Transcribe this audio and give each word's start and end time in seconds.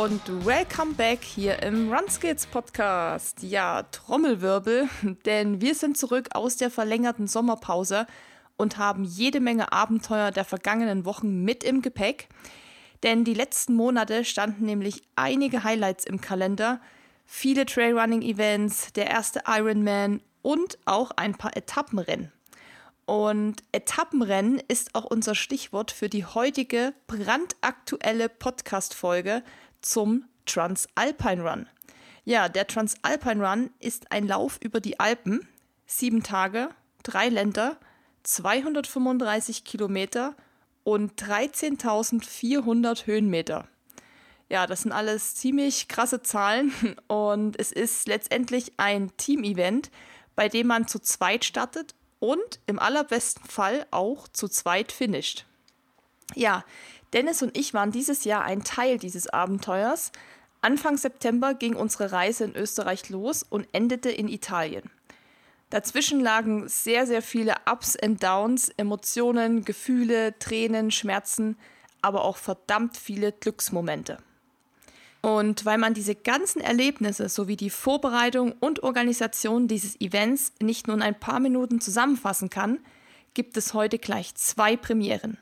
und 0.00 0.46
welcome 0.46 0.94
back 0.94 1.22
hier 1.22 1.62
im 1.62 1.92
Runskills 1.92 2.46
Podcast. 2.46 3.42
Ja, 3.42 3.82
Trommelwirbel, 3.82 4.88
denn 5.26 5.60
wir 5.60 5.74
sind 5.74 5.98
zurück 5.98 6.28
aus 6.32 6.56
der 6.56 6.70
verlängerten 6.70 7.26
Sommerpause 7.26 8.06
und 8.56 8.78
haben 8.78 9.04
jede 9.04 9.40
Menge 9.40 9.72
Abenteuer 9.72 10.30
der 10.30 10.46
vergangenen 10.46 11.04
Wochen 11.04 11.42
mit 11.44 11.62
im 11.64 11.82
Gepäck. 11.82 12.28
Denn 13.02 13.24
die 13.24 13.34
letzten 13.34 13.74
Monate 13.74 14.24
standen 14.24 14.64
nämlich 14.64 15.02
einige 15.16 15.64
Highlights 15.64 16.06
im 16.06 16.22
Kalender. 16.22 16.80
Viele 17.26 17.66
Trailrunning-Events, 17.66 18.94
der 18.94 19.08
erste 19.10 19.42
Ironman 19.46 20.22
und 20.40 20.78
auch 20.86 21.10
ein 21.10 21.34
paar 21.34 21.54
Etappenrennen. 21.54 22.32
Und 23.04 23.64
Etappenrennen 23.72 24.62
ist 24.66 24.94
auch 24.94 25.04
unser 25.04 25.34
Stichwort 25.34 25.90
für 25.90 26.08
die 26.08 26.24
heutige 26.24 26.94
brandaktuelle 27.06 28.30
Podcast-Folge 28.30 29.42
zum 29.80 30.24
Transalpine 30.46 31.42
Run. 31.42 31.68
Ja, 32.24 32.48
der 32.48 32.66
Transalpine 32.66 33.46
Run 33.46 33.70
ist 33.78 34.12
ein 34.12 34.26
Lauf 34.26 34.58
über 34.60 34.80
die 34.80 35.00
Alpen, 35.00 35.48
sieben 35.86 36.22
Tage, 36.22 36.70
drei 37.02 37.28
Länder, 37.28 37.78
235 38.22 39.64
Kilometer 39.64 40.34
und 40.84 41.20
13.400 41.20 43.06
Höhenmeter. 43.06 43.66
Ja, 44.48 44.66
das 44.66 44.82
sind 44.82 44.92
alles 44.92 45.36
ziemlich 45.36 45.88
krasse 45.88 46.22
Zahlen 46.22 46.72
und 47.06 47.58
es 47.58 47.72
ist 47.72 48.08
letztendlich 48.08 48.72
ein 48.76 49.16
Team-Event, 49.16 49.90
bei 50.34 50.48
dem 50.48 50.66
man 50.66 50.88
zu 50.88 50.98
zweit 50.98 51.44
startet 51.44 51.94
und 52.18 52.60
im 52.66 52.78
allerbesten 52.78 53.44
Fall 53.44 53.86
auch 53.90 54.28
zu 54.28 54.48
zweit 54.48 54.92
finisht. 54.92 55.46
Ja, 56.34 56.64
Dennis 57.12 57.42
und 57.42 57.56
ich 57.56 57.74
waren 57.74 57.90
dieses 57.90 58.24
Jahr 58.24 58.44
ein 58.44 58.62
Teil 58.62 58.98
dieses 58.98 59.26
Abenteuers. 59.28 60.12
Anfang 60.60 60.96
September 60.96 61.54
ging 61.54 61.74
unsere 61.74 62.12
Reise 62.12 62.44
in 62.44 62.54
Österreich 62.54 63.08
los 63.08 63.42
und 63.42 63.66
endete 63.72 64.10
in 64.10 64.28
Italien. 64.28 64.90
Dazwischen 65.70 66.20
lagen 66.20 66.68
sehr, 66.68 67.06
sehr 67.06 67.22
viele 67.22 67.54
Ups 67.70 67.96
und 67.96 68.22
Downs, 68.22 68.68
Emotionen, 68.76 69.64
Gefühle, 69.64 70.38
Tränen, 70.38 70.90
Schmerzen, 70.90 71.56
aber 72.02 72.24
auch 72.24 72.36
verdammt 72.36 72.96
viele 72.96 73.32
Glücksmomente. 73.32 74.18
Und 75.22 75.64
weil 75.64 75.78
man 75.78 75.94
diese 75.94 76.14
ganzen 76.14 76.60
Erlebnisse 76.60 77.28
sowie 77.28 77.56
die 77.56 77.70
Vorbereitung 77.70 78.54
und 78.58 78.82
Organisation 78.82 79.68
dieses 79.68 80.00
Events 80.00 80.52
nicht 80.60 80.86
nur 80.86 80.96
in 80.96 81.02
ein 81.02 81.18
paar 81.18 81.40
Minuten 81.40 81.80
zusammenfassen 81.80 82.50
kann, 82.50 82.78
gibt 83.34 83.56
es 83.56 83.74
heute 83.74 83.98
gleich 83.98 84.34
zwei 84.34 84.76
Premieren. 84.76 85.38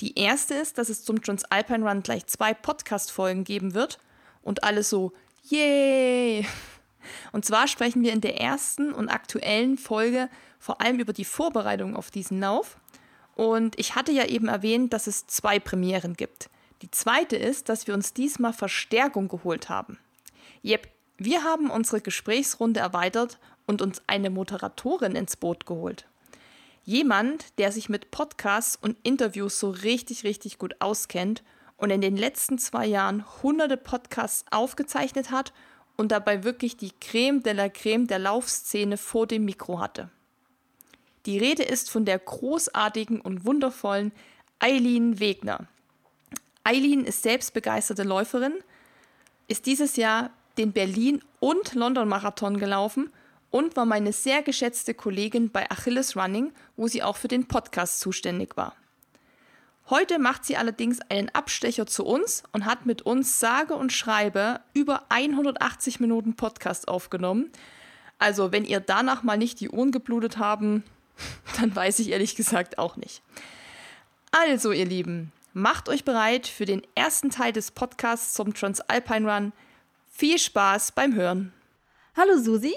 Die 0.00 0.18
erste 0.18 0.54
ist, 0.54 0.78
dass 0.78 0.90
es 0.90 1.04
zum 1.04 1.22
Transalpine 1.22 1.88
Run 1.88 2.02
gleich 2.02 2.26
zwei 2.26 2.52
Podcast-Folgen 2.52 3.44
geben 3.44 3.74
wird 3.74 3.98
und 4.42 4.62
alle 4.62 4.82
so, 4.82 5.12
yay! 5.44 6.46
Und 7.32 7.44
zwar 7.44 7.68
sprechen 7.68 8.02
wir 8.02 8.12
in 8.12 8.20
der 8.20 8.40
ersten 8.40 8.92
und 8.92 9.08
aktuellen 9.08 9.78
Folge 9.78 10.28
vor 10.58 10.80
allem 10.80 10.98
über 10.98 11.12
die 11.12 11.24
Vorbereitung 11.24 11.96
auf 11.96 12.10
diesen 12.10 12.40
Lauf. 12.40 12.78
Und 13.34 13.78
ich 13.78 13.94
hatte 13.94 14.12
ja 14.12 14.26
eben 14.26 14.48
erwähnt, 14.48 14.92
dass 14.92 15.06
es 15.06 15.26
zwei 15.26 15.58
Premieren 15.58 16.14
gibt. 16.14 16.50
Die 16.82 16.90
zweite 16.90 17.36
ist, 17.36 17.68
dass 17.68 17.86
wir 17.86 17.94
uns 17.94 18.12
diesmal 18.12 18.52
Verstärkung 18.52 19.28
geholt 19.28 19.68
haben. 19.68 19.98
Jep, 20.62 20.88
wir 21.16 21.44
haben 21.44 21.70
unsere 21.70 22.00
Gesprächsrunde 22.00 22.80
erweitert 22.80 23.38
und 23.66 23.80
uns 23.80 24.02
eine 24.06 24.30
Moderatorin 24.30 25.14
ins 25.14 25.36
Boot 25.36 25.64
geholt. 25.64 26.06
Jemand, 26.88 27.58
der 27.58 27.72
sich 27.72 27.88
mit 27.88 28.12
Podcasts 28.12 28.78
und 28.80 28.96
Interviews 29.02 29.58
so 29.58 29.70
richtig, 29.70 30.22
richtig 30.22 30.56
gut 30.56 30.76
auskennt 30.78 31.42
und 31.76 31.90
in 31.90 32.00
den 32.00 32.16
letzten 32.16 32.58
zwei 32.58 32.86
Jahren 32.86 33.24
hunderte 33.42 33.76
Podcasts 33.76 34.44
aufgezeichnet 34.52 35.32
hat 35.32 35.52
und 35.96 36.12
dabei 36.12 36.44
wirklich 36.44 36.76
die 36.76 36.92
Creme 37.00 37.42
de 37.42 37.54
la 37.54 37.68
Creme 37.68 38.06
der 38.06 38.20
Laufszene 38.20 38.98
vor 38.98 39.26
dem 39.26 39.44
Mikro 39.44 39.80
hatte. 39.80 40.10
Die 41.26 41.38
Rede 41.38 41.64
ist 41.64 41.90
von 41.90 42.04
der 42.04 42.20
großartigen 42.20 43.20
und 43.20 43.44
wundervollen 43.44 44.12
Eileen 44.60 45.18
Wegner. 45.18 45.66
Eileen 46.62 47.04
ist 47.04 47.24
selbst 47.24 47.52
begeisterte 47.52 48.04
Läuferin, 48.04 48.54
ist 49.48 49.66
dieses 49.66 49.96
Jahr 49.96 50.30
den 50.56 50.70
Berlin- 50.70 51.24
und 51.40 51.74
London-Marathon 51.74 52.58
gelaufen 52.58 53.10
und 53.50 53.76
war 53.76 53.86
meine 53.86 54.12
sehr 54.12 54.42
geschätzte 54.42 54.94
Kollegin 54.94 55.50
bei 55.50 55.70
Achilles 55.70 56.16
Running, 56.16 56.52
wo 56.76 56.88
sie 56.88 57.02
auch 57.02 57.16
für 57.16 57.28
den 57.28 57.46
Podcast 57.46 58.00
zuständig 58.00 58.56
war. 58.56 58.74
Heute 59.88 60.18
macht 60.18 60.44
sie 60.44 60.56
allerdings 60.56 61.00
einen 61.10 61.28
Abstecher 61.28 61.86
zu 61.86 62.04
uns 62.04 62.42
und 62.52 62.64
hat 62.64 62.86
mit 62.86 63.02
uns 63.02 63.38
sage 63.38 63.74
und 63.74 63.92
schreibe 63.92 64.60
über 64.74 65.04
180 65.10 66.00
Minuten 66.00 66.34
Podcast 66.34 66.88
aufgenommen. 66.88 67.52
Also, 68.18 68.50
wenn 68.50 68.64
ihr 68.64 68.80
danach 68.80 69.22
mal 69.22 69.38
nicht 69.38 69.60
die 69.60 69.70
Ohren 69.70 69.92
geblutet 69.92 70.38
haben, 70.38 70.82
dann 71.60 71.74
weiß 71.74 72.00
ich 72.00 72.10
ehrlich 72.10 72.34
gesagt 72.34 72.78
auch 72.78 72.96
nicht. 72.96 73.22
Also, 74.32 74.72
ihr 74.72 74.86
Lieben, 74.86 75.30
macht 75.52 75.88
euch 75.88 76.04
bereit 76.04 76.48
für 76.48 76.64
den 76.64 76.82
ersten 76.96 77.30
Teil 77.30 77.52
des 77.52 77.70
Podcasts 77.70 78.34
zum 78.34 78.54
Transalpine 78.54 79.32
Run. 79.32 79.52
Viel 80.10 80.38
Spaß 80.38 80.92
beim 80.92 81.14
Hören. 81.14 81.52
Hallo 82.16 82.38
Susi, 82.38 82.74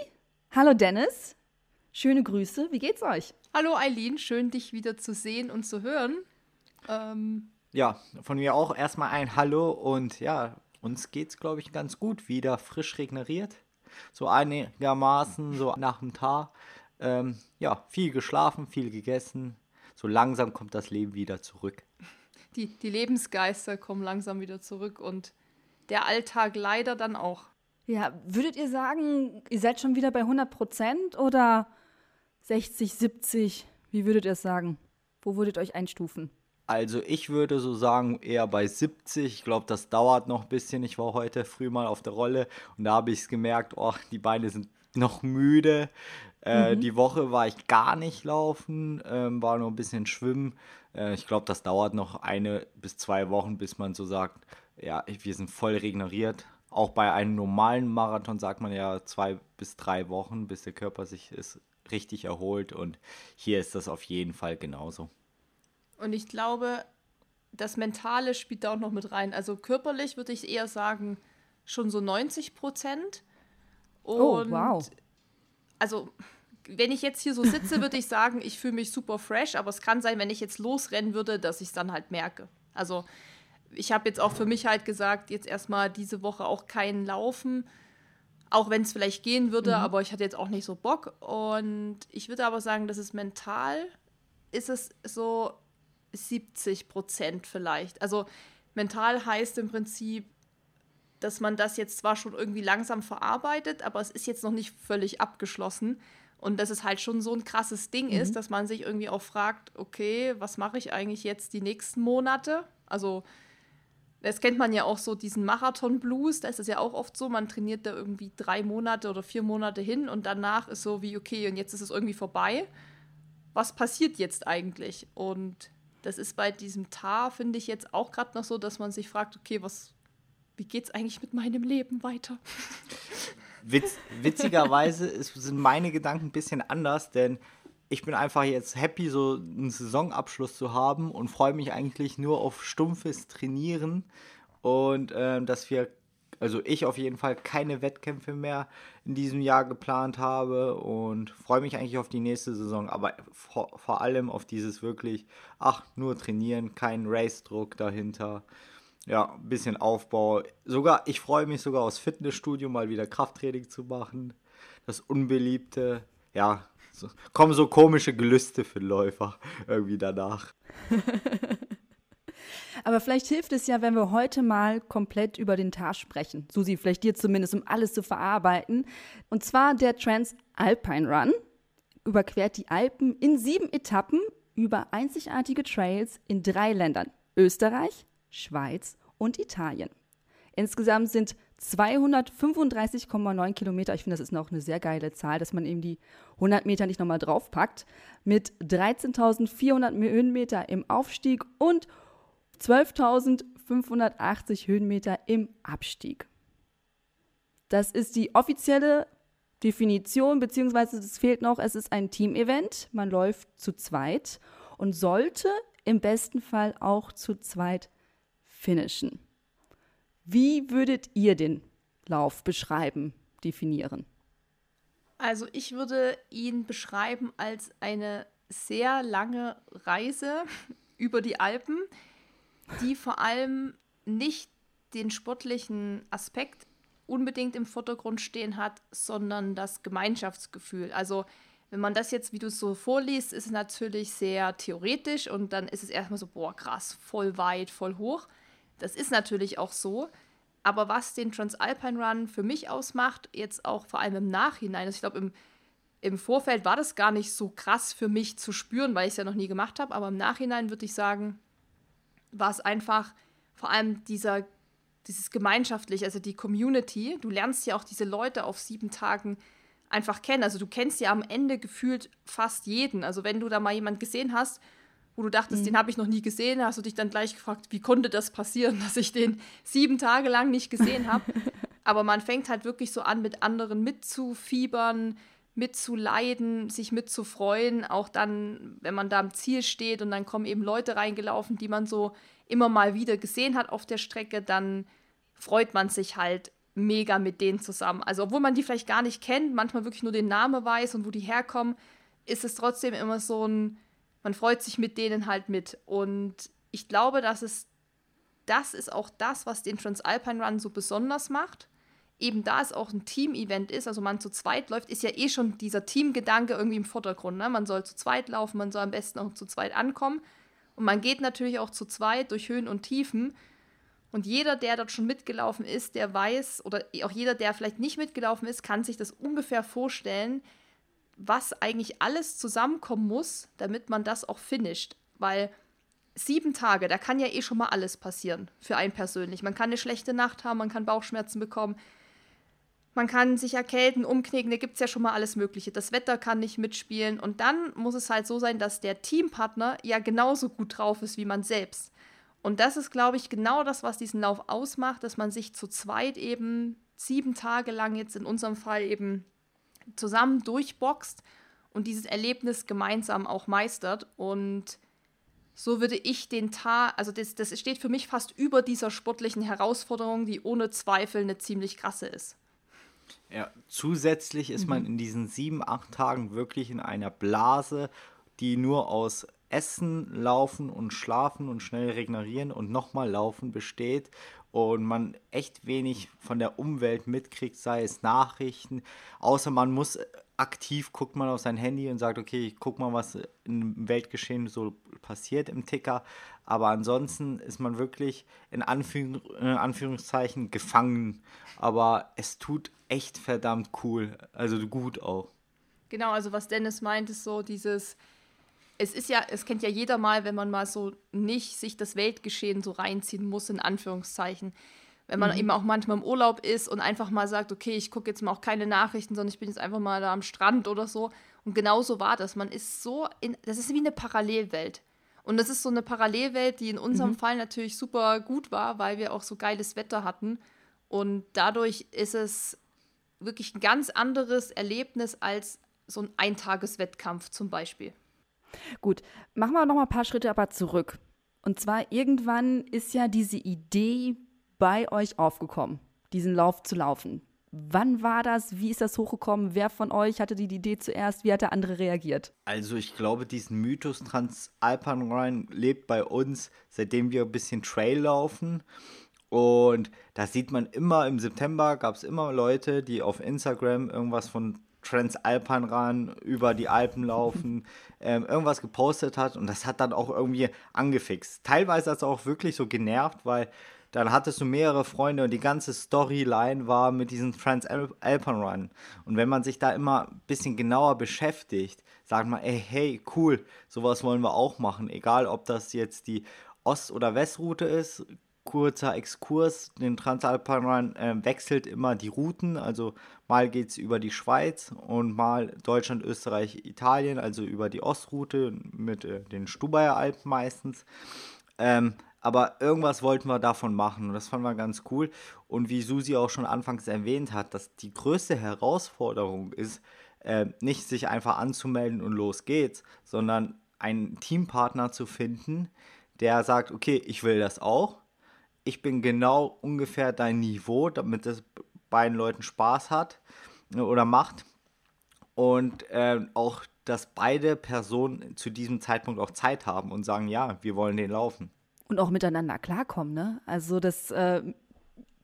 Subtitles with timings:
[0.52, 1.36] hallo Dennis,
[1.92, 3.34] schöne Grüße, wie geht's euch?
[3.54, 6.18] Hallo Eileen, schön dich wieder zu sehen und zu hören.
[6.88, 12.00] Ähm, ja, von mir auch erstmal ein Hallo und ja, uns geht's, glaube ich, ganz
[12.00, 12.30] gut.
[12.30, 13.56] Wieder frisch regeneriert.
[14.12, 16.50] So einigermaßen, so nach dem Tag.
[17.00, 19.56] Ähm, ja, viel geschlafen, viel gegessen.
[19.96, 21.84] So langsam kommt das Leben wieder zurück.
[22.56, 25.34] Die, die Lebensgeister kommen langsam wieder zurück und
[25.90, 27.49] der Alltag leider dann auch.
[27.90, 31.66] Ja, würdet ihr sagen, ihr seid schon wieder bei 100 Prozent oder
[32.42, 33.68] 60, 70?
[33.90, 34.78] Wie würdet ihr es sagen?
[35.24, 36.30] Wo würdet ihr euch einstufen?
[36.68, 39.26] Also ich würde so sagen, eher bei 70.
[39.26, 40.84] Ich glaube, das dauert noch ein bisschen.
[40.84, 43.96] Ich war heute früh mal auf der Rolle und da habe ich es gemerkt, oh,
[44.12, 45.90] die Beine sind noch müde.
[46.46, 46.82] Äh, mhm.
[46.82, 50.54] Die Woche war ich gar nicht laufen, ähm, war nur ein bisschen schwimmen.
[50.94, 54.46] Äh, ich glaube, das dauert noch eine bis zwei Wochen, bis man so sagt,
[54.78, 56.46] ja, wir sind voll regeneriert.
[56.70, 61.06] Auch bei einem normalen Marathon sagt man ja zwei bis drei Wochen, bis der Körper
[61.06, 61.60] sich ist
[61.92, 62.74] richtig erholt.
[62.74, 63.00] Und
[63.36, 65.10] hier ist das auf jeden Fall genauso.
[65.98, 66.86] Und ich glaube,
[67.52, 69.34] das Mentale spielt da auch noch mit rein.
[69.34, 71.18] Also körperlich würde ich eher sagen,
[71.66, 73.24] schon so 90 Prozent.
[74.04, 74.90] oh, wow.
[75.78, 76.10] Also,
[76.68, 79.70] wenn ich jetzt hier so sitze, würde ich sagen, ich fühle mich super fresh, aber
[79.70, 82.48] es kann sein, wenn ich jetzt losrennen würde, dass ich es dann halt merke.
[82.74, 83.06] Also,
[83.74, 87.68] ich habe jetzt auch für mich halt gesagt, jetzt erstmal diese Woche auch kein Laufen,
[88.50, 89.78] auch wenn es vielleicht gehen würde, mhm.
[89.78, 91.14] aber ich hatte jetzt auch nicht so Bock.
[91.20, 93.86] Und ich würde aber sagen, dass es mental
[94.52, 95.54] ist es so
[96.14, 98.02] 70 Prozent vielleicht.
[98.02, 98.26] Also
[98.74, 100.26] mental heißt im Prinzip,
[101.20, 104.74] dass man das jetzt zwar schon irgendwie langsam verarbeitet, aber es ist jetzt noch nicht
[104.80, 106.00] völlig abgeschlossen.
[106.38, 108.22] Und dass es halt schon so ein krasses Ding mhm.
[108.22, 112.00] ist, dass man sich irgendwie auch fragt, okay, was mache ich eigentlich jetzt die nächsten
[112.00, 112.64] Monate?
[112.86, 113.24] Also,
[114.22, 117.30] das kennt man ja auch so, diesen Marathon-Blues, da ist es ja auch oft so,
[117.30, 121.16] man trainiert da irgendwie drei Monate oder vier Monate hin und danach ist so wie,
[121.16, 122.68] okay, und jetzt ist es irgendwie vorbei.
[123.54, 125.08] Was passiert jetzt eigentlich?
[125.16, 125.72] Und
[126.02, 129.10] das ist bei diesem Tar, finde ich jetzt auch gerade noch so, dass man sich
[129.10, 129.94] fragt, okay, was,
[130.58, 132.38] wie geht's eigentlich mit meinem Leben weiter?
[133.64, 137.38] Witz, witzigerweise sind meine Gedanken ein bisschen anders, denn
[137.90, 142.40] ich bin einfach jetzt happy, so einen Saisonabschluss zu haben und freue mich eigentlich nur
[142.40, 144.04] auf stumpfes Trainieren
[144.62, 145.90] und äh, dass wir,
[146.40, 148.68] also ich auf jeden Fall keine Wettkämpfe mehr
[149.06, 153.78] in diesem Jahr geplant habe und freue mich eigentlich auf die nächste Saison, aber vor,
[153.78, 155.26] vor allem auf dieses wirklich,
[155.58, 158.44] ach, nur trainieren, kein Race-Druck dahinter
[159.08, 160.44] ja, ein bisschen Aufbau.
[160.66, 164.34] Sogar, ich freue mich sogar aus Fitnessstudio mal wieder Krafttraining zu machen.
[164.86, 166.04] Das Unbeliebte,
[166.34, 166.69] ja,
[167.00, 169.38] so, kommen so komische Gelüste für Läufer
[169.68, 170.54] irgendwie danach.
[172.84, 176.48] Aber vielleicht hilft es ja, wenn wir heute mal komplett über den Tag sprechen.
[176.52, 178.86] Susi, vielleicht dir zumindest, um alles zu verarbeiten.
[179.30, 181.34] Und zwar der Transalpine Run
[182.06, 184.20] überquert die Alpen in sieben Etappen
[184.56, 187.12] über einzigartige Trails in drei Ländern.
[187.36, 189.90] Österreich, Schweiz und Italien.
[190.56, 193.94] Insgesamt sind 235,9 Kilometer.
[193.94, 196.00] Ich finde, das ist noch eine sehr geile Zahl, dass man eben die
[196.36, 197.86] 100 Meter nicht nochmal draufpackt.
[198.24, 201.88] Mit 13.400 Höhenmeter im Aufstieg und
[202.62, 206.28] 12.580 Höhenmeter im Abstieg.
[207.70, 209.08] Das ist die offizielle
[209.64, 212.90] Definition, beziehungsweise es fehlt noch, es ist ein Team-Event.
[212.92, 214.40] Man läuft zu zweit
[214.78, 215.50] und sollte
[215.84, 217.90] im besten Fall auch zu zweit
[218.46, 219.20] finishen.
[220.26, 221.62] Wie würdet ihr den
[222.08, 223.14] Lauf beschreiben,
[223.44, 224.06] definieren?
[225.18, 230.44] Also ich würde ihn beschreiben als eine sehr lange Reise
[230.98, 231.78] über die Alpen,
[232.82, 233.76] die vor allem
[234.06, 234.50] nicht
[234.94, 236.66] den sportlichen Aspekt
[237.06, 240.92] unbedingt im Vordergrund stehen hat, sondern das Gemeinschaftsgefühl.
[240.92, 241.26] Also
[241.70, 245.54] wenn man das jetzt, wie du es so vorliest, ist es natürlich sehr theoretisch und
[245.54, 248.28] dann ist es erstmal so, boah, krass, voll weit, voll hoch.
[248.80, 250.10] Das ist natürlich auch so.
[250.64, 254.96] Aber was den Transalpine Run für mich ausmacht, jetzt auch vor allem im Nachhinein, also
[254.96, 255.32] ich glaube, im,
[256.02, 259.18] im Vorfeld war das gar nicht so krass für mich zu spüren, weil ich es
[259.18, 259.94] ja noch nie gemacht habe.
[259.94, 261.40] Aber im Nachhinein würde ich sagen,
[262.32, 263.14] war es einfach
[263.56, 264.46] vor allem dieser,
[265.08, 267.18] dieses gemeinschaftlich, also die Community.
[267.22, 269.38] Du lernst ja auch diese Leute auf sieben Tagen
[269.90, 270.44] einfach kennen.
[270.44, 273.04] Also du kennst ja am Ende gefühlt fast jeden.
[273.04, 274.62] Also wenn du da mal jemanden gesehen hast,
[275.20, 275.66] wo du dachtest, mhm.
[275.66, 278.32] den habe ich noch nie gesehen, hast du dich dann gleich gefragt, wie konnte das
[278.32, 281.26] passieren, dass ich den sieben Tage lang nicht gesehen habe.
[281.84, 285.18] Aber man fängt halt wirklich so an, mit anderen mitzufiebern,
[285.56, 290.64] mitzuleiden, sich mitzufreuen, auch dann, wenn man da am Ziel steht und dann kommen eben
[290.64, 292.14] Leute reingelaufen, die man so
[292.48, 294.86] immer mal wieder gesehen hat auf der Strecke, dann
[295.34, 298.04] freut man sich halt mega mit denen zusammen.
[298.04, 301.06] Also obwohl man die vielleicht gar nicht kennt, manchmal wirklich nur den Namen weiß und
[301.06, 301.76] wo die herkommen,
[302.26, 303.78] ist es trotzdem immer so ein
[304.24, 305.78] man freut sich mit denen halt mit.
[305.86, 306.36] Und
[306.72, 307.68] ich glaube, dass es
[308.50, 311.68] das ist auch das, was den Transalpine Run so besonders macht.
[312.18, 315.30] Eben da es auch ein Team-Event ist, also man zu zweit läuft, ist ja eh
[315.30, 317.38] schon dieser Teamgedanke irgendwie im Vordergrund.
[317.38, 317.48] Ne?
[317.48, 320.22] Man soll zu zweit laufen, man soll am besten auch zu zweit ankommen.
[320.76, 323.36] Und man geht natürlich auch zu zweit durch Höhen und Tiefen.
[324.12, 327.98] Und jeder, der dort schon mitgelaufen ist, der weiß, oder auch jeder, der vielleicht nicht
[327.98, 330.42] mitgelaufen ist, kann sich das ungefähr vorstellen,
[331.20, 334.96] was eigentlich alles zusammenkommen muss, damit man das auch finisht.
[335.18, 335.52] Weil
[336.16, 339.44] sieben Tage, da kann ja eh schon mal alles passieren für einen persönlich.
[339.44, 341.76] Man kann eine schlechte Nacht haben, man kann Bauchschmerzen bekommen,
[342.96, 345.72] man kann sich erkälten, umknicken, da gibt es ja schon mal alles Mögliche.
[345.72, 349.78] Das Wetter kann nicht mitspielen und dann muss es halt so sein, dass der Teampartner
[349.84, 351.94] ja genauso gut drauf ist wie man selbst.
[352.42, 355.68] Und das ist, glaube ich, genau das, was diesen Lauf ausmacht, dass man sich zu
[355.68, 359.26] zweit eben sieben Tage lang jetzt in unserem Fall eben
[359.96, 361.24] zusammen durchboxt
[361.74, 364.08] und dieses Erlebnis gemeinsam auch meistert.
[364.18, 364.80] Und
[365.54, 369.42] so würde ich den Tag, also das, das steht für mich fast über dieser sportlichen
[369.42, 372.38] Herausforderung, die ohne Zweifel eine ziemlich krasse ist.
[373.30, 374.70] Ja, zusätzlich ist mhm.
[374.70, 377.90] man in diesen sieben, acht Tagen wirklich in einer Blase,
[378.40, 384.12] die nur aus Essen, Laufen und Schlafen und schnell regenerieren und nochmal Laufen besteht
[384.52, 388.82] und man echt wenig von der Umwelt mitkriegt, sei es Nachrichten,
[389.20, 390.00] außer man muss
[390.38, 394.48] aktiv, guckt man auf sein Handy und sagt, okay, ich guck mal, was im Weltgeschehen
[394.48, 396.04] so passiert im Ticker,
[396.46, 401.22] aber ansonsten ist man wirklich in, Anführ in Anführungszeichen gefangen,
[401.58, 405.32] aber es tut echt verdammt cool, also gut auch.
[405.90, 407.98] Genau, also was Dennis meint, ist so dieses,
[408.80, 411.96] es ist ja, es kennt ja jeder mal, wenn man mal so nicht sich das
[411.96, 414.54] Weltgeschehen so reinziehen muss, in Anführungszeichen.
[415.06, 415.38] Wenn man mhm.
[415.38, 418.32] eben auch manchmal im Urlaub ist und einfach mal sagt, okay, ich gucke jetzt mal
[418.32, 421.12] auch keine Nachrichten, sondern ich bin jetzt einfach mal da am Strand oder so.
[421.44, 422.38] Und genau so war das.
[422.38, 424.82] Man ist so in, das ist wie eine Parallelwelt.
[425.24, 427.16] Und das ist so eine Parallelwelt, die in unserem mhm.
[427.16, 430.40] Fall natürlich super gut war, weil wir auch so geiles Wetter hatten.
[430.88, 432.58] Und dadurch ist es
[433.20, 437.94] wirklich ein ganz anderes Erlebnis als so ein Eintageswettkampf zum Beispiel.
[438.82, 439.02] Gut,
[439.34, 441.00] machen wir noch mal ein paar Schritte aber zurück.
[441.42, 444.16] Und zwar irgendwann ist ja diese Idee
[444.58, 445.80] bei euch aufgekommen,
[446.14, 447.22] diesen Lauf zu laufen.
[447.52, 448.60] Wann war das?
[448.60, 449.56] Wie ist das hochgekommen?
[449.56, 451.24] Wer von euch hatte die Idee zuerst?
[451.24, 452.34] Wie hat der andere reagiert?
[452.46, 458.02] Also ich glaube, diesen Mythos Transalpan Run lebt bei uns, seitdem wir ein bisschen Trail
[458.02, 458.62] laufen.
[459.30, 464.28] Und da sieht man immer, im September gab es immer Leute, die auf Instagram irgendwas
[464.28, 467.66] von Transalpan ran, über die Alpen laufen,
[468.00, 471.44] ähm, irgendwas gepostet hat und das hat dann auch irgendwie angefixt.
[471.44, 473.50] Teilweise hat es auch wirklich so genervt, weil
[473.92, 478.70] dann hattest du mehrere Freunde und die ganze Storyline war mit diesem Transalpan Run.
[479.06, 483.44] Und wenn man sich da immer ein bisschen genauer beschäftigt, sagt man, ey, hey, cool,
[483.68, 484.90] sowas wollen wir auch machen.
[484.90, 486.24] Egal, ob das jetzt die
[486.64, 488.06] Ost- oder Westroute ist,
[488.44, 489.72] kurzer Exkurs.
[489.80, 492.58] Den Transalpan Run äh, wechselt immer die Routen.
[492.58, 492.94] Also
[493.28, 498.54] mal geht es über die Schweiz und mal Deutschland, Österreich, Italien, also über die Ostroute
[498.72, 500.86] mit äh, den Stubaier Alpen meistens.
[501.58, 505.10] Ähm, aber irgendwas wollten wir davon machen und das fanden wir ganz cool.
[505.48, 509.82] Und wie Susi auch schon anfangs erwähnt hat, dass die größte Herausforderung ist,
[510.20, 515.70] äh, nicht sich einfach anzumelden und los geht's, sondern einen Teampartner zu finden,
[516.20, 517.98] der sagt, okay, ich will das auch.
[518.64, 521.44] Ich bin genau ungefähr dein Niveau, damit es
[521.90, 523.20] beiden Leuten Spaß hat
[523.74, 524.46] äh, oder macht.
[525.36, 530.58] Und äh, auch, dass beide Personen zu diesem Zeitpunkt auch Zeit haben und sagen, ja,
[530.62, 531.52] wir wollen den laufen
[531.90, 533.14] und auch miteinander klarkommen.
[533.14, 533.42] Ne?
[533.46, 534.42] Also das äh,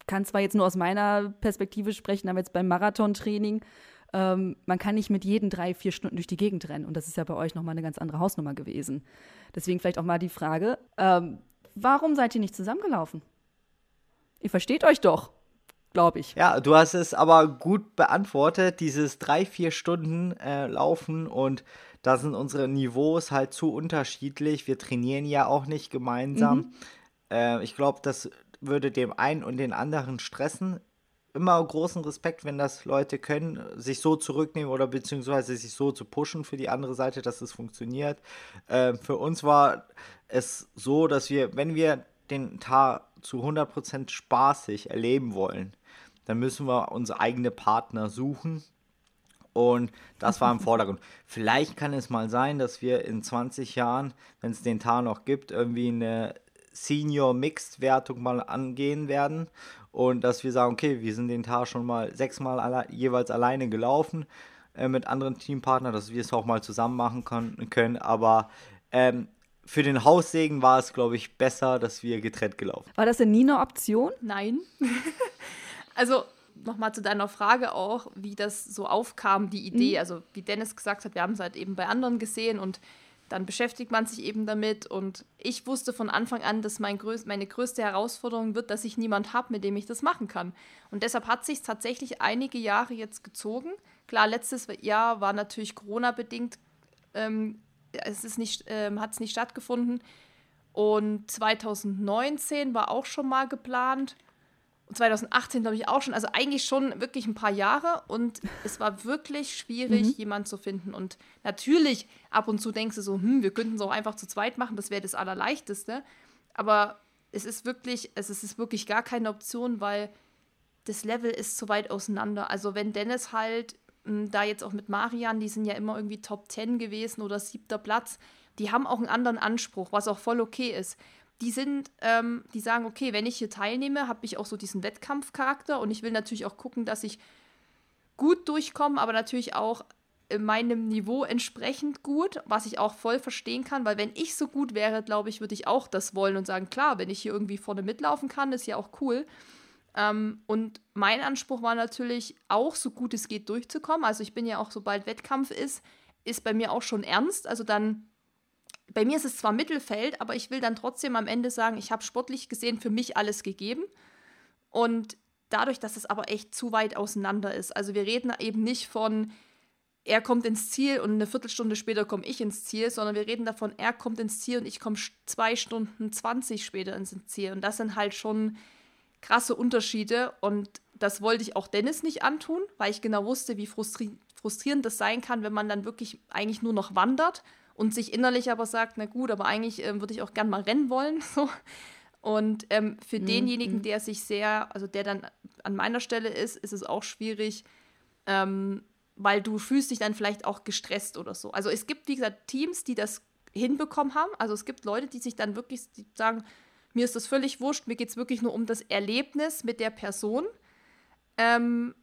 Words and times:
kann 0.07 0.25
zwar 0.25 0.41
jetzt 0.41 0.55
nur 0.55 0.65
aus 0.65 0.75
meiner 0.75 1.33
Perspektive 1.41 1.93
sprechen, 1.93 2.27
aber 2.27 2.39
jetzt 2.39 2.53
beim 2.53 2.67
Marathontraining, 2.67 3.61
ähm, 4.13 4.55
man 4.65 4.79
kann 4.79 4.95
nicht 4.95 5.09
mit 5.09 5.23
jedem 5.23 5.49
drei, 5.49 5.73
vier 5.73 5.91
Stunden 5.91 6.15
durch 6.17 6.27
die 6.27 6.37
Gegend 6.37 6.67
rennen. 6.67 6.85
Und 6.85 6.97
das 6.97 7.07
ist 7.07 7.17
ja 7.17 7.23
bei 7.23 7.35
euch 7.35 7.55
nochmal 7.55 7.73
eine 7.73 7.81
ganz 7.81 7.97
andere 7.97 8.19
Hausnummer 8.19 8.53
gewesen. 8.53 9.03
Deswegen 9.53 9.79
vielleicht 9.79 9.99
auch 9.99 10.03
mal 10.03 10.19
die 10.19 10.29
Frage, 10.29 10.79
ähm, 10.97 11.37
warum 11.75 12.15
seid 12.15 12.35
ihr 12.35 12.41
nicht 12.41 12.55
zusammengelaufen? 12.55 13.21
Ihr 14.41 14.49
versteht 14.49 14.83
euch 14.83 14.99
doch 15.01 15.31
glaube 15.95 16.19
ich. 16.19 16.35
Ja, 16.35 16.59
du 16.59 16.75
hast 16.75 16.93
es 16.93 17.15
aber 17.15 17.47
gut 17.47 17.95
beantwortet, 17.95 18.81
dieses 18.81 19.17
drei, 19.17 19.45
vier 19.45 19.71
Stunden 19.71 20.33
äh, 20.33 20.67
Laufen 20.67 21.25
und 21.25 21.63
da 22.03 22.17
sind 22.17 22.35
unsere 22.35 22.67
Niveaus 22.67 23.31
halt 23.31 23.53
zu 23.53 23.73
unterschiedlich. 23.73 24.67
Wir 24.67 24.77
trainieren 24.77 25.25
ja 25.25 25.47
auch 25.47 25.65
nicht 25.65 25.89
gemeinsam. 25.89 26.57
Mhm. 26.57 26.73
Äh, 27.31 27.63
ich 27.63 27.75
glaube, 27.75 27.99
das 28.03 28.29
würde 28.61 28.91
dem 28.91 29.11
einen 29.17 29.43
und 29.43 29.57
den 29.57 29.73
anderen 29.73 30.19
stressen. 30.19 30.81
Immer 31.33 31.61
großen 31.65 32.03
Respekt, 32.03 32.45
wenn 32.45 32.57
das 32.57 32.85
Leute 32.85 33.17
können, 33.17 33.59
sich 33.75 33.99
so 33.99 34.15
zurücknehmen 34.15 34.71
oder 34.71 34.87
beziehungsweise 34.87 35.57
sich 35.57 35.73
so 35.73 35.91
zu 35.91 36.05
pushen 36.05 36.43
für 36.43 36.57
die 36.57 36.69
andere 36.69 36.93
Seite, 36.93 37.21
dass 37.21 37.41
es 37.41 37.51
funktioniert. 37.51 38.19
Äh, 38.67 38.93
für 38.93 39.17
uns 39.17 39.43
war 39.43 39.87
es 40.27 40.69
so, 40.75 41.07
dass 41.07 41.29
wir, 41.29 41.55
wenn 41.55 41.75
wir 41.75 42.05
den 42.29 42.59
Tag 42.59 43.03
zu 43.21 43.43
100% 43.43 44.09
spaßig 44.09 44.89
erleben 44.89 45.33
wollen, 45.33 45.73
dann 46.25 46.39
müssen 46.39 46.67
wir 46.67 46.91
unsere 46.91 47.19
eigene 47.19 47.51
Partner 47.51 48.09
suchen 48.09 48.63
und 49.53 49.91
das 50.19 50.41
war 50.41 50.51
im 50.51 50.59
Vordergrund. 50.61 50.99
Vielleicht 51.25 51.77
kann 51.77 51.93
es 51.93 52.09
mal 52.09 52.29
sein, 52.29 52.59
dass 52.59 52.81
wir 52.81 53.05
in 53.05 53.23
20 53.23 53.75
Jahren, 53.75 54.13
wenn 54.41 54.51
es 54.51 54.61
den 54.61 54.79
Tag 54.79 55.03
noch 55.03 55.25
gibt, 55.25 55.51
irgendwie 55.51 55.87
eine 55.87 56.35
Senior 56.73 57.33
Mixed 57.33 57.79
Wertung 57.79 58.21
mal 58.21 58.41
angehen 58.41 59.07
werden 59.07 59.47
und 59.91 60.25
dass 60.25 60.43
wir 60.43 60.51
sagen, 60.51 60.73
okay, 60.73 61.01
wir 61.01 61.15
sind 61.15 61.29
den 61.29 61.43
Tag 61.43 61.67
schon 61.67 61.85
mal 61.85 62.13
sechsmal 62.13 62.59
alle, 62.59 62.85
jeweils 62.89 63.31
alleine 63.31 63.69
gelaufen 63.69 64.25
äh, 64.73 64.89
mit 64.89 65.07
anderen 65.07 65.37
Teampartnern, 65.37 65.93
dass 65.93 66.11
wir 66.11 66.19
es 66.19 66.33
auch 66.33 66.45
mal 66.45 66.61
zusammen 66.61 66.97
machen 66.97 67.23
können. 67.23 67.69
können. 67.69 67.95
Aber 67.95 68.49
ähm, 68.91 69.29
für 69.65 69.83
den 69.83 70.03
Haussegen 70.03 70.61
war 70.61 70.79
es, 70.79 70.93
glaube 70.93 71.15
ich, 71.15 71.37
besser, 71.37 71.79
dass 71.79 72.03
wir 72.03 72.21
getrennt 72.21 72.57
gelaufen. 72.57 72.89
War 72.95 73.05
das 73.05 73.17
denn 73.17 73.31
nie 73.31 73.41
eine 73.41 73.59
Option? 73.59 74.11
Nein. 74.21 74.59
also 75.95 76.23
nochmal 76.63 76.93
zu 76.93 77.01
deiner 77.01 77.27
Frage 77.27 77.73
auch, 77.73 78.07
wie 78.15 78.35
das 78.35 78.65
so 78.65 78.85
aufkam, 78.85 79.49
die 79.49 79.65
Idee. 79.65 79.93
Mhm. 79.93 79.99
Also 79.99 80.23
wie 80.33 80.41
Dennis 80.41 80.75
gesagt 80.75 81.05
hat, 81.05 81.15
wir 81.15 81.21
haben 81.21 81.33
es 81.33 81.39
halt 81.39 81.55
eben 81.55 81.75
bei 81.75 81.87
anderen 81.87 82.19
gesehen 82.19 82.59
und 82.59 82.79
dann 83.29 83.45
beschäftigt 83.45 83.91
man 83.91 84.05
sich 84.05 84.23
eben 84.23 84.45
damit. 84.45 84.85
Und 84.85 85.25
ich 85.37 85.65
wusste 85.65 85.93
von 85.93 86.09
Anfang 86.09 86.43
an, 86.43 86.61
dass 86.61 86.79
mein 86.79 86.97
größ 86.97 87.25
meine 87.25 87.47
größte 87.47 87.81
Herausforderung 87.81 88.53
wird, 88.53 88.69
dass 88.69 88.85
ich 88.85 88.97
niemand 88.97 89.33
habe, 89.33 89.51
mit 89.51 89.63
dem 89.63 89.75
ich 89.75 89.85
das 89.85 90.01
machen 90.01 90.27
kann. 90.27 90.53
Und 90.91 91.01
deshalb 91.01 91.27
hat 91.27 91.45
sich 91.45 91.63
tatsächlich 91.63 92.21
einige 92.21 92.59
Jahre 92.59 92.93
jetzt 92.93 93.23
gezogen. 93.23 93.71
Klar, 94.07 94.27
letztes 94.27 94.67
Jahr 94.81 95.21
war 95.21 95.33
natürlich 95.33 95.73
Corona-bedingt, 95.73 96.59
ähm, 97.15 97.59
es 98.03 98.23
ist 98.23 98.37
nicht, 98.37 98.65
ähm, 98.67 98.99
hat 98.99 99.13
es 99.13 99.19
nicht 99.19 99.31
stattgefunden. 99.31 100.01
Und 100.73 101.31
2019 101.31 102.73
war 102.73 102.91
auch 102.91 103.05
schon 103.05 103.29
mal 103.29 103.47
geplant. 103.47 104.15
2018 104.93 105.61
glaube 105.61 105.75
ich 105.75 105.87
auch 105.87 106.01
schon, 106.01 106.13
also 106.13 106.27
eigentlich 106.33 106.65
schon 106.65 106.99
wirklich 107.01 107.25
ein 107.25 107.33
paar 107.33 107.51
Jahre 107.51 108.03
und 108.07 108.41
es 108.63 108.79
war 108.79 109.03
wirklich 109.03 109.57
schwierig, 109.57 110.03
mhm. 110.03 110.13
jemanden 110.17 110.45
zu 110.45 110.57
finden. 110.57 110.93
Und 110.93 111.17
natürlich, 111.43 112.07
ab 112.29 112.47
und 112.47 112.59
zu 112.59 112.71
denkst 112.71 112.95
du 112.95 113.01
so, 113.01 113.15
hm, 113.15 113.41
wir 113.41 113.51
könnten 113.51 113.75
es 113.75 113.81
auch 113.81 113.91
einfach 113.91 114.15
zu 114.15 114.27
zweit 114.27 114.57
machen, 114.57 114.75
das 114.75 114.91
wäre 114.91 115.01
das 115.01 115.15
Allerleichteste. 115.15 116.03
Aber 116.53 116.99
es 117.31 117.45
ist 117.45 117.65
wirklich, 117.65 118.11
es 118.15 118.29
ist 118.29 118.57
wirklich 118.57 118.85
gar 118.85 119.01
keine 119.01 119.29
Option, 119.29 119.81
weil 119.81 120.09
das 120.85 121.03
Level 121.03 121.31
ist 121.31 121.57
zu 121.57 121.67
weit 121.67 121.89
auseinander. 121.89 122.51
Also 122.51 122.75
wenn 122.75 122.93
Dennis 122.93 123.31
halt 123.31 123.75
da 124.05 124.43
jetzt 124.43 124.63
auch 124.63 124.73
mit 124.73 124.89
Marian, 124.89 125.39
die 125.39 125.49
sind 125.49 125.65
ja 125.65 125.73
immer 125.73 125.95
irgendwie 125.95 126.21
Top 126.21 126.51
10 126.51 126.79
gewesen 126.79 127.21
oder 127.21 127.39
siebter 127.39 127.77
Platz, 127.77 128.19
die 128.59 128.71
haben 128.71 128.87
auch 128.87 128.99
einen 128.99 129.07
anderen 129.07 129.37
Anspruch, 129.37 129.91
was 129.91 130.07
auch 130.07 130.19
voll 130.19 130.39
okay 130.39 130.69
ist 130.69 130.97
die 131.41 131.51
sind, 131.51 131.91
ähm, 132.01 132.43
die 132.53 132.59
sagen, 132.59 132.85
okay, 132.85 133.11
wenn 133.11 133.25
ich 133.25 133.37
hier 133.37 133.49
teilnehme, 133.49 134.07
habe 134.07 134.25
ich 134.25 134.37
auch 134.37 134.45
so 134.45 134.57
diesen 134.57 134.83
Wettkampfcharakter 134.83 135.79
und 135.79 135.91
ich 135.91 136.01
will 136.01 136.11
natürlich 136.11 136.45
auch 136.45 136.57
gucken, 136.57 136.85
dass 136.85 137.03
ich 137.03 137.19
gut 138.17 138.47
durchkomme, 138.47 139.01
aber 139.01 139.11
natürlich 139.11 139.53
auch 139.53 139.83
in 140.29 140.43
meinem 140.43 140.87
Niveau 140.87 141.23
entsprechend 141.23 142.01
gut, 142.01 142.41
was 142.45 142.65
ich 142.65 142.79
auch 142.79 142.95
voll 142.95 143.19
verstehen 143.19 143.63
kann, 143.63 143.85
weil 143.85 143.97
wenn 143.97 144.11
ich 144.15 144.35
so 144.35 144.47
gut 144.47 144.73
wäre, 144.73 145.03
glaube 145.03 145.29
ich, 145.29 145.41
würde 145.41 145.53
ich 145.53 145.67
auch 145.67 145.87
das 145.87 146.15
wollen 146.15 146.37
und 146.37 146.47
sagen, 146.47 146.69
klar, 146.69 146.97
wenn 146.97 147.09
ich 147.09 147.21
hier 147.21 147.33
irgendwie 147.33 147.57
vorne 147.57 147.83
mitlaufen 147.83 148.29
kann, 148.29 148.53
ist 148.53 148.65
ja 148.65 148.77
auch 148.77 148.89
cool. 149.01 149.27
Ähm, 149.95 150.43
und 150.45 150.81
mein 150.93 151.21
Anspruch 151.21 151.61
war 151.61 151.75
natürlich 151.75 152.35
auch, 152.47 152.75
so 152.75 152.91
gut 152.91 153.13
es 153.13 153.27
geht, 153.27 153.49
durchzukommen. 153.49 154.03
Also 154.03 154.23
ich 154.23 154.33
bin 154.33 154.45
ja 154.45 154.59
auch, 154.59 154.71
sobald 154.71 155.05
Wettkampf 155.05 155.51
ist, 155.51 155.81
ist 156.25 156.43
bei 156.43 156.53
mir 156.53 156.71
auch 156.71 156.81
schon 156.81 157.03
ernst. 157.03 157.47
Also 157.47 157.63
dann 157.63 158.09
bei 158.93 159.05
mir 159.05 159.17
ist 159.17 159.25
es 159.25 159.37
zwar 159.37 159.51
Mittelfeld, 159.51 160.21
aber 160.21 160.35
ich 160.35 160.51
will 160.51 160.61
dann 160.61 160.75
trotzdem 160.75 161.15
am 161.15 161.27
Ende 161.27 161.49
sagen, 161.49 161.77
ich 161.77 161.91
habe 161.91 162.03
sportlich 162.03 162.49
gesehen 162.49 162.79
für 162.79 162.89
mich 162.89 163.17
alles 163.17 163.41
gegeben. 163.41 163.83
Und 164.69 165.17
dadurch, 165.49 165.79
dass 165.79 165.95
es 165.95 166.05
aber 166.05 166.29
echt 166.29 166.53
zu 166.53 166.71
weit 166.71 166.97
auseinander 166.97 167.53
ist. 167.53 167.75
Also 167.75 167.93
wir 167.93 168.03
reden 168.03 168.33
eben 168.39 168.63
nicht 168.63 168.87
von, 168.87 169.31
er 170.03 170.21
kommt 170.21 170.45
ins 170.45 170.71
Ziel 170.71 170.99
und 170.99 171.13
eine 171.13 171.27
Viertelstunde 171.27 171.75
später 171.75 172.05
komme 172.05 172.25
ich 172.25 172.41
ins 172.41 172.65
Ziel, 172.65 172.91
sondern 172.91 173.15
wir 173.15 173.25
reden 173.25 173.45
davon, 173.45 173.73
er 173.77 173.93
kommt 173.93 174.19
ins 174.19 174.41
Ziel 174.41 174.59
und 174.59 174.65
ich 174.65 174.79
komme 174.79 174.97
zwei 175.25 175.55
Stunden 175.55 176.11
20 176.11 176.65
später 176.65 176.95
ins 176.95 177.15
Ziel. 177.25 177.53
Und 177.53 177.61
das 177.61 177.77
sind 177.77 177.95
halt 177.95 178.13
schon 178.13 178.57
krasse 179.25 179.55
Unterschiede. 179.55 180.33
Und 180.39 180.81
das 180.93 181.21
wollte 181.21 181.41
ich 181.41 181.55
auch 181.55 181.67
Dennis 181.67 182.03
nicht 182.03 182.23
antun, 182.23 182.61
weil 182.77 182.91
ich 182.91 183.01
genau 183.01 183.25
wusste, 183.25 183.57
wie 183.57 183.67
frustri 183.67 184.11
frustrierend 184.35 184.85
das 184.85 184.99
sein 184.99 185.21
kann, 185.21 185.41
wenn 185.41 185.53
man 185.53 185.67
dann 185.67 185.85
wirklich 185.85 186.19
eigentlich 186.29 186.61
nur 186.61 186.73
noch 186.73 186.93
wandert 186.93 187.41
und 187.73 187.95
sich 187.95 188.13
innerlich 188.13 188.51
aber 188.51 188.67
sagt, 188.67 188.95
na 188.95 189.07
gut, 189.07 189.31
aber 189.31 189.45
eigentlich 189.45 189.83
ähm, 189.83 190.01
würde 190.01 190.13
ich 190.13 190.21
auch 190.21 190.35
gern 190.35 190.49
mal 190.49 190.61
rennen 190.61 190.89
wollen. 190.89 191.23
So. 191.33 191.49
Und 192.21 192.65
ähm, 192.69 192.97
für 193.05 193.19
mhm. 193.19 193.25
denjenigen, 193.25 193.77
mhm. 193.77 193.81
der 193.81 193.99
sich 193.99 194.23
sehr, 194.23 194.73
also 194.73 194.87
der 194.87 195.03
dann 195.03 195.27
an 195.63 195.75
meiner 195.75 195.99
Stelle 195.99 196.29
ist, 196.29 196.57
ist 196.57 196.73
es 196.73 196.83
auch 196.83 197.03
schwierig, 197.03 197.63
ähm, 198.25 198.83
weil 199.15 199.41
du 199.41 199.57
fühlst 199.57 199.91
dich 199.91 199.99
dann 199.99 200.13
vielleicht 200.13 200.45
auch 200.45 200.63
gestresst 200.63 201.17
oder 201.17 201.35
so. 201.35 201.51
Also 201.51 201.69
es 201.69 201.87
gibt, 201.87 202.07
wie 202.07 202.15
gesagt, 202.15 202.47
Teams, 202.47 202.83
die 202.83 202.95
das 202.95 203.21
hinbekommen 203.51 204.15
haben. 204.15 204.31
Also 204.37 204.53
es 204.53 204.65
gibt 204.65 204.85
Leute, 204.85 205.07
die 205.07 205.19
sich 205.19 205.35
dann 205.35 205.55
wirklich 205.55 205.81
sagen, 206.15 206.43
mir 206.95 207.05
ist 207.05 207.15
das 207.15 207.27
völlig 207.27 207.61
wurscht, 207.61 207.87
mir 207.87 207.95
geht 207.95 208.09
es 208.09 208.17
wirklich 208.17 208.41
nur 208.41 208.53
um 208.53 208.65
das 208.65 208.81
Erlebnis 208.81 209.63
mit 209.63 209.79
der 209.79 209.89
Person. 209.89 210.45
Ähm, 211.37 211.93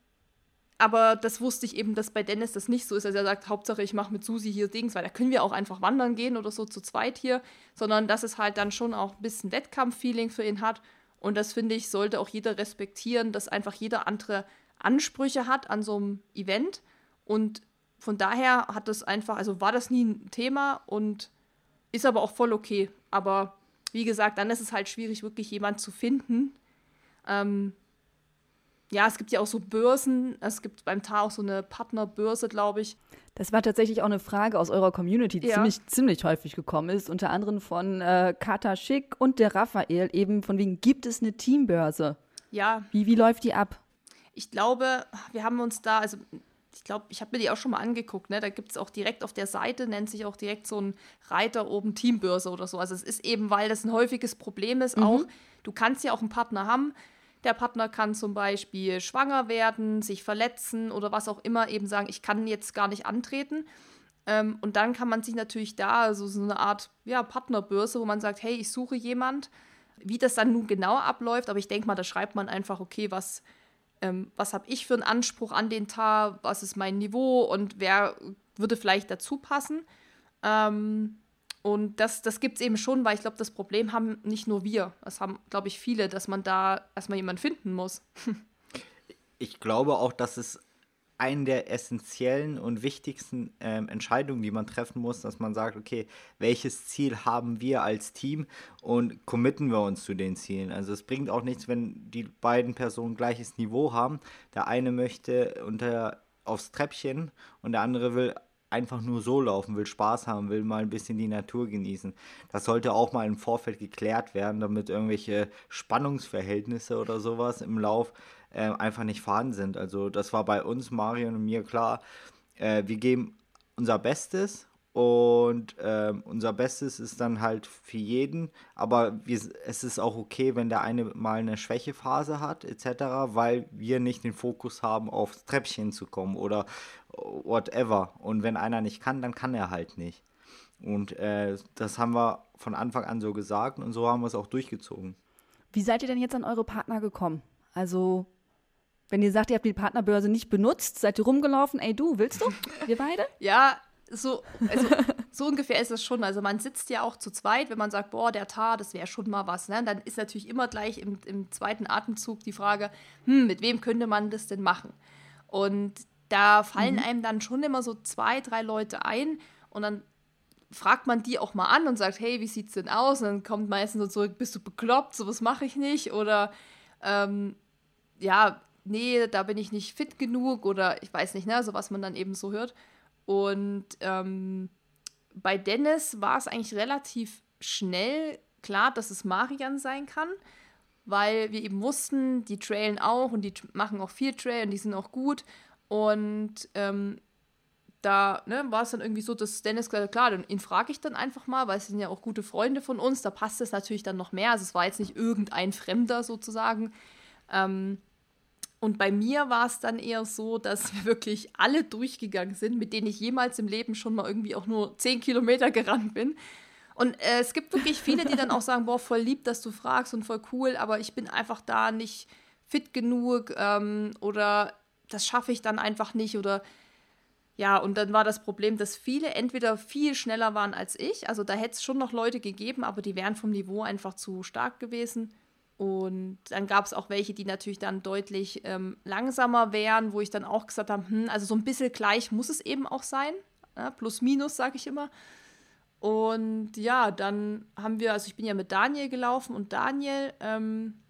aber 0.82 1.14
das 1.14 1.40
wusste 1.40 1.64
ich 1.64 1.76
eben, 1.76 1.94
dass 1.94 2.10
bei 2.10 2.24
Dennis 2.24 2.52
das 2.52 2.68
nicht 2.68 2.88
so 2.88 2.96
ist. 2.96 3.06
Also 3.06 3.18
er 3.18 3.24
sagt, 3.24 3.48
Hauptsache 3.48 3.82
ich 3.82 3.94
mache 3.94 4.12
mit 4.12 4.24
Susi 4.24 4.52
hier 4.52 4.66
Dings, 4.66 4.96
weil 4.96 5.04
da 5.04 5.10
können 5.10 5.30
wir 5.30 5.44
auch 5.44 5.52
einfach 5.52 5.80
wandern 5.80 6.16
gehen 6.16 6.36
oder 6.36 6.50
so 6.50 6.64
zu 6.64 6.80
zweit 6.80 7.18
hier, 7.18 7.40
sondern 7.74 8.08
dass 8.08 8.24
es 8.24 8.36
halt 8.36 8.56
dann 8.56 8.72
schon 8.72 8.92
auch 8.92 9.12
ein 9.12 9.22
bisschen 9.22 9.52
Wettkampffeeling 9.52 10.30
für 10.30 10.42
ihn 10.42 10.60
hat. 10.60 10.82
Und 11.20 11.36
das 11.36 11.52
finde 11.52 11.76
ich, 11.76 11.88
sollte 11.88 12.18
auch 12.18 12.28
jeder 12.28 12.58
respektieren, 12.58 13.30
dass 13.30 13.46
einfach 13.46 13.74
jeder 13.74 14.08
andere 14.08 14.44
Ansprüche 14.80 15.46
hat 15.46 15.70
an 15.70 15.84
so 15.84 15.96
einem 15.96 16.18
Event. 16.34 16.82
Und 17.24 17.62
von 18.00 18.18
daher 18.18 18.66
hat 18.66 18.88
das 18.88 19.04
einfach, 19.04 19.36
also 19.36 19.60
war 19.60 19.70
das 19.70 19.88
nie 19.88 20.04
ein 20.04 20.30
Thema 20.32 20.82
und 20.86 21.30
ist 21.92 22.06
aber 22.06 22.22
auch 22.22 22.34
voll 22.34 22.52
okay. 22.52 22.90
Aber 23.12 23.56
wie 23.92 24.04
gesagt, 24.04 24.38
dann 24.38 24.50
ist 24.50 24.60
es 24.60 24.72
halt 24.72 24.88
schwierig, 24.88 25.22
wirklich 25.22 25.50
jemanden 25.50 25.78
zu 25.78 25.90
finden, 25.90 26.54
ähm, 27.26 27.72
ja, 28.92 29.06
es 29.06 29.16
gibt 29.16 29.32
ja 29.32 29.40
auch 29.40 29.46
so 29.46 29.58
Börsen. 29.58 30.36
Es 30.40 30.60
gibt 30.60 30.84
beim 30.84 31.02
TAR 31.02 31.22
auch 31.22 31.30
so 31.30 31.42
eine 31.42 31.62
Partnerbörse, 31.62 32.48
glaube 32.48 32.82
ich. 32.82 32.98
Das 33.34 33.50
war 33.50 33.62
tatsächlich 33.62 34.02
auch 34.02 34.06
eine 34.06 34.18
Frage 34.18 34.58
aus 34.58 34.68
eurer 34.68 34.92
Community, 34.92 35.40
die 35.40 35.48
ja. 35.48 35.54
ziemlich, 35.54 35.86
ziemlich 35.86 36.24
häufig 36.24 36.54
gekommen 36.54 36.90
ist. 36.90 37.08
Unter 37.08 37.30
anderem 37.30 37.62
von 37.62 38.02
äh, 38.02 38.34
Kata 38.38 38.76
Schick 38.76 39.14
und 39.18 39.38
der 39.38 39.54
Raphael. 39.54 40.10
Eben 40.12 40.42
von 40.42 40.58
wegen, 40.58 40.82
gibt 40.82 41.06
es 41.06 41.22
eine 41.22 41.32
Teambörse? 41.32 42.16
Ja. 42.50 42.84
Wie, 42.90 43.06
wie 43.06 43.14
läuft 43.14 43.44
die 43.44 43.54
ab? 43.54 43.80
Ich 44.34 44.50
glaube, 44.50 45.06
wir 45.32 45.42
haben 45.42 45.60
uns 45.60 45.80
da, 45.80 46.00
also 46.00 46.18
ich 46.74 46.84
glaube, 46.84 47.06
ich 47.08 47.20
habe 47.20 47.30
mir 47.32 47.38
die 47.38 47.50
auch 47.50 47.56
schon 47.56 47.72
mal 47.72 47.78
angeguckt, 47.78 48.30
ne? 48.30 48.40
Da 48.40 48.48
gibt 48.48 48.70
es 48.70 48.76
auch 48.78 48.90
direkt 48.90 49.24
auf 49.24 49.32
der 49.32 49.46
Seite, 49.46 49.86
nennt 49.86 50.10
sich 50.10 50.24
auch 50.24 50.36
direkt 50.36 50.66
so 50.66 50.80
ein 50.80 50.94
Reiter 51.28 51.68
oben 51.68 51.94
Teambörse 51.94 52.50
oder 52.50 52.66
so. 52.66 52.78
Also 52.78 52.94
es 52.94 53.02
ist 53.02 53.24
eben, 53.24 53.50
weil 53.50 53.68
das 53.68 53.84
ein 53.84 53.92
häufiges 53.92 54.34
Problem 54.34 54.80
ist, 54.80 54.96
mhm. 54.96 55.02
auch, 55.02 55.20
du 55.62 55.72
kannst 55.72 56.04
ja 56.04 56.12
auch 56.12 56.20
einen 56.20 56.28
Partner 56.28 56.66
haben, 56.66 56.94
der 57.44 57.54
Partner 57.54 57.88
kann 57.88 58.14
zum 58.14 58.34
Beispiel 58.34 59.00
schwanger 59.00 59.48
werden, 59.48 60.02
sich 60.02 60.22
verletzen 60.22 60.92
oder 60.92 61.10
was 61.12 61.28
auch 61.28 61.40
immer, 61.42 61.68
eben 61.68 61.86
sagen, 61.86 62.06
ich 62.08 62.22
kann 62.22 62.46
jetzt 62.46 62.72
gar 62.74 62.88
nicht 62.88 63.04
antreten. 63.06 63.66
Ähm, 64.26 64.58
und 64.60 64.76
dann 64.76 64.92
kann 64.92 65.08
man 65.08 65.22
sich 65.22 65.34
natürlich 65.34 65.74
da, 65.74 66.02
also 66.02 66.26
so 66.28 66.42
eine 66.42 66.58
Art 66.58 66.90
ja, 67.04 67.22
Partnerbörse, 67.22 67.98
wo 67.98 68.04
man 68.04 68.20
sagt, 68.20 68.42
hey, 68.42 68.54
ich 68.54 68.70
suche 68.70 68.94
jemand. 68.94 69.50
Wie 70.04 70.18
das 70.18 70.34
dann 70.34 70.52
nun 70.52 70.66
genau 70.66 70.96
abläuft, 70.96 71.48
aber 71.48 71.58
ich 71.58 71.68
denke 71.68 71.86
mal, 71.86 71.94
da 71.94 72.02
schreibt 72.02 72.34
man 72.34 72.48
einfach, 72.48 72.80
okay, 72.80 73.10
was, 73.10 73.42
ähm, 74.02 74.30
was 74.36 74.52
habe 74.52 74.68
ich 74.68 74.86
für 74.86 74.94
einen 74.94 75.02
Anspruch 75.02 75.52
an 75.52 75.70
den 75.70 75.88
Tag, 75.88 76.40
was 76.42 76.62
ist 76.62 76.76
mein 76.76 76.98
Niveau 76.98 77.42
und 77.42 77.76
wer 77.78 78.16
würde 78.56 78.76
vielleicht 78.76 79.10
dazu 79.10 79.38
passen. 79.38 79.86
Ähm, 80.42 81.18
und 81.62 82.00
das, 82.00 82.22
das 82.22 82.40
gibt 82.40 82.56
es 82.56 82.60
eben 82.60 82.76
schon, 82.76 83.04
weil 83.04 83.14
ich 83.14 83.20
glaube, 83.20 83.36
das 83.36 83.52
Problem 83.52 83.92
haben 83.92 84.18
nicht 84.24 84.48
nur 84.48 84.64
wir. 84.64 84.92
Das 85.02 85.20
haben, 85.20 85.38
glaube 85.48 85.68
ich, 85.68 85.78
viele, 85.78 86.08
dass 86.08 86.26
man 86.26 86.42
da 86.42 86.82
erstmal 86.96 87.16
jemanden 87.16 87.40
finden 87.40 87.72
muss. 87.72 88.02
ich 89.38 89.60
glaube 89.60 89.94
auch, 89.94 90.12
dass 90.12 90.36
es 90.36 90.58
eine 91.22 91.44
der 91.44 91.70
essentiellen 91.70 92.58
und 92.58 92.82
wichtigsten 92.82 93.52
ähm, 93.60 93.88
Entscheidungen, 93.88 94.42
die 94.42 94.50
man 94.50 94.66
treffen 94.66 95.00
muss, 95.00 95.20
dass 95.20 95.38
man 95.38 95.54
sagt, 95.54 95.76
okay, 95.76 96.08
welches 96.40 96.86
Ziel 96.86 97.24
haben 97.24 97.60
wir 97.60 97.84
als 97.84 98.12
Team 98.12 98.48
und 98.80 99.24
committen 99.24 99.70
wir 99.70 99.82
uns 99.82 100.02
zu 100.02 100.14
den 100.14 100.34
Zielen. 100.34 100.72
Also 100.72 100.92
es 100.92 101.04
bringt 101.04 101.30
auch 101.30 101.42
nichts, 101.42 101.68
wenn 101.68 102.10
die 102.10 102.24
beiden 102.24 102.74
Personen 102.74 103.14
gleiches 103.14 103.56
Niveau 103.56 103.92
haben. 103.92 104.18
Der 104.52 104.66
eine 104.66 104.90
möchte 104.90 105.62
unter 105.64 106.24
aufs 106.44 106.72
Treppchen 106.72 107.30
und 107.62 107.70
der 107.70 107.82
andere 107.82 108.16
will 108.16 108.34
einfach 108.70 109.00
nur 109.00 109.20
so 109.20 109.40
laufen 109.40 109.76
will, 109.76 109.86
Spaß 109.86 110.26
haben 110.26 110.48
will, 110.48 110.64
mal 110.64 110.82
ein 110.82 110.90
bisschen 110.90 111.18
die 111.18 111.28
Natur 111.28 111.68
genießen. 111.68 112.14
Das 112.50 112.64
sollte 112.64 112.92
auch 112.92 113.12
mal 113.12 113.28
im 113.28 113.36
Vorfeld 113.36 113.78
geklärt 113.78 114.34
werden, 114.34 114.60
damit 114.60 114.90
irgendwelche 114.90 115.50
Spannungsverhältnisse 115.68 116.98
oder 116.98 117.20
sowas 117.20 117.60
im 117.60 117.78
Lauf 117.78 118.12
äh, 118.52 118.70
einfach 118.70 119.04
nicht 119.04 119.20
vorhanden 119.20 119.52
sind. 119.52 119.76
Also 119.76 120.10
das 120.10 120.32
war 120.32 120.44
bei 120.44 120.62
uns, 120.62 120.90
Marion 120.90 121.34
und 121.34 121.44
mir 121.44 121.62
klar. 121.62 122.00
Äh, 122.56 122.84
wir 122.86 122.96
geben 122.96 123.38
unser 123.76 123.98
Bestes 123.98 124.66
und 124.92 125.78
äh, 125.78 126.12
unser 126.24 126.52
Bestes 126.52 127.00
ist 127.00 127.20
dann 127.20 127.40
halt 127.40 127.66
für 127.66 127.96
jeden, 127.96 128.50
aber 128.74 129.24
wir, 129.24 129.40
es 129.64 129.84
ist 129.84 129.98
auch 129.98 130.16
okay, 130.16 130.54
wenn 130.54 130.68
der 130.68 130.82
eine 130.82 131.04
mal 131.04 131.38
eine 131.38 131.56
Schwächephase 131.56 132.40
hat, 132.40 132.64
etc., 132.64 133.34
weil 133.34 133.66
wir 133.70 134.00
nicht 134.00 134.22
den 134.22 134.34
Fokus 134.34 134.82
haben, 134.82 135.08
aufs 135.08 135.46
Treppchen 135.46 135.92
zu 135.92 136.04
kommen 136.04 136.36
oder 136.36 136.66
whatever. 137.08 138.12
Und 138.18 138.42
wenn 138.42 138.58
einer 138.58 138.82
nicht 138.82 139.00
kann, 139.00 139.22
dann 139.22 139.34
kann 139.34 139.54
er 139.54 139.70
halt 139.70 139.96
nicht. 139.96 140.22
Und 140.82 141.12
äh, 141.12 141.56
das 141.74 141.98
haben 141.98 142.14
wir 142.14 142.44
von 142.56 142.74
Anfang 142.74 143.04
an 143.04 143.20
so 143.20 143.32
gesagt 143.32 143.78
und 143.78 143.92
so 143.92 144.08
haben 144.08 144.20
wir 144.20 144.26
es 144.26 144.34
auch 144.34 144.46
durchgezogen. 144.46 145.16
Wie 145.72 145.82
seid 145.82 146.02
ihr 146.02 146.08
denn 146.08 146.18
jetzt 146.18 146.34
an 146.34 146.44
eure 146.44 146.64
Partner 146.64 147.00
gekommen? 147.00 147.40
Also, 147.72 148.26
wenn 149.12 149.20
ihr 149.20 149.30
sagt, 149.30 149.50
ihr 149.50 149.56
habt 149.56 149.66
die 149.66 149.74
Partnerbörse 149.74 150.30
nicht 150.30 150.48
benutzt, 150.48 150.98
seid 150.98 151.18
ihr 151.18 151.26
rumgelaufen, 151.26 151.78
ey 151.80 151.92
du, 151.92 152.16
willst 152.16 152.40
du? 152.40 152.46
Wir 152.86 152.96
beide? 152.96 153.26
ja, 153.40 153.76
so, 154.10 154.42
also, 154.70 154.88
so 155.30 155.46
ungefähr 155.46 155.78
ist 155.82 155.90
es 155.90 156.02
schon. 156.02 156.24
Also 156.24 156.40
man 156.40 156.60
sitzt 156.60 156.88
ja 156.88 157.02
auch 157.02 157.18
zu 157.18 157.30
zweit, 157.30 157.68
wenn 157.68 157.76
man 157.76 157.90
sagt, 157.90 158.12
boah, 158.12 158.32
der 158.32 158.46
Tar, 158.46 158.78
das 158.78 158.94
wäre 158.94 159.06
schon 159.06 159.28
mal 159.28 159.46
was. 159.46 159.68
Ne? 159.68 159.84
Dann 159.84 159.98
ist 160.06 160.16
natürlich 160.16 160.48
immer 160.48 160.66
gleich 160.66 160.96
im, 160.96 161.18
im 161.26 161.52
zweiten 161.52 161.86
Atemzug 161.86 162.40
die 162.40 162.52
Frage, 162.52 162.90
hm, 163.26 163.46
mit 163.46 163.60
wem 163.60 163.82
könnte 163.82 164.06
man 164.06 164.30
das 164.30 164.46
denn 164.46 164.62
machen? 164.62 164.94
Und 165.46 165.92
da 166.30 166.62
fallen 166.62 166.94
mhm. 166.94 167.02
einem 167.02 167.22
dann 167.22 167.42
schon 167.42 167.62
immer 167.62 167.82
so 167.82 167.92
zwei, 167.92 168.40
drei 168.40 168.62
Leute 168.62 169.04
ein 169.04 169.40
und 169.68 169.82
dann 169.82 170.02
fragt 170.70 171.06
man 171.06 171.22
die 171.22 171.38
auch 171.38 171.52
mal 171.52 171.66
an 171.66 171.86
und 171.86 171.98
sagt, 171.98 172.18
hey, 172.18 172.40
wie 172.40 172.46
sieht's 172.46 172.72
denn 172.72 172.88
aus? 172.88 173.20
Und 173.20 173.26
dann 173.26 173.42
kommt 173.42 173.68
meistens 173.68 174.04
so 174.04 174.08
zurück, 174.08 174.38
bist 174.38 174.54
du 174.56 174.60
bekloppt, 174.60 175.14
sowas 175.14 175.42
mache 175.42 175.66
ich 175.66 175.76
nicht. 175.76 176.14
Oder 176.14 176.50
ähm, 177.02 177.56
ja, 178.18 178.62
nee, 178.84 179.26
da 179.28 179.42
bin 179.42 179.58
ich 179.58 179.72
nicht 179.72 179.96
fit 179.96 180.18
genug 180.18 180.66
oder 180.66 181.02
ich 181.02 181.12
weiß 181.12 181.34
nicht, 181.34 181.46
ne, 181.46 181.62
so 181.62 181.74
was 181.74 181.90
man 181.90 182.02
dann 182.02 182.16
eben 182.16 182.34
so 182.34 182.52
hört. 182.52 182.74
Und 183.24 183.86
ähm, 184.00 184.68
bei 185.34 185.58
Dennis 185.58 186.20
war 186.20 186.38
es 186.38 186.48
eigentlich 186.48 186.74
relativ 186.74 187.42
schnell 187.60 188.38
klar, 188.62 188.92
dass 188.92 189.10
es 189.10 189.24
Marian 189.24 189.78
sein 189.78 190.06
kann, 190.06 190.28
weil 191.04 191.52
wir 191.52 191.62
eben 191.62 191.82
wussten, 191.82 192.44
die 192.44 192.58
trailen 192.58 192.98
auch 192.98 193.32
und 193.32 193.42
die 193.42 193.54
machen 193.72 194.00
auch 194.00 194.10
viel 194.10 194.34
Trail 194.34 194.64
und 194.64 194.70
die 194.70 194.78
sind 194.78 194.94
auch 194.94 195.12
gut. 195.12 195.44
Und 195.88 196.68
ähm, 196.74 197.20
da 198.02 198.42
ne, 198.46 198.64
war 198.70 198.82
es 198.82 198.90
dann 198.90 199.00
irgendwie 199.00 199.22
so, 199.22 199.34
dass 199.34 199.62
Dennis 199.62 199.88
gesagt 199.88 200.04
hat, 200.04 200.12
klar, 200.12 200.50
ihn 200.50 200.58
frage 200.58 200.92
ich 200.92 201.00
dann 201.00 201.14
einfach 201.14 201.46
mal, 201.46 201.68
weil 201.68 201.78
es 201.78 201.86
sind 201.86 202.00
ja 202.00 202.08
auch 202.08 202.22
gute 202.22 202.42
Freunde 202.42 202.82
von 202.82 202.98
uns, 202.98 203.22
da 203.22 203.30
passt 203.30 203.60
es 203.60 203.72
natürlich 203.72 204.02
dann 204.02 204.16
noch 204.16 204.32
mehr. 204.32 204.50
Also 204.50 204.62
es 204.62 204.74
war 204.74 204.84
jetzt 204.84 205.00
nicht 205.00 205.16
irgendein 205.16 205.72
Fremder 205.72 206.22
sozusagen. 206.24 206.92
Ähm, 207.50 207.98
und 208.82 208.98
bei 208.98 209.12
mir 209.12 209.48
war 209.48 209.66
es 209.66 209.78
dann 209.78 210.00
eher 210.00 210.24
so, 210.24 210.58
dass 210.58 210.92
wir 210.92 211.04
wirklich 211.04 211.50
alle 211.56 211.84
durchgegangen 211.84 212.56
sind, 212.56 212.78
mit 212.78 212.92
denen 212.92 213.06
ich 213.06 213.20
jemals 213.20 213.60
im 213.60 213.68
Leben 213.68 213.94
schon 213.94 214.12
mal 214.12 214.26
irgendwie 214.26 214.56
auch 214.56 214.66
nur 214.66 214.98
zehn 214.98 215.20
Kilometer 215.20 215.70
gerannt 215.70 216.14
bin. 216.14 216.34
Und 216.96 217.14
äh, 217.20 217.38
es 217.38 217.52
gibt 217.52 217.72
wirklich 217.72 218.02
viele, 218.02 218.24
die 218.24 218.34
dann 218.34 218.50
auch 218.50 218.60
sagen, 218.60 218.84
boah, 218.84 218.98
voll 218.98 219.20
lieb, 219.20 219.44
dass 219.44 219.60
du 219.60 219.70
fragst 219.70 220.14
und 220.14 220.24
voll 220.24 220.42
cool, 220.50 220.76
aber 220.76 220.98
ich 220.98 221.14
bin 221.14 221.28
einfach 221.28 221.60
da 221.60 221.92
nicht 221.92 222.28
fit 222.66 222.92
genug 222.92 223.54
ähm, 223.56 224.10
oder 224.18 224.72
das 225.08 225.28
schaffe 225.28 225.52
ich 225.52 225.62
dann 225.62 225.78
einfach 225.78 226.12
nicht 226.14 226.36
oder 226.36 226.60
ja, 227.56 227.76
und 227.76 227.96
dann 227.96 228.12
war 228.12 228.24
das 228.24 228.42
Problem, 228.42 228.78
dass 228.78 228.96
viele 228.96 229.28
entweder 229.28 229.76
viel 229.76 230.16
schneller 230.16 230.54
waren 230.54 230.74
als 230.74 230.98
ich, 230.98 231.28
also 231.28 231.44
da 231.44 231.52
hätte 231.52 231.74
es 231.74 231.84
schon 231.84 231.98
noch 231.98 232.10
Leute 232.10 232.40
gegeben, 232.40 232.82
aber 232.82 233.00
die 233.00 233.14
wären 233.14 233.36
vom 233.36 233.50
Niveau 233.50 233.82
einfach 233.82 234.14
zu 234.14 234.42
stark 234.42 234.80
gewesen 234.80 235.32
und 235.82 236.38
dann 236.50 236.68
gab 236.68 236.84
es 236.84 236.94
auch 236.94 237.10
welche, 237.10 237.34
die 237.34 237.44
natürlich 237.44 237.80
dann 237.80 238.04
deutlich 238.04 238.60
ähm, 238.62 238.98
langsamer 239.02 239.72
wären, 239.72 240.12
wo 240.12 240.20
ich 240.20 240.30
dann 240.30 240.44
auch 240.44 240.68
gesagt 240.68 240.90
habe, 240.90 241.08
hm, 241.08 241.28
also 241.28 241.44
so 241.44 241.56
ein 241.56 241.64
bisschen 241.64 241.90
gleich 241.90 242.30
muss 242.30 242.50
es 242.50 242.60
eben 242.60 242.86
auch 242.86 243.02
sein. 243.02 243.34
Ja, 243.76 243.90
plus, 243.90 244.22
minus, 244.22 244.54
sage 244.54 244.76
ich 244.76 244.86
immer. 244.86 245.10
Und 245.98 246.76
ja, 246.76 247.10
dann 247.10 247.64
haben 247.76 247.98
wir, 247.98 248.12
also 248.12 248.28
ich 248.28 248.36
bin 248.36 248.46
ja 248.46 248.54
mit 248.54 248.70
Daniel 248.70 249.08
gelaufen 249.08 249.56
und 249.56 249.72
Daniel 249.72 250.32
ähm, 250.38 251.02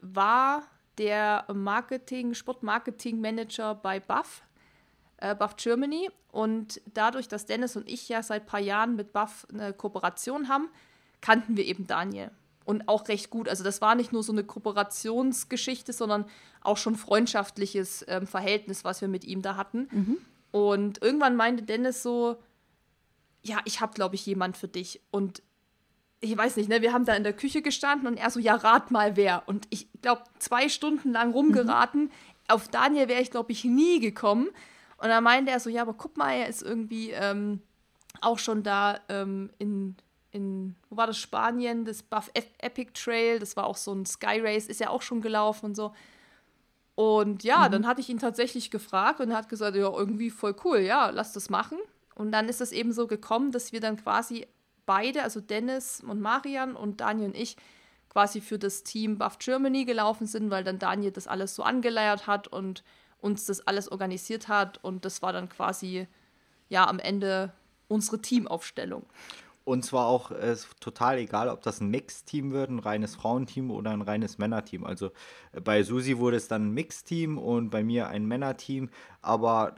war 0.00 0.62
der 0.96 1.44
Marketing, 1.52 2.32
Sportmarketing-Manager 2.32 3.74
bei 3.74 4.00
Buff, 4.00 4.42
äh, 5.18 5.34
Buff 5.34 5.56
Germany. 5.56 6.08
Und 6.32 6.80
dadurch, 6.94 7.28
dass 7.28 7.44
Dennis 7.44 7.76
und 7.76 7.90
ich 7.90 8.08
ja 8.08 8.22
seit 8.22 8.44
ein 8.44 8.46
paar 8.46 8.60
Jahren 8.60 8.96
mit 8.96 9.12
Buff 9.12 9.46
eine 9.52 9.74
Kooperation 9.74 10.48
haben, 10.48 10.70
kannten 11.20 11.58
wir 11.58 11.66
eben 11.66 11.86
Daniel 11.86 12.30
und 12.64 12.88
auch 12.88 13.08
recht 13.08 13.30
gut. 13.30 13.48
Also 13.48 13.64
das 13.64 13.80
war 13.80 13.94
nicht 13.94 14.12
nur 14.12 14.22
so 14.22 14.32
eine 14.32 14.44
Kooperationsgeschichte, 14.44 15.92
sondern 15.92 16.24
auch 16.62 16.76
schon 16.76 16.96
freundschaftliches 16.96 18.04
ähm, 18.08 18.26
Verhältnis, 18.26 18.84
was 18.84 19.00
wir 19.00 19.08
mit 19.08 19.24
ihm 19.24 19.42
da 19.42 19.56
hatten. 19.56 19.88
Mhm. 19.90 20.18
Und 20.50 21.02
irgendwann 21.02 21.36
meinte 21.36 21.64
Dennis 21.64 22.02
so, 22.02 22.36
ja, 23.42 23.58
ich 23.64 23.80
habe, 23.80 23.92
glaube 23.92 24.14
ich, 24.14 24.24
jemand 24.24 24.56
für 24.56 24.68
dich. 24.68 25.02
Und 25.10 25.42
ich 26.20 26.36
weiß 26.36 26.56
nicht, 26.56 26.68
ne, 26.68 26.80
wir 26.80 26.92
haben 26.92 27.04
da 27.04 27.14
in 27.14 27.24
der 27.24 27.34
Küche 27.34 27.60
gestanden 27.60 28.08
und 28.08 28.16
er 28.16 28.30
so, 28.30 28.40
ja, 28.40 28.54
rat 28.54 28.90
mal 28.90 29.16
wer. 29.16 29.42
Und 29.46 29.66
ich 29.70 29.88
glaube, 30.00 30.22
zwei 30.38 30.68
Stunden 30.68 31.12
lang 31.12 31.32
rumgeraten. 31.32 32.04
Mhm. 32.04 32.10
Auf 32.48 32.68
Daniel 32.68 33.08
wäre 33.08 33.20
ich, 33.20 33.30
glaube 33.30 33.52
ich, 33.52 33.64
nie 33.64 34.00
gekommen. 34.00 34.48
Und 34.96 35.08
dann 35.08 35.24
meinte 35.24 35.50
er 35.50 35.60
so, 35.60 35.68
ja, 35.68 35.82
aber 35.82 35.94
guck 35.94 36.16
mal, 36.16 36.32
er 36.32 36.48
ist 36.48 36.62
irgendwie 36.62 37.10
ähm, 37.10 37.60
auch 38.22 38.38
schon 38.38 38.62
da 38.62 39.00
ähm, 39.08 39.50
in, 39.58 39.96
in, 40.34 40.74
wo 40.90 40.96
war 40.96 41.06
das, 41.06 41.16
Spanien, 41.16 41.84
das 41.84 42.02
Buff 42.02 42.30
Epic 42.34 42.90
Trail, 42.92 43.38
das 43.38 43.56
war 43.56 43.66
auch 43.66 43.76
so 43.76 43.92
ein 43.94 44.04
Sky 44.04 44.40
Race, 44.40 44.66
ist 44.66 44.80
ja 44.80 44.90
auch 44.90 45.00
schon 45.00 45.22
gelaufen 45.22 45.66
und 45.66 45.76
so. 45.76 45.94
Und 46.96 47.44
ja, 47.44 47.68
mhm. 47.68 47.72
dann 47.72 47.86
hatte 47.86 48.00
ich 48.00 48.08
ihn 48.08 48.18
tatsächlich 48.18 48.70
gefragt 48.70 49.20
und 49.20 49.30
er 49.30 49.36
hat 49.36 49.48
gesagt, 49.48 49.76
ja, 49.76 49.88
irgendwie 49.88 50.30
voll 50.30 50.56
cool, 50.64 50.80
ja, 50.80 51.10
lass 51.10 51.32
das 51.32 51.50
machen. 51.50 51.78
Und 52.16 52.32
dann 52.32 52.48
ist 52.48 52.60
es 52.60 52.72
eben 52.72 52.92
so 52.92 53.06
gekommen, 53.06 53.52
dass 53.52 53.72
wir 53.72 53.80
dann 53.80 53.96
quasi 53.96 54.46
beide, 54.86 55.22
also 55.22 55.40
Dennis 55.40 56.02
und 56.06 56.20
Marian 56.20 56.76
und 56.76 57.00
Daniel 57.00 57.28
und 57.28 57.36
ich, 57.36 57.56
quasi 58.08 58.40
für 58.40 58.58
das 58.58 58.82
Team 58.82 59.18
Buff 59.18 59.38
Germany 59.38 59.84
gelaufen 59.84 60.26
sind, 60.26 60.50
weil 60.50 60.64
dann 60.64 60.78
Daniel 60.78 61.10
das 61.10 61.26
alles 61.26 61.54
so 61.54 61.62
angeleiert 61.62 62.26
hat 62.26 62.48
und 62.48 62.84
uns 63.20 63.46
das 63.46 63.66
alles 63.66 63.90
organisiert 63.90 64.48
hat. 64.48 64.82
Und 64.82 65.04
das 65.04 65.22
war 65.22 65.32
dann 65.32 65.48
quasi, 65.48 66.06
ja, 66.68 66.86
am 66.86 66.98
Ende 66.98 67.52
unsere 67.88 68.20
Teamaufstellung. 68.20 69.04
Und 69.64 69.82
zwar 69.82 70.06
auch 70.06 70.30
äh, 70.30 70.54
total 70.78 71.18
egal, 71.18 71.48
ob 71.48 71.62
das 71.62 71.80
ein 71.80 71.88
Mix-Team 71.88 72.52
wird, 72.52 72.68
ein 72.68 72.80
reines 72.80 73.14
Frauenteam 73.14 73.70
oder 73.70 73.92
ein 73.92 74.02
reines 74.02 74.36
Männerteam. 74.36 74.84
Also 74.84 75.10
äh, 75.52 75.60
bei 75.60 75.82
Susi 75.82 76.18
wurde 76.18 76.36
es 76.36 76.48
dann 76.48 76.68
ein 76.68 76.74
Mix-Team 76.74 77.38
und 77.38 77.70
bei 77.70 77.82
mir 77.82 78.08
ein 78.08 78.26
Männerteam. 78.26 78.90
Aber 79.22 79.76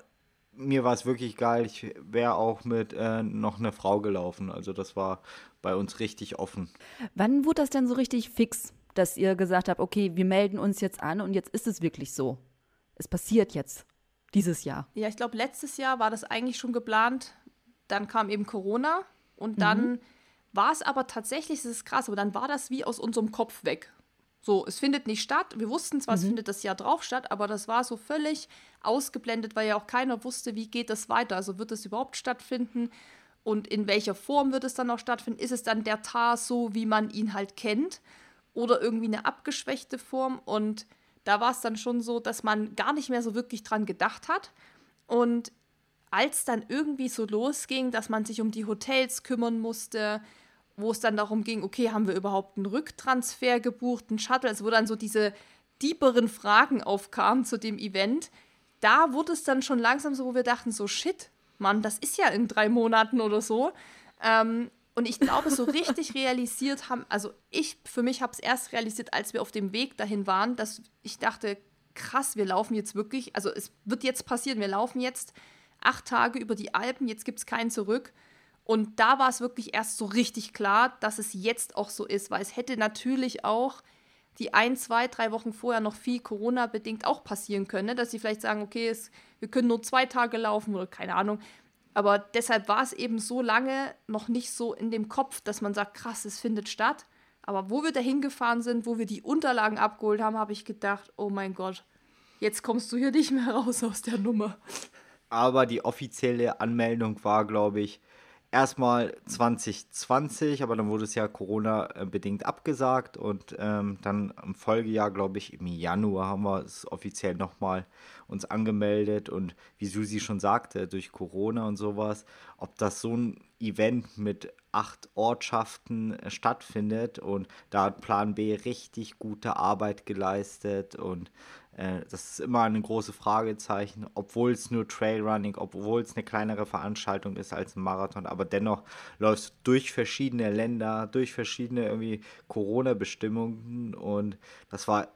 mir 0.53 0.83
war 0.83 0.93
es 0.93 1.07
wirklich 1.07 1.37
geil. 1.37 1.67
Ich 1.67 1.95
wäre 2.01 2.35
auch 2.35 2.65
mit 2.65 2.95
äh, 2.95 3.23
noch 3.23 3.61
einer 3.61 3.73
Frau 3.73 4.01
gelaufen. 4.01 4.51
Also 4.51 4.73
das 4.73 4.97
war 4.97 5.23
bei 5.63 5.77
uns 5.77 6.01
richtig 6.01 6.39
offen. 6.39 6.69
Wann 7.15 7.45
wurde 7.45 7.63
das 7.63 7.71
denn 7.71 7.87
so 7.87 7.95
richtig 7.95 8.31
fix, 8.31 8.73
dass 8.95 9.17
ihr 9.17 9.37
gesagt 9.37 9.69
habt, 9.69 9.81
okay, 9.81 10.13
wir 10.17 10.25
melden 10.25 10.59
uns 10.59 10.81
jetzt 10.81 11.01
an 11.01 11.21
und 11.21 11.33
jetzt 11.33 11.51
ist 11.51 11.69
es 11.69 11.81
wirklich 11.81 12.13
so? 12.13 12.39
Es 12.97 13.07
passiert 13.07 13.55
jetzt 13.55 13.87
dieses 14.35 14.65
Jahr. 14.65 14.89
Ja, 14.95 15.07
ich 15.07 15.17
glaube, 15.17 15.37
letztes 15.37 15.77
Jahr 15.77 16.01
war 16.01 16.11
das 16.11 16.25
eigentlich 16.25 16.57
schon 16.57 16.73
geplant. 16.73 17.35
Dann 17.87 18.09
kam 18.09 18.31
eben 18.31 18.47
Corona 18.47 19.03
und 19.37 19.61
dann 19.61 19.93
mhm. 19.93 20.01
war 20.53 20.73
es 20.73 20.83
aber 20.83 21.07
tatsächlich, 21.07 21.63
das 21.63 21.71
ist 21.71 21.85
krass, 21.85 22.09
aber 22.09 22.17
dann 22.17 22.35
war 22.35 22.49
das 22.49 22.71
wie 22.71 22.85
aus 22.85 22.99
unserem 22.99 23.33
Kopf 23.33 23.65
weg. 23.65 23.93
So, 24.41 24.65
es 24.65 24.79
findet 24.79 25.07
nicht 25.09 25.23
statt. 25.23 25.55
Wir 25.57 25.69
wussten 25.69 26.01
zwar, 26.01 26.15
mhm. 26.15 26.21
es 26.21 26.27
findet 26.27 26.49
das 26.49 26.63
Jahr 26.63 26.75
drauf 26.75 27.03
statt, 27.03 27.31
aber 27.33 27.47
das 27.47 27.69
war 27.69 27.85
so 27.85 27.97
völlig 27.97 28.49
ausgeblendet, 28.81 29.57
weil 29.57 29.69
ja 29.69 29.77
auch 29.77 29.87
keiner 29.87 30.23
wusste, 30.25 30.55
wie 30.55 30.69
geht 30.69 30.89
das 30.91 31.09
weiter. 31.09 31.37
Also 31.37 31.59
wird 31.59 31.73
es 31.73 31.85
überhaupt 31.85 32.17
stattfinden 32.17 32.91
und 33.47 33.69
in 33.69 33.87
welcher 33.87 34.17
Form 34.17 34.53
wird 34.53 34.65
es 34.65 34.75
dann 34.75 34.91
auch 34.91 34.99
stattfinden? 34.99 35.39
Ist 35.39 35.53
es 35.53 35.63
dann 35.63 35.85
der 35.85 36.03
Tar 36.03 36.37
so, 36.37 36.75
wie 36.75 36.85
man 36.85 37.11
ihn 37.11 37.33
halt 37.33 37.57
kennt 37.57 38.01
oder 38.55 38.83
irgendwie 38.83 39.07
eine 39.07 39.25
abgeschwächte 39.25 39.99
Form? 39.99 40.41
Und 40.45 40.85
da 41.23 41.39
war 41.39 41.53
es 41.53 41.61
dann 41.61 41.77
schon 41.77 42.01
so, 42.01 42.19
dass 42.19 42.43
man 42.43 42.75
gar 42.75 42.93
nicht 42.93 43.09
mehr 43.09 43.23
so 43.23 43.37
wirklich 43.37 43.63
dran 43.63 43.87
gedacht 43.87 44.27
hat. 44.27 44.51
Und 45.07 45.53
als 46.11 46.45
dann 46.45 46.65
irgendwie 46.69 47.09
so 47.09 47.25
losging, 47.27 47.91
dass 47.91 48.09
man 48.09 48.25
sich 48.25 48.41
um 48.41 48.51
die 48.51 48.65
Hotels 48.65 49.23
kümmern 49.23 49.59
musste, 49.59 50.23
wo 50.77 50.91
es 50.91 51.01
dann 51.01 51.17
darum 51.17 51.43
ging, 51.43 51.63
okay, 51.63 51.91
haben 51.91 52.07
wir 52.07 52.15
überhaupt 52.15 52.57
einen 52.57 52.67
Rücktransfer 52.67 53.61
gebucht, 53.61 54.07
einen 54.11 54.19
Shuttle, 54.19 54.51
also 54.51 54.65
wo 54.65 54.71
dann 54.71 54.87
so 54.87 54.97
diese 54.97 55.33
tieferen 55.79 56.29
Fragen 56.29 56.83
aufkamen 56.83 57.45
zu 57.45 57.59
dem 57.59 57.79
Event, 57.79 58.31
da 58.81 59.13
wurde 59.13 59.33
es 59.33 59.43
dann 59.43 59.63
schon 59.63 59.79
langsam 59.79 60.15
so, 60.15 60.27
wo 60.27 60.35
wir 60.35 60.43
dachten, 60.43 60.71
so 60.71 60.87
shit, 60.87 61.31
Mann, 61.59 61.83
das 61.83 61.99
ist 61.99 62.19
ja 62.19 62.29
in 62.29 62.49
drei 62.49 62.69
Monaten 62.69 63.21
oder 63.21 63.41
so. 63.41 63.73
Ähm, 64.23 64.71
und 64.95 65.09
ich 65.09 65.21
glaube, 65.21 65.51
so 65.51 65.65
richtig 65.65 66.15
realisiert 66.15 66.89
haben, 66.89 67.05
also 67.09 67.33
ich 67.51 67.79
für 67.85 68.03
mich 68.03 68.23
habe 68.23 68.33
es 68.33 68.39
erst 68.39 68.73
realisiert, 68.73 69.13
als 69.13 69.33
wir 69.33 69.43
auf 69.43 69.51
dem 69.51 69.73
Weg 69.73 69.97
dahin 69.97 70.27
waren, 70.27 70.57
dass 70.57 70.83
ich 71.03 71.19
dachte, 71.19 71.59
krass, 71.95 72.37
wir 72.37 72.47
laufen 72.47 72.75
jetzt 72.75 72.95
wirklich, 72.95 73.35
also 73.37 73.51
es 73.51 73.73
wird 73.85 74.05
jetzt 74.05 74.27
passieren, 74.27 74.61
wir 74.61 74.69
laufen 74.69 75.01
jetzt 75.01 75.33
acht 75.87 76.07
Tage 76.07 76.39
über 76.39 76.55
die 76.55 76.75
Alpen, 76.75 77.09
jetzt 77.09 77.25
gibt 77.25 77.39
es 77.39 77.47
keinen 77.47 77.71
zurück. 77.71 78.13
Und 78.65 78.99
da 78.99 79.21
war 79.21 79.29
es 79.29 79.41
wirklich 79.41 79.75
erst 79.75 79.97
so 79.97 80.07
richtig 80.07 80.53
klar, 80.53 80.97
dass 81.01 81.21
es 81.21 81.33
jetzt 81.33 81.77
auch 81.77 81.89
so 81.89 82.05
ist, 82.05 82.33
weil 82.33 82.43
es 82.43 82.57
hätte 82.57 82.77
natürlich 82.77 83.45
auch 83.45 83.81
die 84.39 84.53
ein, 84.55 84.77
zwei, 84.77 85.07
drei 85.07 85.31
Wochen 85.31 85.53
vorher 85.53 85.81
noch 85.81 85.95
viel 85.95 86.21
Corona-bedingt 86.21 87.07
auch 87.07 87.23
passieren 87.25 87.69
können, 87.69 87.87
ne? 87.87 87.95
dass 87.95 88.11
sie 88.11 88.19
vielleicht 88.19 88.43
sagen, 88.43 88.63
okay, 88.63 88.89
es, 88.89 89.11
wir 89.39 89.49
können 89.49 89.69
nur 89.69 89.83
zwei 89.83 90.05
Tage 90.07 90.37
laufen 90.37 90.75
oder 90.75 90.87
keine 90.87 91.15
Ahnung. 91.15 91.39
Aber 91.95 92.19
deshalb 92.19 92.69
war 92.69 92.83
es 92.83 92.93
eben 92.93 93.19
so 93.19 93.41
lange 93.41 93.95
noch 94.09 94.29
nicht 94.29 94.51
so 94.51 94.75
in 94.75 94.91
dem 94.91 95.09
Kopf, 95.09 95.41
dass 95.41 95.63
man 95.63 95.73
sagt, 95.73 95.95
krass, 95.95 96.25
es 96.25 96.41
findet 96.41 96.69
statt. 96.69 97.07
Aber 97.43 97.71
wo 97.71 97.85
wir 97.85 97.93
da 97.93 98.01
hingefahren 98.01 98.61
sind, 98.61 98.85
wo 98.85 98.99
wir 98.99 99.07
die 99.07 99.23
Unterlagen 99.23 99.79
abgeholt 99.79 100.21
haben, 100.21 100.37
habe 100.37 100.53
ich 100.53 100.65
gedacht, 100.65 101.13
oh 101.17 101.31
mein 101.31 101.55
Gott, 101.55 101.85
jetzt 102.41 102.63
kommst 102.63 102.93
du 102.93 102.97
hier 102.97 103.13
nicht 103.13 103.31
mehr 103.31 103.55
raus 103.55 103.85
aus 103.85 104.03
der 104.03 104.19
Nummer 104.19 104.59
aber 105.29 105.67
die 105.67 105.85
offizielle 105.85 106.61
Anmeldung 106.61 107.23
war, 107.25 107.47
glaube 107.47 107.81
ich, 107.81 108.01
erstmal 108.51 109.15
2020, 109.27 110.63
aber 110.63 110.77
dann 110.77 110.89
wurde 110.89 111.05
es 111.05 111.15
ja 111.15 111.29
Corona-bedingt 111.29 112.47
abgesagt 112.47 113.17
und 113.17 113.57
ähm, 113.59 113.99
dann 114.03 114.33
im 114.43 114.55
Folgejahr, 114.55 115.11
glaube 115.11 115.39
ich, 115.39 115.53
im 115.53 115.67
Januar 115.67 116.29
haben 116.29 116.43
wir 116.45 116.65
es 116.65 116.91
offiziell 116.91 117.35
nochmal 117.35 117.87
uns 118.29 118.45
angemeldet 118.45 119.29
und 119.29 119.55
wie 119.79 119.87
Susi 119.87 120.21
schon 120.21 120.41
sagte, 120.41 120.89
durch 120.89 121.13
Corona 121.13 121.67
und 121.67 121.77
sowas, 121.77 122.25
ob 122.57 122.77
das 122.79 123.01
so 123.01 123.17
ein 123.17 123.41
Event 123.61 124.17
mit 124.17 124.53
acht 124.73 125.09
Ortschaften 125.15 126.19
äh, 126.19 126.31
stattfindet 126.31 127.19
und 127.19 127.49
da 127.71 127.85
hat 127.85 128.01
Plan 128.01 128.35
B 128.35 128.55
richtig 128.55 129.19
gute 129.19 129.57
Arbeit 129.57 130.07
geleistet 130.07 130.95
und 130.97 131.31
äh, 131.77 132.01
das 132.11 132.31
ist 132.31 132.41
immer 132.41 132.63
ein 132.63 132.81
großes 132.81 133.15
Fragezeichen, 133.15 134.07
obwohl 134.15 134.53
es 134.53 134.71
nur 134.71 134.89
Trailrunning, 134.89 135.57
obwohl 135.57 136.01
es 136.01 136.17
eine 136.17 136.25
kleinere 136.25 136.65
Veranstaltung 136.65 137.37
ist 137.37 137.53
als 137.53 137.77
ein 137.77 137.83
Marathon, 137.83 138.27
aber 138.27 138.45
dennoch 138.45 138.83
läuft 139.19 139.43
es 139.43 139.53
durch 139.63 139.93
verschiedene 139.93 140.51
Länder, 140.51 141.07
durch 141.07 141.33
verschiedene 141.35 141.87
irgendwie 141.87 142.23
Corona-Bestimmungen 142.49 143.95
und 143.95 144.39
das 144.71 144.89
war 144.89 145.09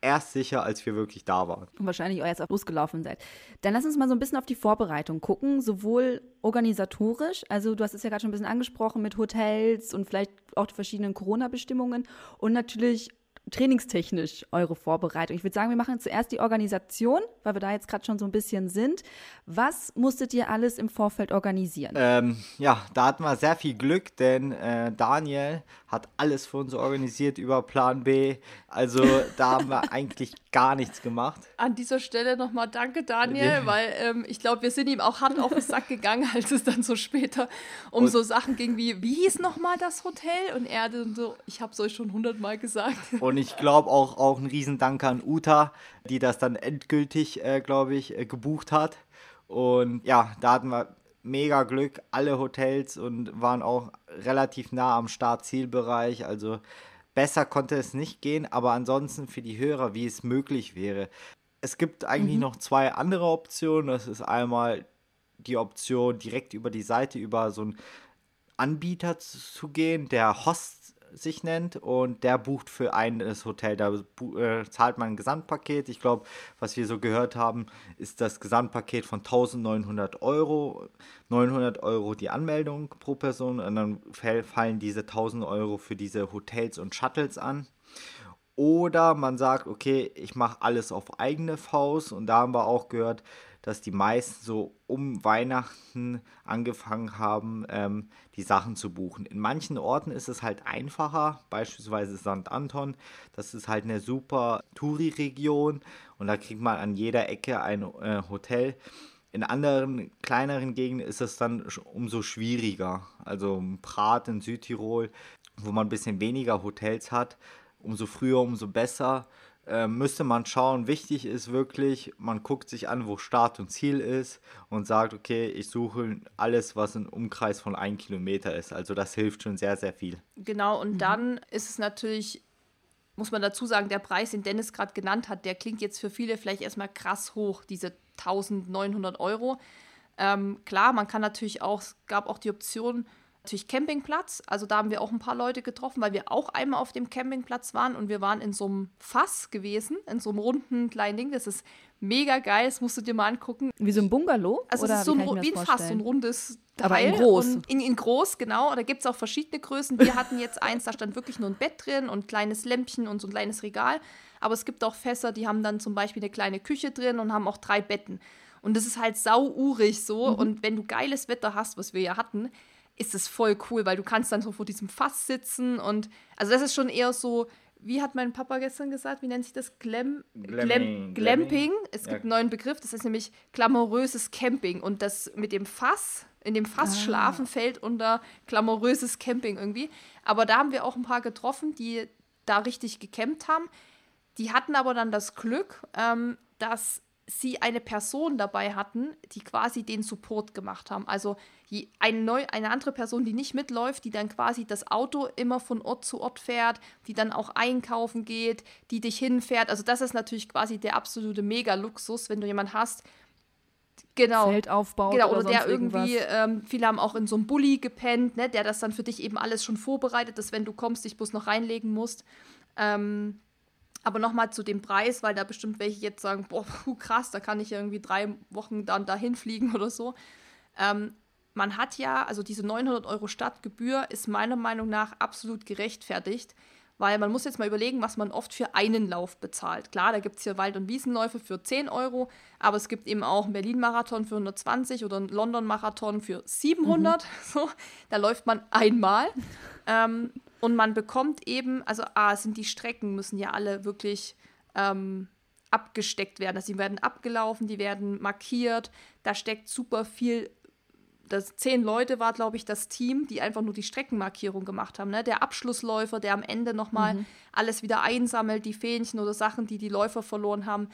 erst 0.00 0.32
sicher, 0.32 0.62
als 0.62 0.84
wir 0.84 0.94
wirklich 0.94 1.24
da 1.24 1.48
waren. 1.48 1.66
Und 1.78 1.86
wahrscheinlich 1.86 2.22
auch 2.22 2.26
jetzt 2.26 2.42
auch 2.42 2.48
losgelaufen 2.50 3.02
seid. 3.02 3.18
Dann 3.62 3.72
lass 3.72 3.86
uns 3.86 3.96
mal 3.96 4.06
so 4.06 4.14
ein 4.14 4.18
bisschen 4.18 4.38
auf 4.38 4.46
die 4.46 4.54
Vorbereitung 4.54 5.20
gucken, 5.20 5.62
sowohl 5.62 6.20
organisatorisch, 6.42 7.42
also 7.48 7.74
du 7.74 7.82
hast 7.82 7.94
es 7.94 8.02
ja 8.02 8.10
gerade 8.10 8.20
schon 8.20 8.28
ein 8.28 8.32
bisschen 8.32 8.46
angesprochen 8.46 9.02
mit 9.02 9.16
Hotels 9.16 9.94
und 9.94 10.06
vielleicht 10.06 10.30
auch 10.54 10.66
die 10.66 10.74
verschiedenen 10.74 11.14
Corona-Bestimmungen 11.14 12.06
und 12.38 12.52
natürlich 12.52 13.08
trainingstechnisch 13.50 14.46
eure 14.52 14.74
Vorbereitung? 14.74 15.36
Ich 15.36 15.44
würde 15.44 15.54
sagen, 15.54 15.70
wir 15.70 15.76
machen 15.76 16.00
zuerst 16.00 16.32
die 16.32 16.40
Organisation, 16.40 17.20
weil 17.42 17.54
wir 17.54 17.60
da 17.60 17.72
jetzt 17.72 17.88
gerade 17.88 18.04
schon 18.04 18.18
so 18.18 18.24
ein 18.24 18.32
bisschen 18.32 18.68
sind. 18.68 19.02
Was 19.46 19.94
musstet 19.94 20.34
ihr 20.34 20.48
alles 20.48 20.78
im 20.78 20.88
Vorfeld 20.88 21.32
organisieren? 21.32 21.94
Ähm, 21.96 22.36
ja, 22.58 22.82
da 22.94 23.06
hatten 23.06 23.22
wir 23.22 23.36
sehr 23.36 23.56
viel 23.56 23.74
Glück, 23.74 24.16
denn 24.16 24.52
äh, 24.52 24.92
Daniel 24.92 25.62
hat 25.94 26.08
alles 26.16 26.46
für 26.46 26.58
uns 26.58 26.74
organisiert 26.74 27.38
über 27.38 27.62
Plan 27.62 28.04
B. 28.04 28.36
Also 28.68 29.04
da 29.36 29.52
haben 29.52 29.68
wir 29.68 29.92
eigentlich 29.92 30.34
gar 30.52 30.74
nichts 30.74 31.00
gemacht. 31.00 31.40
An 31.56 31.74
dieser 31.74 32.00
Stelle 32.00 32.36
nochmal 32.36 32.68
danke, 32.68 33.04
Daniel, 33.04 33.62
weil 33.64 33.94
ähm, 33.98 34.24
ich 34.28 34.40
glaube, 34.40 34.62
wir 34.62 34.70
sind 34.70 34.88
ihm 34.88 35.00
auch 35.00 35.20
hart 35.20 35.38
auf 35.38 35.52
den 35.52 35.62
Sack 35.62 35.88
gegangen, 35.88 36.28
als 36.34 36.50
es 36.50 36.64
dann 36.64 36.82
so 36.82 36.96
später 36.96 37.48
um 37.90 38.04
und 38.04 38.10
so 38.10 38.22
Sachen 38.22 38.56
ging 38.56 38.76
wie, 38.76 39.02
wie 39.02 39.14
hieß 39.14 39.38
nochmal 39.38 39.76
das 39.78 40.04
Hotel? 40.04 40.30
Und 40.56 40.66
er 40.66 40.88
dann 40.88 41.14
so, 41.14 41.36
ich 41.46 41.60
habe 41.60 41.72
es 41.72 41.80
euch 41.80 41.94
schon 41.94 42.12
hundertmal 42.12 42.58
gesagt. 42.58 42.96
Und 43.20 43.36
ich 43.36 43.56
glaube 43.56 43.88
auch, 43.88 44.18
auch 44.18 44.38
ein 44.38 44.46
Riesendank 44.46 45.02
an 45.04 45.22
Uta, 45.24 45.72
die 46.08 46.18
das 46.18 46.38
dann 46.38 46.56
endgültig, 46.56 47.44
äh, 47.44 47.60
glaube 47.60 47.94
ich, 47.94 48.18
äh, 48.18 48.26
gebucht 48.26 48.72
hat. 48.72 48.96
Und 49.46 50.04
ja, 50.04 50.32
da 50.40 50.52
hatten 50.52 50.68
wir 50.68 50.94
mega 51.24 51.64
Glück, 51.64 52.02
alle 52.10 52.38
Hotels 52.38 52.96
und 52.96 53.40
waren 53.40 53.62
auch 53.62 53.90
relativ 54.08 54.70
nah 54.72 54.96
am 54.96 55.08
Start-Zielbereich. 55.08 56.26
Also 56.26 56.60
besser 57.14 57.44
konnte 57.46 57.76
es 57.76 57.94
nicht 57.94 58.20
gehen, 58.20 58.46
aber 58.46 58.72
ansonsten 58.72 59.26
für 59.26 59.42
die 59.42 59.58
Hörer, 59.58 59.94
wie 59.94 60.06
es 60.06 60.22
möglich 60.22 60.76
wäre. 60.76 61.08
Es 61.60 61.78
gibt 61.78 62.04
eigentlich 62.04 62.36
mhm. 62.36 62.42
noch 62.42 62.56
zwei 62.56 62.92
andere 62.92 63.24
Optionen. 63.24 63.88
Das 63.88 64.06
ist 64.06 64.20
einmal 64.20 64.86
die 65.38 65.56
Option, 65.56 66.18
direkt 66.18 66.54
über 66.54 66.70
die 66.70 66.82
Seite 66.82 67.18
über 67.18 67.50
so 67.50 67.62
einen 67.62 67.78
Anbieter 68.56 69.18
zu 69.18 69.68
gehen, 69.68 70.08
der 70.08 70.44
Host 70.46 70.83
sich 71.14 71.42
nennt 71.42 71.76
und 71.76 72.24
der 72.24 72.38
bucht 72.38 72.68
für 72.68 72.94
ein 72.94 73.22
Hotel. 73.44 73.76
Da 73.76 73.92
äh, 74.36 74.64
zahlt 74.68 74.98
man 74.98 75.10
ein 75.10 75.16
Gesamtpaket. 75.16 75.88
Ich 75.88 76.00
glaube, 76.00 76.24
was 76.58 76.76
wir 76.76 76.86
so 76.86 76.98
gehört 76.98 77.36
haben, 77.36 77.66
ist 77.96 78.20
das 78.20 78.40
Gesamtpaket 78.40 79.06
von 79.06 79.20
1900 79.20 80.22
Euro. 80.22 80.88
900 81.28 81.82
Euro 81.82 82.14
die 82.14 82.30
Anmeldung 82.30 82.88
pro 82.88 83.14
Person 83.14 83.60
und 83.60 83.74
dann 83.74 84.00
fallen 84.12 84.78
diese 84.78 85.00
1000 85.00 85.44
Euro 85.44 85.78
für 85.78 85.96
diese 85.96 86.32
Hotels 86.32 86.78
und 86.78 86.94
Shuttles 86.94 87.38
an. 87.38 87.66
Oder 88.56 89.14
man 89.14 89.36
sagt, 89.36 89.66
okay, 89.66 90.12
ich 90.14 90.36
mache 90.36 90.62
alles 90.62 90.92
auf 90.92 91.18
eigene 91.18 91.56
Faust. 91.56 92.12
Und 92.12 92.26
da 92.26 92.38
haben 92.38 92.54
wir 92.54 92.66
auch 92.66 92.88
gehört, 92.88 93.22
dass 93.64 93.80
die 93.80 93.92
meisten 93.92 94.44
so 94.44 94.76
um 94.86 95.24
Weihnachten 95.24 96.20
angefangen 96.44 97.18
haben, 97.18 97.64
ähm, 97.70 98.10
die 98.36 98.42
Sachen 98.42 98.76
zu 98.76 98.92
buchen. 98.92 99.24
In 99.24 99.38
manchen 99.38 99.78
Orten 99.78 100.10
ist 100.10 100.28
es 100.28 100.42
halt 100.42 100.66
einfacher, 100.66 101.40
beispielsweise 101.48 102.18
St. 102.18 102.52
Anton. 102.52 102.94
Das 103.32 103.54
ist 103.54 103.66
halt 103.66 103.84
eine 103.84 104.00
super 104.00 104.62
Touri-Region 104.74 105.80
und 106.18 106.26
da 106.26 106.36
kriegt 106.36 106.60
man 106.60 106.76
an 106.76 106.94
jeder 106.94 107.30
Ecke 107.30 107.62
ein 107.62 107.82
äh, 108.02 108.22
Hotel. 108.28 108.76
In 109.32 109.42
anderen 109.42 110.10
kleineren 110.20 110.74
Gegenden 110.74 111.08
ist 111.08 111.22
es 111.22 111.38
dann 111.38 111.64
umso 111.84 112.20
schwieriger. 112.20 113.06
Also 113.24 113.64
Prat 113.80 114.28
in 114.28 114.42
Südtirol, 114.42 115.10
wo 115.56 115.72
man 115.72 115.86
ein 115.86 115.90
bisschen 115.90 116.20
weniger 116.20 116.62
Hotels 116.62 117.10
hat, 117.10 117.38
umso 117.78 118.04
früher, 118.04 118.40
umso 118.40 118.68
besser. 118.68 119.26
Äh, 119.66 119.86
müsste 119.86 120.24
man 120.24 120.44
schauen. 120.44 120.86
Wichtig 120.86 121.24
ist 121.24 121.50
wirklich, 121.50 122.12
man 122.18 122.42
guckt 122.42 122.68
sich 122.68 122.88
an, 122.88 123.06
wo 123.06 123.16
Start 123.16 123.60
und 123.60 123.70
Ziel 123.70 124.00
ist 124.00 124.40
und 124.68 124.86
sagt, 124.86 125.14
okay, 125.14 125.46
ich 125.46 125.70
suche 125.70 126.20
alles, 126.36 126.76
was 126.76 126.96
ein 126.96 127.08
Umkreis 127.08 127.60
von 127.60 127.74
einem 127.74 127.96
Kilometer 127.96 128.54
ist. 128.54 128.74
Also 128.74 128.94
das 128.94 129.14
hilft 129.14 129.42
schon 129.42 129.56
sehr, 129.56 129.76
sehr 129.76 129.94
viel. 129.94 130.20
Genau, 130.36 130.80
und 130.80 130.92
mhm. 130.92 130.98
dann 130.98 131.40
ist 131.50 131.70
es 131.70 131.78
natürlich, 131.78 132.44
muss 133.16 133.30
man 133.30 133.40
dazu 133.40 133.64
sagen, 133.64 133.88
der 133.88 134.00
Preis, 134.00 134.32
den 134.32 134.42
Dennis 134.42 134.74
gerade 134.74 134.92
genannt 134.92 135.30
hat, 135.30 135.46
der 135.46 135.54
klingt 135.54 135.80
jetzt 135.80 135.98
für 135.98 136.10
viele 136.10 136.36
vielleicht 136.36 136.60
erstmal 136.60 136.88
krass 136.88 137.34
hoch, 137.34 137.64
diese 137.64 137.94
1900 138.18 139.18
Euro. 139.18 139.58
Ähm, 140.18 140.60
klar, 140.66 140.92
man 140.92 141.08
kann 141.08 141.22
natürlich 141.22 141.62
auch, 141.62 141.80
es 141.80 141.96
gab 142.06 142.28
auch 142.28 142.38
die 142.38 142.50
Option, 142.50 143.06
natürlich 143.44 143.68
Campingplatz. 143.68 144.42
Also 144.46 144.66
da 144.66 144.78
haben 144.78 144.90
wir 144.90 145.00
auch 145.00 145.12
ein 145.12 145.18
paar 145.18 145.34
Leute 145.34 145.62
getroffen, 145.62 146.00
weil 146.00 146.12
wir 146.12 146.32
auch 146.32 146.48
einmal 146.48 146.80
auf 146.80 146.92
dem 146.92 147.10
Campingplatz 147.10 147.74
waren 147.74 147.94
und 147.94 148.08
wir 148.08 148.20
waren 148.20 148.40
in 148.40 148.52
so 148.52 148.64
einem 148.64 148.90
Fass 148.98 149.50
gewesen, 149.50 149.98
in 150.10 150.18
so 150.18 150.30
einem 150.30 150.38
runden 150.38 150.90
kleinen 150.90 151.16
Ding. 151.16 151.30
Das 151.30 151.46
ist 151.46 151.64
mega 152.00 152.38
geil, 152.38 152.64
das 152.66 152.80
musst 152.80 152.96
du 152.96 153.02
dir 153.02 153.14
mal 153.14 153.28
angucken. 153.28 153.70
Wie 153.78 153.92
so 153.92 154.00
ein 154.00 154.10
Bungalow? 154.10 154.64
Also 154.68 154.84
oder 154.84 154.94
es 154.94 155.00
ist 155.00 155.06
so 155.06 155.12
ein, 155.12 155.42
wie, 155.42 155.54
ein 155.54 155.66
Fass, 155.66 155.88
so 155.88 155.94
ein 155.94 156.00
rundes 156.00 156.58
Teil. 156.76 156.86
Aber 156.86 157.00
in 157.00 157.14
groß. 157.14 157.46
In, 157.68 157.80
in, 157.80 157.96
groß, 157.96 158.38
genau. 158.38 158.74
Da 158.74 158.82
gibt 158.82 159.00
es 159.00 159.06
auch 159.06 159.14
verschiedene 159.14 159.60
Größen. 159.60 159.98
Wir 159.98 160.14
hatten 160.14 160.38
jetzt 160.38 160.62
eins, 160.62 160.84
da 160.84 160.92
stand 160.92 161.14
wirklich 161.14 161.38
nur 161.38 161.50
ein 161.50 161.56
Bett 161.56 161.74
drin 161.84 162.08
und 162.08 162.24
ein 162.24 162.26
kleines 162.26 162.64
Lämpchen 162.64 163.06
und 163.06 163.20
so 163.20 163.28
ein 163.28 163.30
kleines 163.30 163.62
Regal. 163.62 164.00
Aber 164.40 164.54
es 164.54 164.64
gibt 164.64 164.82
auch 164.84 164.94
Fässer, 164.94 165.32
die 165.32 165.46
haben 165.46 165.62
dann 165.62 165.80
zum 165.80 165.94
Beispiel 165.94 166.22
eine 166.22 166.30
kleine 166.30 166.60
Küche 166.60 166.90
drin 166.90 167.18
und 167.18 167.32
haben 167.32 167.46
auch 167.46 167.58
drei 167.58 167.80
Betten. 167.80 168.20
Und 168.62 168.76
das 168.76 168.86
ist 168.86 168.98
halt 168.98 169.18
sauurig 169.18 170.04
so. 170.04 170.30
Mhm. 170.30 170.34
Und 170.34 170.62
wenn 170.62 170.76
du 170.76 170.84
geiles 170.84 171.28
Wetter 171.28 171.54
hast, 171.54 171.76
was 171.76 171.92
wir 171.92 172.00
ja 172.00 172.16
hatten, 172.16 172.50
ist 172.96 173.14
es 173.14 173.28
voll 173.28 173.56
cool, 173.70 173.84
weil 173.86 173.96
du 173.96 174.02
kannst 174.02 174.32
dann 174.32 174.42
so 174.42 174.52
vor 174.52 174.64
diesem 174.64 174.88
Fass 174.88 175.26
sitzen 175.26 175.78
und 175.78 176.08
also 176.36 176.52
das 176.52 176.62
ist 176.62 176.74
schon 176.74 176.88
eher 176.88 177.12
so, 177.12 177.48
wie 177.84 178.00
hat 178.00 178.14
mein 178.14 178.32
Papa 178.32 178.58
gestern 178.58 178.90
gesagt, 178.90 179.20
wie 179.22 179.28
nennt 179.28 179.44
sich 179.44 179.52
das? 179.52 179.78
Glam 179.78 180.24
Glamping. 180.34 181.14
Glamping. 181.14 181.72
Es 181.92 182.02
gibt 182.02 182.12
ja. 182.12 182.20
einen 182.20 182.28
neuen 182.28 182.50
Begriff, 182.50 182.80
das 182.80 182.92
ist 182.92 183.04
nämlich 183.04 183.30
glamouröses 183.52 184.30
Camping 184.30 184.80
und 184.80 185.02
das 185.02 185.30
mit 185.34 185.52
dem 185.52 185.66
Fass, 185.66 186.24
in 186.42 186.54
dem 186.54 186.64
Fass 186.64 186.94
ah. 186.94 187.00
schlafen 187.00 187.46
fällt 187.46 187.78
unter 187.78 188.22
glamouröses 188.46 189.18
Camping 189.18 189.58
irgendwie. 189.58 189.90
Aber 190.24 190.46
da 190.46 190.56
haben 190.58 190.72
wir 190.72 190.84
auch 190.84 190.96
ein 190.96 191.02
paar 191.02 191.20
getroffen, 191.20 191.74
die 191.74 192.08
da 192.46 192.58
richtig 192.58 193.00
gecampt 193.00 193.48
haben. 193.48 193.68
Die 194.38 194.52
hatten 194.52 194.76
aber 194.76 194.94
dann 194.94 195.10
das 195.10 195.34
Glück, 195.34 195.82
ähm, 195.96 196.38
dass 196.58 197.02
sie 197.26 197.62
eine 197.62 197.80
Person 197.80 198.36
dabei 198.36 198.74
hatten, 198.74 199.16
die 199.32 199.40
quasi 199.40 199.82
den 199.82 200.02
Support 200.02 200.54
gemacht 200.54 200.90
haben. 200.90 201.08
Also 201.08 201.36
eine, 201.98 202.20
neu, 202.20 202.44
eine 202.52 202.70
andere 202.70 202.92
Person, 202.92 203.24
die 203.24 203.32
nicht 203.32 203.54
mitläuft, 203.54 204.04
die 204.04 204.10
dann 204.10 204.28
quasi 204.28 204.66
das 204.66 204.90
Auto 204.90 205.28
immer 205.36 205.58
von 205.58 205.80
Ort 205.82 206.04
zu 206.04 206.20
Ort 206.20 206.38
fährt, 206.38 206.80
die 207.06 207.14
dann 207.14 207.32
auch 207.32 207.50
einkaufen 207.50 208.24
geht, 208.24 208.62
die 208.90 209.00
dich 209.00 209.18
hinfährt. 209.18 209.70
Also 209.70 209.82
das 209.82 210.00
ist 210.00 210.14
natürlich 210.14 210.48
quasi 210.48 210.78
der 210.78 210.96
absolute 210.96 211.42
Mega-Luxus, 211.42 212.28
wenn 212.28 212.40
du 212.40 212.46
jemanden 212.46 212.74
hast, 212.74 213.02
genau, 214.14 214.50
Zelt 214.50 214.68
aufbaut 214.68 215.12
genau, 215.12 215.30
oder, 215.30 215.40
oder 215.40 215.48
der 215.48 215.66
irgendwie, 215.66 216.16
ähm, 216.16 216.62
viele 216.66 216.86
haben 216.86 216.98
auch 216.98 217.14
in 217.14 217.26
so 217.26 217.36
einem 217.36 217.46
Bulli 217.46 217.78
gepennt, 217.78 218.36
ne, 218.36 218.48
der 218.48 218.64
das 218.64 218.80
dann 218.80 218.92
für 218.92 219.02
dich 219.02 219.22
eben 219.22 219.38
alles 219.38 219.64
schon 219.64 219.76
vorbereitet, 219.76 220.38
dass 220.38 220.52
wenn 220.52 220.64
du 220.64 220.72
kommst, 220.72 221.04
dich 221.04 221.16
bloß 221.16 221.32
noch 221.32 221.46
reinlegen 221.46 221.92
musst. 221.92 222.24
Ähm, 222.76 223.40
aber 224.04 224.18
nochmal 224.18 224.52
zu 224.52 224.62
dem 224.62 224.82
Preis, 224.82 225.22
weil 225.22 225.34
da 225.34 225.44
bestimmt 225.44 225.78
welche 225.78 226.00
jetzt 226.00 226.22
sagen, 226.22 226.46
boah, 226.48 226.64
krass, 226.98 227.30
da 227.30 227.40
kann 227.40 227.60
ich 227.60 227.72
irgendwie 227.72 228.00
drei 228.00 228.34
Wochen 228.50 228.84
dann 228.84 229.06
dahin 229.06 229.34
fliegen 229.34 229.74
oder 229.74 229.90
so. 229.90 230.14
Ähm, 230.78 231.14
man 231.54 231.76
hat 231.76 231.98
ja, 231.98 232.24
also 232.24 232.42
diese 232.42 232.66
900 232.66 233.06
Euro 233.06 233.28
Stadtgebühr 233.28 234.10
ist 234.10 234.28
meiner 234.28 234.56
Meinung 234.56 234.88
nach 234.88 235.12
absolut 235.18 235.66
gerechtfertigt, 235.66 236.54
weil 236.98 237.18
man 237.18 237.32
muss 237.32 237.44
jetzt 237.44 237.58
mal 237.58 237.66
überlegen, 237.66 238.00
was 238.02 238.16
man 238.16 238.30
oft 238.30 238.54
für 238.54 238.74
einen 238.74 239.08
Lauf 239.08 239.36
bezahlt. 239.38 239.90
Klar, 239.92 240.12
da 240.12 240.20
gibt 240.20 240.36
es 240.36 240.44
hier 240.44 240.58
Wald- 240.58 240.76
und 240.76 240.88
Wiesenläufe 240.88 241.40
für 241.40 241.62
10 241.62 241.88
Euro, 241.88 242.30
aber 242.58 242.76
es 242.76 242.88
gibt 242.88 243.08
eben 243.08 243.22
auch 243.22 243.44
einen 243.44 243.52
Berlin-Marathon 243.52 244.24
für 244.24 244.36
120 244.36 245.04
oder 245.04 245.16
einen 245.16 245.28
London-Marathon 245.28 246.20
für 246.20 246.42
700. 246.44 247.22
Mhm. 247.22 247.28
So, 247.54 247.68
da 248.10 248.16
läuft 248.16 248.46
man 248.46 248.62
einmal. 248.70 249.26
ähm, 249.86 250.32
und 250.60 250.76
man 250.76 250.94
bekommt 250.94 251.46
eben, 251.46 251.82
also 251.82 252.04
A, 252.14 252.36
sind 252.36 252.56
die 252.56 252.64
Strecken, 252.64 253.14
müssen 253.14 253.38
ja 253.38 253.50
alle 253.50 253.84
wirklich 253.84 254.34
ähm, 254.74 255.28
abgesteckt 255.70 256.38
werden. 256.40 256.56
Also 256.56 256.72
die 256.72 256.78
werden 256.78 256.98
abgelaufen, 257.00 257.66
die 257.66 257.78
werden 257.78 258.22
markiert. 258.22 258.90
Da 259.24 259.34
steckt 259.34 259.68
super 259.68 260.04
viel. 260.04 260.50
Das 261.28 261.56
zehn 261.56 261.82
Leute 261.82 262.18
war, 262.18 262.32
glaube 262.32 262.56
ich, 262.56 262.64
das 262.64 262.88
Team, 262.88 263.26
die 263.26 263.40
einfach 263.40 263.62
nur 263.62 263.74
die 263.74 263.82
Streckenmarkierung 263.82 264.64
gemacht 264.64 264.98
haben. 264.98 265.10
Ne? 265.10 265.24
Der 265.24 265.42
Abschlussläufer, 265.42 266.20
der 266.20 266.34
am 266.34 266.42
Ende 266.42 266.74
nochmal 266.74 267.14
mhm. 267.14 267.26
alles 267.52 267.82
wieder 267.82 268.02
einsammelt, 268.02 268.64
die 268.64 268.74
Fähnchen 268.74 269.20
oder 269.20 269.34
Sachen, 269.34 269.66
die 269.66 269.78
die 269.78 269.88
Läufer 269.88 270.22
verloren 270.22 270.66
haben. 270.66 270.88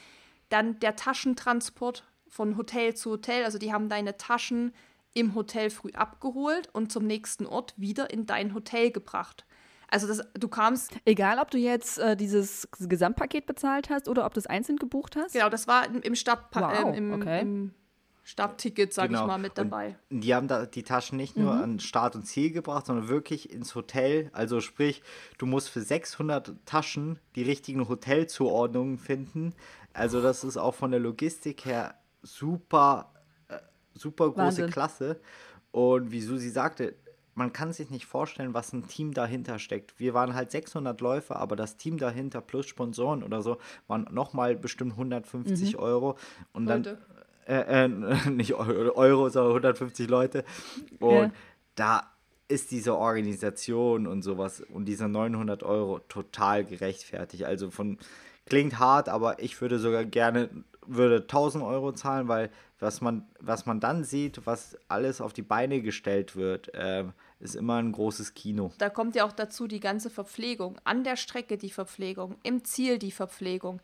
Dann 0.48 0.78
der 0.80 0.96
Taschentransport 0.96 2.04
von 2.28 2.56
Hotel 2.56 2.94
zu 2.94 3.10
Hotel. 3.10 3.44
Also 3.44 3.58
die 3.58 3.72
haben 3.72 3.88
deine 3.88 4.16
Taschen 4.16 4.72
im 5.12 5.34
Hotel 5.34 5.70
früh 5.70 5.90
abgeholt 5.92 6.68
und 6.72 6.92
zum 6.92 7.06
nächsten 7.06 7.46
Ort 7.46 7.74
wieder 7.76 8.10
in 8.10 8.26
dein 8.26 8.54
Hotel 8.54 8.90
gebracht. 8.90 9.44
Also 9.90 10.06
das, 10.06 10.22
du 10.34 10.46
kamst. 10.46 10.96
Egal, 11.04 11.38
ob 11.40 11.50
du 11.50 11.58
jetzt 11.58 11.98
äh, 11.98 12.16
dieses 12.16 12.68
Gesamtpaket 12.78 13.46
bezahlt 13.46 13.90
hast 13.90 14.08
oder 14.08 14.24
ob 14.24 14.34
du 14.34 14.38
es 14.38 14.46
einzeln 14.46 14.76
gebucht 14.76 15.16
hast? 15.16 15.32
Genau, 15.32 15.48
das 15.48 15.66
war 15.66 15.86
im, 15.86 16.00
im 16.00 16.14
Stadtpa 16.14 16.60
wow, 16.60 16.94
äh, 16.94 16.96
im, 16.96 17.12
okay. 17.12 17.40
im 17.40 17.74
Startticket, 18.30 18.94
sag 18.94 19.08
genau. 19.08 19.22
ich 19.22 19.26
mal, 19.26 19.38
mit 19.38 19.58
dabei. 19.58 19.96
Und 20.08 20.20
die 20.20 20.36
haben 20.36 20.46
da 20.46 20.64
die 20.64 20.84
Taschen 20.84 21.16
nicht 21.16 21.36
nur 21.36 21.52
mhm. 21.52 21.62
an 21.62 21.80
Start 21.80 22.14
und 22.14 22.22
Ziel 22.22 22.52
gebracht, 22.52 22.86
sondern 22.86 23.08
wirklich 23.08 23.52
ins 23.52 23.74
Hotel. 23.74 24.30
Also 24.32 24.60
sprich, 24.60 25.02
du 25.38 25.46
musst 25.46 25.68
für 25.68 25.80
600 25.80 26.54
Taschen 26.64 27.18
die 27.34 27.42
richtigen 27.42 27.88
Hotelzuordnungen 27.88 28.98
finden. 28.98 29.52
Also 29.92 30.22
das 30.22 30.44
ist 30.44 30.58
auch 30.58 30.76
von 30.76 30.92
der 30.92 31.00
Logistik 31.00 31.64
her 31.64 31.96
super, 32.22 33.12
äh, 33.48 33.58
super 33.94 34.26
große 34.26 34.38
Wahnsinn. 34.38 34.70
Klasse. 34.70 35.20
Und 35.72 36.12
wie 36.12 36.20
Susi 36.20 36.50
sagte, 36.50 36.94
man 37.34 37.52
kann 37.52 37.72
sich 37.72 37.90
nicht 37.90 38.06
vorstellen, 38.06 38.54
was 38.54 38.72
ein 38.72 38.86
Team 38.86 39.12
dahinter 39.12 39.58
steckt. 39.58 39.98
Wir 39.98 40.14
waren 40.14 40.34
halt 40.34 40.52
600 40.52 41.00
Läufer, 41.00 41.34
aber 41.36 41.56
das 41.56 41.76
Team 41.76 41.98
dahinter 41.98 42.40
plus 42.40 42.66
Sponsoren 42.66 43.24
oder 43.24 43.42
so 43.42 43.58
waren 43.88 44.06
nochmal 44.12 44.54
bestimmt 44.54 44.92
150 44.92 45.72
mhm. 45.72 45.78
Euro. 45.80 46.16
Und 46.52 46.66
Leute. 46.66 46.98
dann, 47.08 47.19
äh, 47.46 47.84
äh, 47.84 47.88
nicht 48.30 48.54
Euro, 48.54 49.28
sondern 49.28 49.52
150 49.52 50.08
Leute. 50.08 50.44
Und 50.98 51.14
ja. 51.14 51.32
da 51.74 52.10
ist 52.48 52.70
diese 52.72 52.96
Organisation 52.96 54.06
und 54.06 54.22
sowas 54.22 54.60
und 54.60 54.86
diese 54.86 55.08
900 55.08 55.62
Euro 55.62 56.00
total 56.00 56.64
gerechtfertigt. 56.64 57.44
Also 57.44 57.70
von, 57.70 57.98
klingt 58.46 58.78
hart, 58.78 59.08
aber 59.08 59.40
ich 59.40 59.60
würde 59.60 59.78
sogar 59.78 60.04
gerne, 60.04 60.50
würde 60.86 61.20
1000 61.20 61.62
Euro 61.62 61.92
zahlen, 61.92 62.28
weil 62.28 62.50
was 62.80 63.00
man, 63.00 63.28
was 63.38 63.66
man 63.66 63.78
dann 63.78 64.04
sieht, 64.04 64.46
was 64.46 64.76
alles 64.88 65.20
auf 65.20 65.32
die 65.32 65.42
Beine 65.42 65.82
gestellt 65.82 66.34
wird, 66.34 66.74
äh, 66.74 67.04
ist 67.38 67.54
immer 67.54 67.76
ein 67.76 67.92
großes 67.92 68.34
Kino. 68.34 68.72
Da 68.78 68.90
kommt 68.90 69.14
ja 69.14 69.24
auch 69.24 69.32
dazu 69.32 69.66
die 69.66 69.80
ganze 69.80 70.10
Verpflegung. 70.10 70.76
An 70.84 71.04
der 71.04 71.16
Strecke 71.16 71.56
die 71.56 71.70
Verpflegung, 71.70 72.36
im 72.42 72.64
Ziel 72.64 72.98
die 72.98 73.12
Verpflegung. 73.12 73.80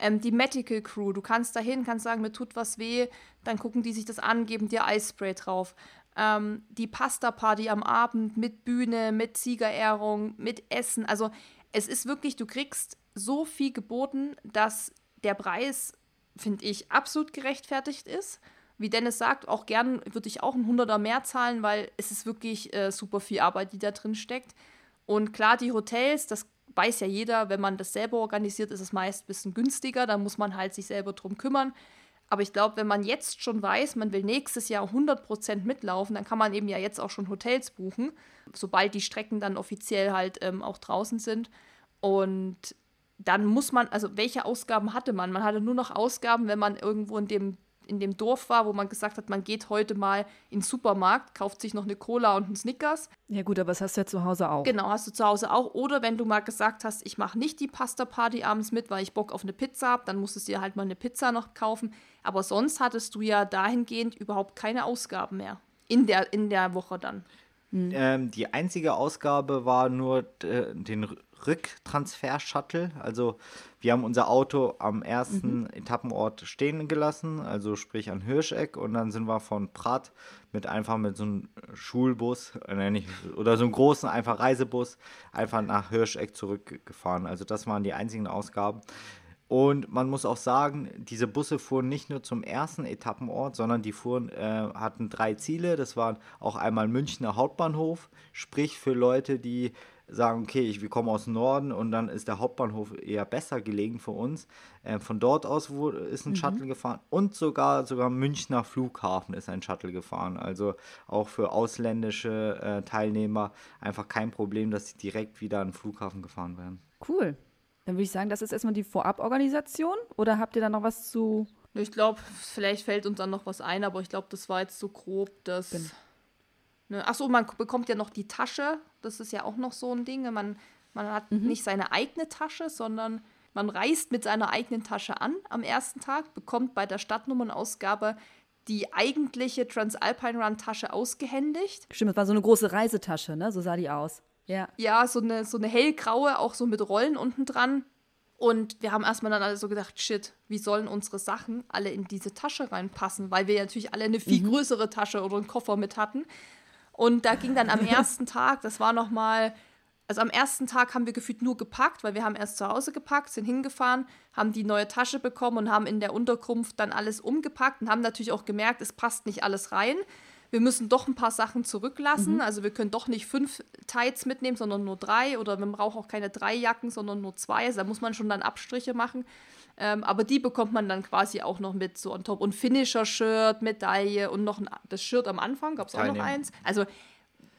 Ähm, 0.00 0.20
die 0.20 0.32
Medical 0.32 0.82
Crew, 0.82 1.12
du 1.12 1.20
kannst 1.20 1.54
dahin, 1.54 1.84
kannst 1.84 2.04
sagen, 2.04 2.22
mir 2.22 2.32
tut 2.32 2.56
was 2.56 2.78
weh, 2.78 3.06
dann 3.44 3.58
gucken 3.58 3.82
die 3.82 3.92
sich 3.92 4.04
das 4.04 4.18
an, 4.18 4.46
geben 4.46 4.68
dir 4.68 4.84
Eispray 4.84 5.34
drauf. 5.34 5.74
Ähm, 6.16 6.64
die 6.70 6.86
Pasta-Party 6.86 7.68
am 7.68 7.82
Abend 7.82 8.36
mit 8.36 8.64
Bühne, 8.64 9.12
mit 9.12 9.36
Siegerehrung, 9.36 10.34
mit 10.36 10.64
Essen. 10.70 11.06
Also 11.06 11.30
es 11.72 11.86
ist 11.86 12.06
wirklich, 12.06 12.36
du 12.36 12.46
kriegst 12.46 12.96
so 13.14 13.44
viel 13.44 13.72
geboten, 13.72 14.34
dass 14.42 14.92
der 15.22 15.34
Preis 15.34 15.92
finde 16.40 16.64
ich, 16.64 16.90
absolut 16.90 17.32
gerechtfertigt 17.32 18.08
ist. 18.08 18.40
Wie 18.78 18.90
Dennis 18.90 19.18
sagt, 19.18 19.46
auch 19.46 19.66
gern 19.66 20.00
würde 20.10 20.28
ich 20.28 20.42
auch 20.42 20.54
ein 20.54 20.66
Hunderter 20.66 20.98
mehr 20.98 21.22
zahlen, 21.22 21.62
weil 21.62 21.90
es 21.96 22.10
ist 22.10 22.24
wirklich 22.24 22.74
äh, 22.74 22.90
super 22.90 23.20
viel 23.20 23.40
Arbeit, 23.40 23.72
die 23.72 23.78
da 23.78 23.90
drin 23.90 24.14
steckt. 24.14 24.54
Und 25.06 25.32
klar, 25.32 25.56
die 25.56 25.72
Hotels, 25.72 26.26
das 26.26 26.46
weiß 26.80 27.00
ja 27.00 27.06
jeder, 27.06 27.50
wenn 27.50 27.60
man 27.60 27.76
das 27.76 27.92
selber 27.92 28.16
organisiert, 28.16 28.70
ist 28.70 28.80
es 28.80 28.92
meist 28.92 29.24
ein 29.24 29.26
bisschen 29.26 29.54
günstiger, 29.54 30.06
da 30.06 30.16
muss 30.16 30.38
man 30.38 30.56
halt 30.56 30.72
sich 30.72 30.86
selber 30.86 31.12
drum 31.12 31.36
kümmern. 31.36 31.74
Aber 32.28 32.42
ich 32.42 32.52
glaube, 32.52 32.76
wenn 32.76 32.86
man 32.86 33.02
jetzt 33.02 33.42
schon 33.42 33.60
weiß, 33.60 33.96
man 33.96 34.12
will 34.12 34.22
nächstes 34.22 34.68
Jahr 34.68 34.88
100% 34.88 35.64
mitlaufen, 35.64 36.14
dann 36.14 36.24
kann 36.24 36.38
man 36.38 36.54
eben 36.54 36.68
ja 36.68 36.78
jetzt 36.78 36.98
auch 36.98 37.10
schon 37.10 37.28
Hotels 37.28 37.70
buchen, 37.70 38.12
sobald 38.54 38.94
die 38.94 39.00
Strecken 39.00 39.40
dann 39.40 39.58
offiziell 39.58 40.12
halt 40.12 40.38
ähm, 40.40 40.62
auch 40.62 40.78
draußen 40.78 41.18
sind. 41.18 41.50
Und 42.00 42.74
dann 43.18 43.44
muss 43.44 43.72
man, 43.72 43.88
also 43.88 44.16
welche 44.16 44.46
Ausgaben 44.46 44.94
hatte 44.94 45.12
man? 45.12 45.32
Man 45.32 45.44
hatte 45.44 45.60
nur 45.60 45.74
noch 45.74 45.90
Ausgaben, 45.90 46.46
wenn 46.48 46.58
man 46.58 46.76
irgendwo 46.76 47.18
in 47.18 47.28
dem 47.28 47.58
in 47.90 47.98
dem 47.98 48.16
Dorf 48.16 48.48
war, 48.48 48.64
wo 48.66 48.72
man 48.72 48.88
gesagt 48.88 49.18
hat, 49.18 49.28
man 49.28 49.42
geht 49.42 49.68
heute 49.68 49.96
mal 49.96 50.24
in 50.48 50.60
den 50.60 50.62
Supermarkt, 50.62 51.34
kauft 51.34 51.60
sich 51.60 51.74
noch 51.74 51.82
eine 51.82 51.96
Cola 51.96 52.36
und 52.36 52.44
einen 52.44 52.56
Snickers. 52.56 53.10
Ja 53.28 53.42
gut, 53.42 53.58
aber 53.58 53.72
das 53.72 53.80
hast 53.80 53.96
du 53.96 54.02
ja 54.02 54.06
zu 54.06 54.24
Hause 54.24 54.48
auch. 54.48 54.62
Genau, 54.62 54.88
hast 54.88 55.08
du 55.08 55.12
zu 55.12 55.24
Hause 55.24 55.50
auch. 55.50 55.74
Oder 55.74 56.00
wenn 56.00 56.16
du 56.16 56.24
mal 56.24 56.40
gesagt 56.40 56.84
hast, 56.84 57.04
ich 57.04 57.18
mache 57.18 57.36
nicht 57.36 57.58
die 57.58 57.66
Pasta-Party 57.66 58.44
abends 58.44 58.70
mit, 58.70 58.90
weil 58.90 59.02
ich 59.02 59.12
Bock 59.12 59.32
auf 59.32 59.42
eine 59.42 59.52
Pizza 59.52 59.88
habe, 59.88 60.04
dann 60.06 60.16
musstest 60.16 60.46
du 60.46 60.52
dir 60.52 60.60
halt 60.60 60.76
mal 60.76 60.82
eine 60.82 60.94
Pizza 60.94 61.32
noch 61.32 61.52
kaufen. 61.52 61.92
Aber 62.22 62.44
sonst 62.44 62.78
hattest 62.78 63.16
du 63.16 63.20
ja 63.20 63.44
dahingehend 63.44 64.14
überhaupt 64.14 64.54
keine 64.54 64.84
Ausgaben 64.84 65.38
mehr. 65.38 65.60
In 65.88 66.06
der, 66.06 66.32
in 66.32 66.48
der 66.48 66.74
Woche 66.74 66.98
dann. 67.00 67.24
Mhm. 67.72 67.90
Ähm, 67.92 68.30
die 68.30 68.52
einzige 68.52 68.94
Ausgabe 68.94 69.64
war 69.64 69.88
nur 69.88 70.24
äh, 70.44 70.72
den 70.74 71.16
Rücktransfer-Shuttle. 71.46 72.90
Also 73.00 73.38
wir 73.80 73.92
haben 73.92 74.04
unser 74.04 74.28
Auto 74.28 74.74
am 74.78 75.02
ersten 75.02 75.60
mhm. 75.60 75.68
Etappenort 75.72 76.42
stehen 76.42 76.88
gelassen, 76.88 77.40
also 77.40 77.76
sprich 77.76 78.10
an 78.10 78.20
Hirscheck. 78.20 78.76
Und 78.76 78.94
dann 78.94 79.10
sind 79.10 79.24
wir 79.24 79.40
von 79.40 79.72
Prat 79.72 80.12
mit 80.52 80.66
einfach 80.66 80.96
mit 80.98 81.16
so 81.16 81.24
einem 81.24 81.48
Schulbus 81.74 82.52
äh, 82.66 82.90
nicht, 82.90 83.08
oder 83.36 83.56
so 83.56 83.64
einem 83.64 83.72
großen 83.72 84.08
einfach 84.08 84.38
Reisebus 84.38 84.98
einfach 85.32 85.62
nach 85.62 85.90
Hirscheck 85.90 86.36
zurückgefahren. 86.36 87.26
Also 87.26 87.44
das 87.44 87.66
waren 87.66 87.84
die 87.84 87.94
einzigen 87.94 88.26
Ausgaben. 88.26 88.80
Und 89.50 89.90
man 89.92 90.08
muss 90.08 90.24
auch 90.24 90.36
sagen, 90.36 90.90
diese 90.96 91.26
Busse 91.26 91.58
fuhren 91.58 91.88
nicht 91.88 92.08
nur 92.08 92.22
zum 92.22 92.44
ersten 92.44 92.84
Etappenort, 92.84 93.56
sondern 93.56 93.82
die 93.82 93.90
fuhren, 93.90 94.28
äh, 94.28 94.68
hatten 94.74 95.08
drei 95.08 95.34
Ziele. 95.34 95.74
Das 95.74 95.96
waren 95.96 96.18
auch 96.38 96.54
einmal 96.54 96.86
Münchner 96.86 97.34
Hauptbahnhof, 97.34 98.10
sprich 98.32 98.78
für 98.78 98.92
Leute, 98.92 99.40
die 99.40 99.72
sagen, 100.10 100.42
okay, 100.42 100.60
ich, 100.60 100.82
wir 100.82 100.88
kommen 100.88 101.08
aus 101.08 101.24
dem 101.24 101.34
Norden 101.34 101.72
und 101.72 101.90
dann 101.90 102.08
ist 102.08 102.28
der 102.28 102.38
Hauptbahnhof 102.38 102.92
eher 103.00 103.24
besser 103.24 103.60
gelegen 103.60 103.98
für 103.98 104.10
uns. 104.10 104.46
Äh, 104.82 104.98
von 104.98 105.20
dort 105.20 105.46
aus 105.46 105.70
wurde, 105.70 105.98
ist 105.98 106.26
ein 106.26 106.30
mhm. 106.30 106.36
Shuttle 106.36 106.66
gefahren 106.66 107.00
und 107.10 107.34
sogar, 107.34 107.86
sogar 107.86 108.10
Münchner 108.10 108.64
Flughafen 108.64 109.34
ist 109.34 109.48
ein 109.48 109.62
Shuttle 109.62 109.92
gefahren. 109.92 110.36
Also 110.36 110.74
auch 111.06 111.28
für 111.28 111.52
ausländische 111.52 112.60
äh, 112.62 112.82
Teilnehmer 112.82 113.52
einfach 113.80 114.08
kein 114.08 114.30
Problem, 114.30 114.70
dass 114.70 114.88
sie 114.88 114.98
direkt 114.98 115.40
wieder 115.40 115.60
an 115.60 115.68
den 115.68 115.72
Flughafen 115.74 116.22
gefahren 116.22 116.58
werden. 116.58 116.80
Cool. 117.08 117.36
Dann 117.86 117.94
würde 117.94 118.02
ich 118.02 118.10
sagen, 118.10 118.28
das 118.28 118.42
ist 118.42 118.52
erstmal 118.52 118.74
die 118.74 118.84
Voraborganisation 118.84 119.96
oder 120.16 120.38
habt 120.38 120.54
ihr 120.56 120.62
da 120.62 120.68
noch 120.68 120.82
was 120.82 121.10
zu. 121.10 121.46
Ich 121.74 121.92
glaube, 121.92 122.20
vielleicht 122.40 122.84
fällt 122.84 123.06
uns 123.06 123.18
dann 123.18 123.30
noch 123.30 123.46
was 123.46 123.60
ein, 123.60 123.84
aber 123.84 124.00
ich 124.00 124.08
glaube, 124.08 124.26
das 124.30 124.48
war 124.48 124.60
jetzt 124.60 124.78
so 124.78 124.88
grob, 124.88 125.30
dass. 125.44 125.70
Bin 125.70 125.90
Ne? 126.90 127.06
Achso, 127.06 127.28
man 127.28 127.46
bekommt 127.56 127.88
ja 127.88 127.94
noch 127.94 128.10
die 128.10 128.26
Tasche. 128.26 128.80
Das 129.02 129.20
ist 129.20 129.32
ja 129.32 129.44
auch 129.44 129.56
noch 129.56 129.72
so 129.72 129.94
ein 129.94 130.04
Ding. 130.04 130.22
Man, 130.32 130.56
man 130.94 131.12
hat 131.12 131.30
mhm. 131.30 131.46
nicht 131.46 131.64
seine 131.64 131.92
eigene 131.92 132.28
Tasche, 132.28 132.70
sondern 132.70 133.22
man 133.54 133.68
reist 133.68 134.12
mit 134.12 134.24
seiner 134.24 134.50
eigenen 134.50 134.84
Tasche 134.84 135.20
an 135.20 135.34
am 135.48 135.62
ersten 135.62 136.00
Tag, 136.00 136.34
bekommt 136.34 136.74
bei 136.74 136.86
der 136.86 136.98
Stadtnummernausgabe 136.98 138.16
die 138.68 138.92
eigentliche 138.92 139.66
Transalpine 139.66 140.44
Run 140.44 140.58
Tasche 140.58 140.92
ausgehändigt. 140.92 141.86
Stimmt, 141.90 142.10
das 142.10 142.16
war 142.16 142.26
so 142.26 142.32
eine 142.32 142.42
große 142.42 142.72
Reisetasche, 142.72 143.36
ne? 143.36 143.50
So 143.50 143.60
sah 143.60 143.76
die 143.76 143.90
aus. 143.90 144.22
Ja. 144.46 144.68
Ja, 144.76 145.06
so 145.06 145.20
eine, 145.20 145.44
so 145.44 145.58
eine 145.58 145.66
hellgraue, 145.66 146.38
auch 146.38 146.54
so 146.54 146.66
mit 146.66 146.86
Rollen 146.88 147.16
unten 147.16 147.46
dran. 147.46 147.84
Und 148.36 148.80
wir 148.80 148.92
haben 148.92 149.04
erstmal 149.04 149.30
dann 149.30 149.42
alle 149.42 149.56
so 149.56 149.68
gedacht, 149.68 150.00
shit, 150.00 150.32
wie 150.48 150.58
sollen 150.58 150.88
unsere 150.88 151.18
Sachen 151.18 151.62
alle 151.68 151.90
in 151.90 152.04
diese 152.04 152.32
Tasche 152.32 152.72
reinpassen? 152.72 153.30
Weil 153.30 153.46
wir 153.46 153.56
ja 153.56 153.62
natürlich 153.62 153.92
alle 153.92 154.04
eine 154.04 154.18
viel 154.18 154.42
mhm. 154.42 154.48
größere 154.48 154.88
Tasche 154.88 155.22
oder 155.22 155.36
einen 155.36 155.46
Koffer 155.46 155.76
mit 155.76 155.96
hatten. 155.96 156.24
Und 157.00 157.24
da 157.24 157.34
ging 157.34 157.54
dann 157.54 157.70
am 157.70 157.80
ersten 157.86 158.26
Tag, 158.26 158.60
das 158.60 158.78
war 158.78 158.92
nochmal, 158.92 159.54
also 160.06 160.20
am 160.20 160.28
ersten 160.28 160.66
Tag 160.66 160.92
haben 160.92 161.06
wir 161.06 161.14
gefühlt 161.14 161.40
nur 161.40 161.56
gepackt, 161.56 162.04
weil 162.04 162.12
wir 162.12 162.24
haben 162.24 162.36
erst 162.36 162.58
zu 162.58 162.68
Hause 162.68 162.92
gepackt, 162.92 163.30
sind 163.30 163.46
hingefahren, 163.46 164.06
haben 164.34 164.52
die 164.52 164.64
neue 164.64 164.86
Tasche 164.86 165.18
bekommen 165.18 165.56
und 165.56 165.70
haben 165.70 165.86
in 165.86 166.00
der 166.00 166.12
Unterkunft 166.12 166.78
dann 166.78 166.92
alles 166.92 167.18
umgepackt 167.18 167.80
und 167.80 167.88
haben 167.88 168.02
natürlich 168.02 168.32
auch 168.32 168.44
gemerkt, 168.44 168.82
es 168.82 168.92
passt 168.92 169.24
nicht 169.24 169.42
alles 169.42 169.72
rein. 169.72 169.96
Wir 170.50 170.60
müssen 170.60 170.90
doch 170.90 171.08
ein 171.08 171.14
paar 171.14 171.30
Sachen 171.30 171.64
zurücklassen. 171.64 172.34
Mhm. 172.34 172.40
Also 172.42 172.62
wir 172.62 172.70
können 172.70 172.90
doch 172.90 173.08
nicht 173.08 173.24
fünf 173.24 173.62
Tights 173.86 174.26
mitnehmen, 174.26 174.58
sondern 174.58 174.84
nur 174.84 174.96
drei. 174.96 175.38
Oder 175.38 175.58
wir 175.58 175.66
brauchen 175.66 175.98
auch 175.98 176.08
keine 176.08 176.28
drei 176.28 176.54
Jacken, 176.54 176.90
sondern 176.90 177.22
nur 177.22 177.34
zwei. 177.36 177.64
Also 177.64 177.78
da 177.78 177.84
muss 177.84 178.02
man 178.02 178.12
schon 178.12 178.28
dann 178.28 178.42
Abstriche 178.42 178.92
machen. 178.92 179.24
Ähm, 179.80 180.04
aber 180.04 180.24
die 180.24 180.38
bekommt 180.38 180.74
man 180.74 180.88
dann 180.88 181.02
quasi 181.02 181.40
auch 181.40 181.58
noch 181.58 181.72
mit 181.72 181.96
so 181.96 182.12
on 182.12 182.22
top. 182.22 182.42
Und 182.42 182.54
Finisher-Shirt, 182.54 183.62
Medaille 183.62 184.30
und 184.30 184.44
noch 184.44 184.58
ein, 184.58 184.68
das 184.90 185.02
Shirt 185.02 185.26
am 185.26 185.38
Anfang, 185.38 185.74
gab 185.74 185.88
es 185.88 185.94
auch 185.94 186.04
noch 186.04 186.18
eins. 186.18 186.52
Also 186.62 186.84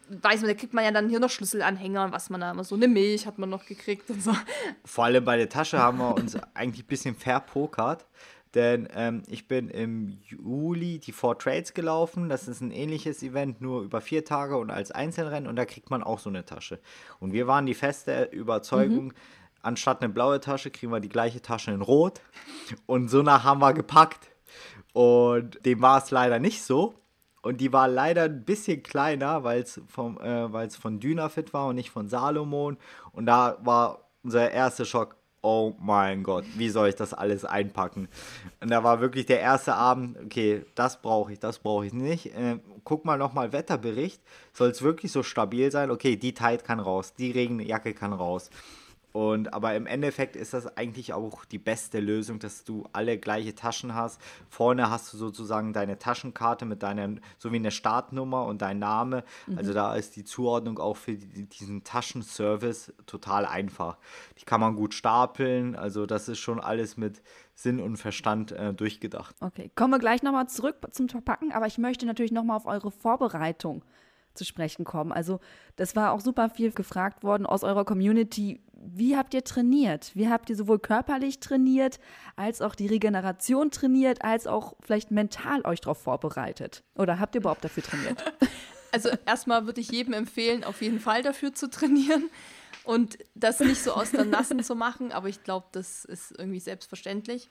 weiß 0.09 0.41
man, 0.41 0.49
da 0.49 0.53
kriegt 0.53 0.73
man 0.73 0.83
ja 0.83 0.91
dann 0.91 1.09
hier 1.09 1.19
noch 1.19 1.31
Schlüsselanhänger, 1.31 2.11
was 2.11 2.29
man 2.29 2.41
da 2.41 2.51
immer 2.51 2.63
so 2.63 2.75
eine 2.75 2.87
Milch 2.87 3.25
hat 3.25 3.39
man 3.39 3.49
noch 3.49 3.65
gekriegt 3.65 4.09
und 4.09 4.21
so. 4.21 4.35
Vor 4.85 5.05
allem 5.05 5.25
bei 5.25 5.35
der 5.35 5.49
Tasche 5.49 5.79
haben 5.79 5.97
wir 5.97 6.15
uns 6.15 6.35
eigentlich 6.53 6.85
ein 6.85 6.87
bisschen 6.87 7.15
verpokert. 7.15 8.05
Denn 8.53 8.89
ähm, 8.93 9.23
ich 9.27 9.47
bin 9.47 9.69
im 9.69 10.19
Juli 10.27 10.99
die 10.99 11.13
Four 11.13 11.39
Trades 11.39 11.73
gelaufen. 11.73 12.27
Das 12.27 12.49
ist 12.49 12.59
ein 12.59 12.71
ähnliches 12.71 13.23
Event, 13.23 13.61
nur 13.61 13.81
über 13.81 14.01
vier 14.01 14.25
Tage 14.25 14.57
und 14.57 14.69
als 14.69 14.91
Einzelrennen. 14.91 15.47
Und 15.47 15.55
da 15.55 15.65
kriegt 15.65 15.89
man 15.89 16.03
auch 16.03 16.19
so 16.19 16.29
eine 16.29 16.45
Tasche. 16.45 16.79
Und 17.21 17.31
wir 17.31 17.47
waren 17.47 17.65
die 17.65 17.73
feste 17.73 18.23
Überzeugung, 18.25 19.05
mhm 19.05 19.13
anstatt 19.61 20.01
eine 20.01 20.13
blaue 20.13 20.39
Tasche 20.39 20.71
kriegen 20.71 20.91
wir 20.91 20.99
die 20.99 21.09
gleiche 21.09 21.41
Tasche 21.41 21.71
in 21.71 21.81
Rot. 21.81 22.21
Und 22.85 23.09
so 23.09 23.21
nach 23.21 23.43
haben 23.43 23.59
wir 23.59 23.73
gepackt. 23.73 24.31
Und 24.93 25.65
dem 25.65 25.81
war 25.81 26.03
es 26.03 26.11
leider 26.11 26.39
nicht 26.39 26.63
so. 26.63 26.95
Und 27.41 27.59
die 27.59 27.73
war 27.73 27.87
leider 27.87 28.23
ein 28.23 28.45
bisschen 28.45 28.83
kleiner, 28.83 29.43
weil 29.43 29.61
es 29.61 29.77
äh, 29.77 30.69
von 30.69 30.99
Dynafit 30.99 31.53
war 31.53 31.67
und 31.67 31.75
nicht 31.75 31.89
von 31.89 32.07
Salomon. 32.07 32.77
Und 33.13 33.25
da 33.25 33.57
war 33.63 34.09
unser 34.23 34.51
erster 34.51 34.85
Schock, 34.85 35.15
oh 35.41 35.73
mein 35.79 36.23
Gott, 36.23 36.45
wie 36.55 36.69
soll 36.69 36.89
ich 36.89 36.95
das 36.95 37.13
alles 37.13 37.45
einpacken? 37.45 38.07
Und 38.59 38.69
da 38.69 38.83
war 38.83 39.01
wirklich 39.01 39.25
der 39.25 39.39
erste 39.39 39.73
Abend, 39.73 40.17
okay, 40.23 40.65
das 40.75 41.01
brauche 41.01 41.33
ich, 41.33 41.39
das 41.39 41.59
brauche 41.59 41.85
ich 41.85 41.93
nicht. 41.93 42.27
Äh, 42.27 42.59
guck 42.83 43.05
mal 43.05 43.17
nochmal 43.17 43.51
Wetterbericht, 43.51 44.21
soll 44.53 44.69
es 44.69 44.81
wirklich 44.81 45.11
so 45.11 45.23
stabil 45.23 45.71
sein? 45.71 45.89
Okay, 45.89 46.15
die 46.15 46.33
Tide 46.33 46.59
kann 46.59 46.79
raus, 46.79 47.13
die 47.15 47.31
Regenjacke 47.31 47.93
kann 47.93 48.13
raus. 48.13 48.49
Und 49.13 49.53
aber 49.53 49.75
im 49.75 49.85
Endeffekt 49.85 50.35
ist 50.35 50.53
das 50.53 50.77
eigentlich 50.77 51.13
auch 51.13 51.43
die 51.45 51.57
beste 51.57 51.99
Lösung, 51.99 52.39
dass 52.39 52.63
du 52.63 52.87
alle 52.93 53.17
gleiche 53.17 53.55
Taschen 53.55 53.93
hast. 53.93 54.21
Vorne 54.49 54.89
hast 54.89 55.11
du 55.11 55.17
sozusagen 55.17 55.73
deine 55.73 55.97
Taschenkarte 55.97 56.65
mit 56.65 56.81
deiner, 56.81 57.15
so 57.37 57.51
wie 57.51 57.57
eine 57.57 57.71
Startnummer 57.71 58.45
und 58.45 58.61
dein 58.61 58.79
Name. 58.79 59.23
Mhm. 59.47 59.57
Also 59.57 59.73
da 59.73 59.95
ist 59.95 60.15
die 60.15 60.23
Zuordnung 60.23 60.79
auch 60.79 60.95
für 60.95 61.15
die, 61.15 61.45
diesen 61.47 61.83
Taschenservice 61.83 62.93
total 63.05 63.45
einfach. 63.45 63.97
Die 64.39 64.45
kann 64.45 64.61
man 64.61 64.75
gut 64.75 64.93
stapeln. 64.93 65.75
Also 65.75 66.05
das 66.05 66.29
ist 66.29 66.39
schon 66.39 66.59
alles 66.61 66.95
mit 66.95 67.21
Sinn 67.53 67.79
und 67.79 67.97
Verstand 67.97 68.53
äh, 68.53 68.73
durchgedacht. 68.73 69.35
Okay, 69.41 69.71
kommen 69.75 69.91
wir 69.91 69.99
gleich 69.99 70.23
nochmal 70.23 70.47
zurück 70.47 70.77
zum 70.91 71.09
Verpacken, 71.09 71.51
aber 71.51 71.67
ich 71.67 71.77
möchte 71.77 72.05
natürlich 72.05 72.31
nochmal 72.31 72.57
auf 72.57 72.65
eure 72.65 72.91
Vorbereitung 72.91 73.83
zu 74.33 74.45
sprechen 74.45 74.85
kommen. 74.85 75.11
Also 75.11 75.39
das 75.75 75.95
war 75.95 76.11
auch 76.13 76.21
super 76.21 76.49
viel 76.49 76.71
gefragt 76.71 77.23
worden 77.23 77.45
aus 77.45 77.63
eurer 77.63 77.85
Community 77.85 78.61
wie 78.83 79.15
habt 79.15 79.33
ihr 79.33 79.43
trainiert? 79.43 80.11
Wie 80.15 80.29
habt 80.29 80.49
ihr 80.49 80.55
sowohl 80.55 80.79
körperlich 80.79 81.39
trainiert, 81.39 81.99
als 82.35 82.61
auch 82.61 82.75
die 82.75 82.87
Regeneration 82.87 83.71
trainiert, 83.71 84.23
als 84.23 84.47
auch 84.47 84.73
vielleicht 84.81 85.11
mental 85.11 85.61
euch 85.65 85.81
darauf 85.81 86.01
vorbereitet? 86.01 86.83
Oder 86.95 87.19
habt 87.19 87.35
ihr 87.35 87.41
überhaupt 87.41 87.63
dafür 87.63 87.83
trainiert? 87.83 88.23
Also 88.93 89.07
erstmal 89.25 89.67
würde 89.67 89.79
ich 89.79 89.89
jedem 89.89 90.11
empfehlen, 90.11 90.65
auf 90.65 90.81
jeden 90.81 90.99
Fall 90.99 91.23
dafür 91.23 91.53
zu 91.53 91.69
trainieren 91.69 92.29
und 92.83 93.17
das 93.35 93.61
nicht 93.61 93.81
so 93.81 93.93
aus 93.93 94.11
der 94.11 94.25
Nassen 94.25 94.61
zu 94.65 94.75
machen, 94.75 95.13
aber 95.13 95.29
ich 95.29 95.45
glaube, 95.45 95.67
das 95.71 96.03
ist 96.03 96.37
irgendwie 96.37 96.59
selbstverständlich. 96.59 97.47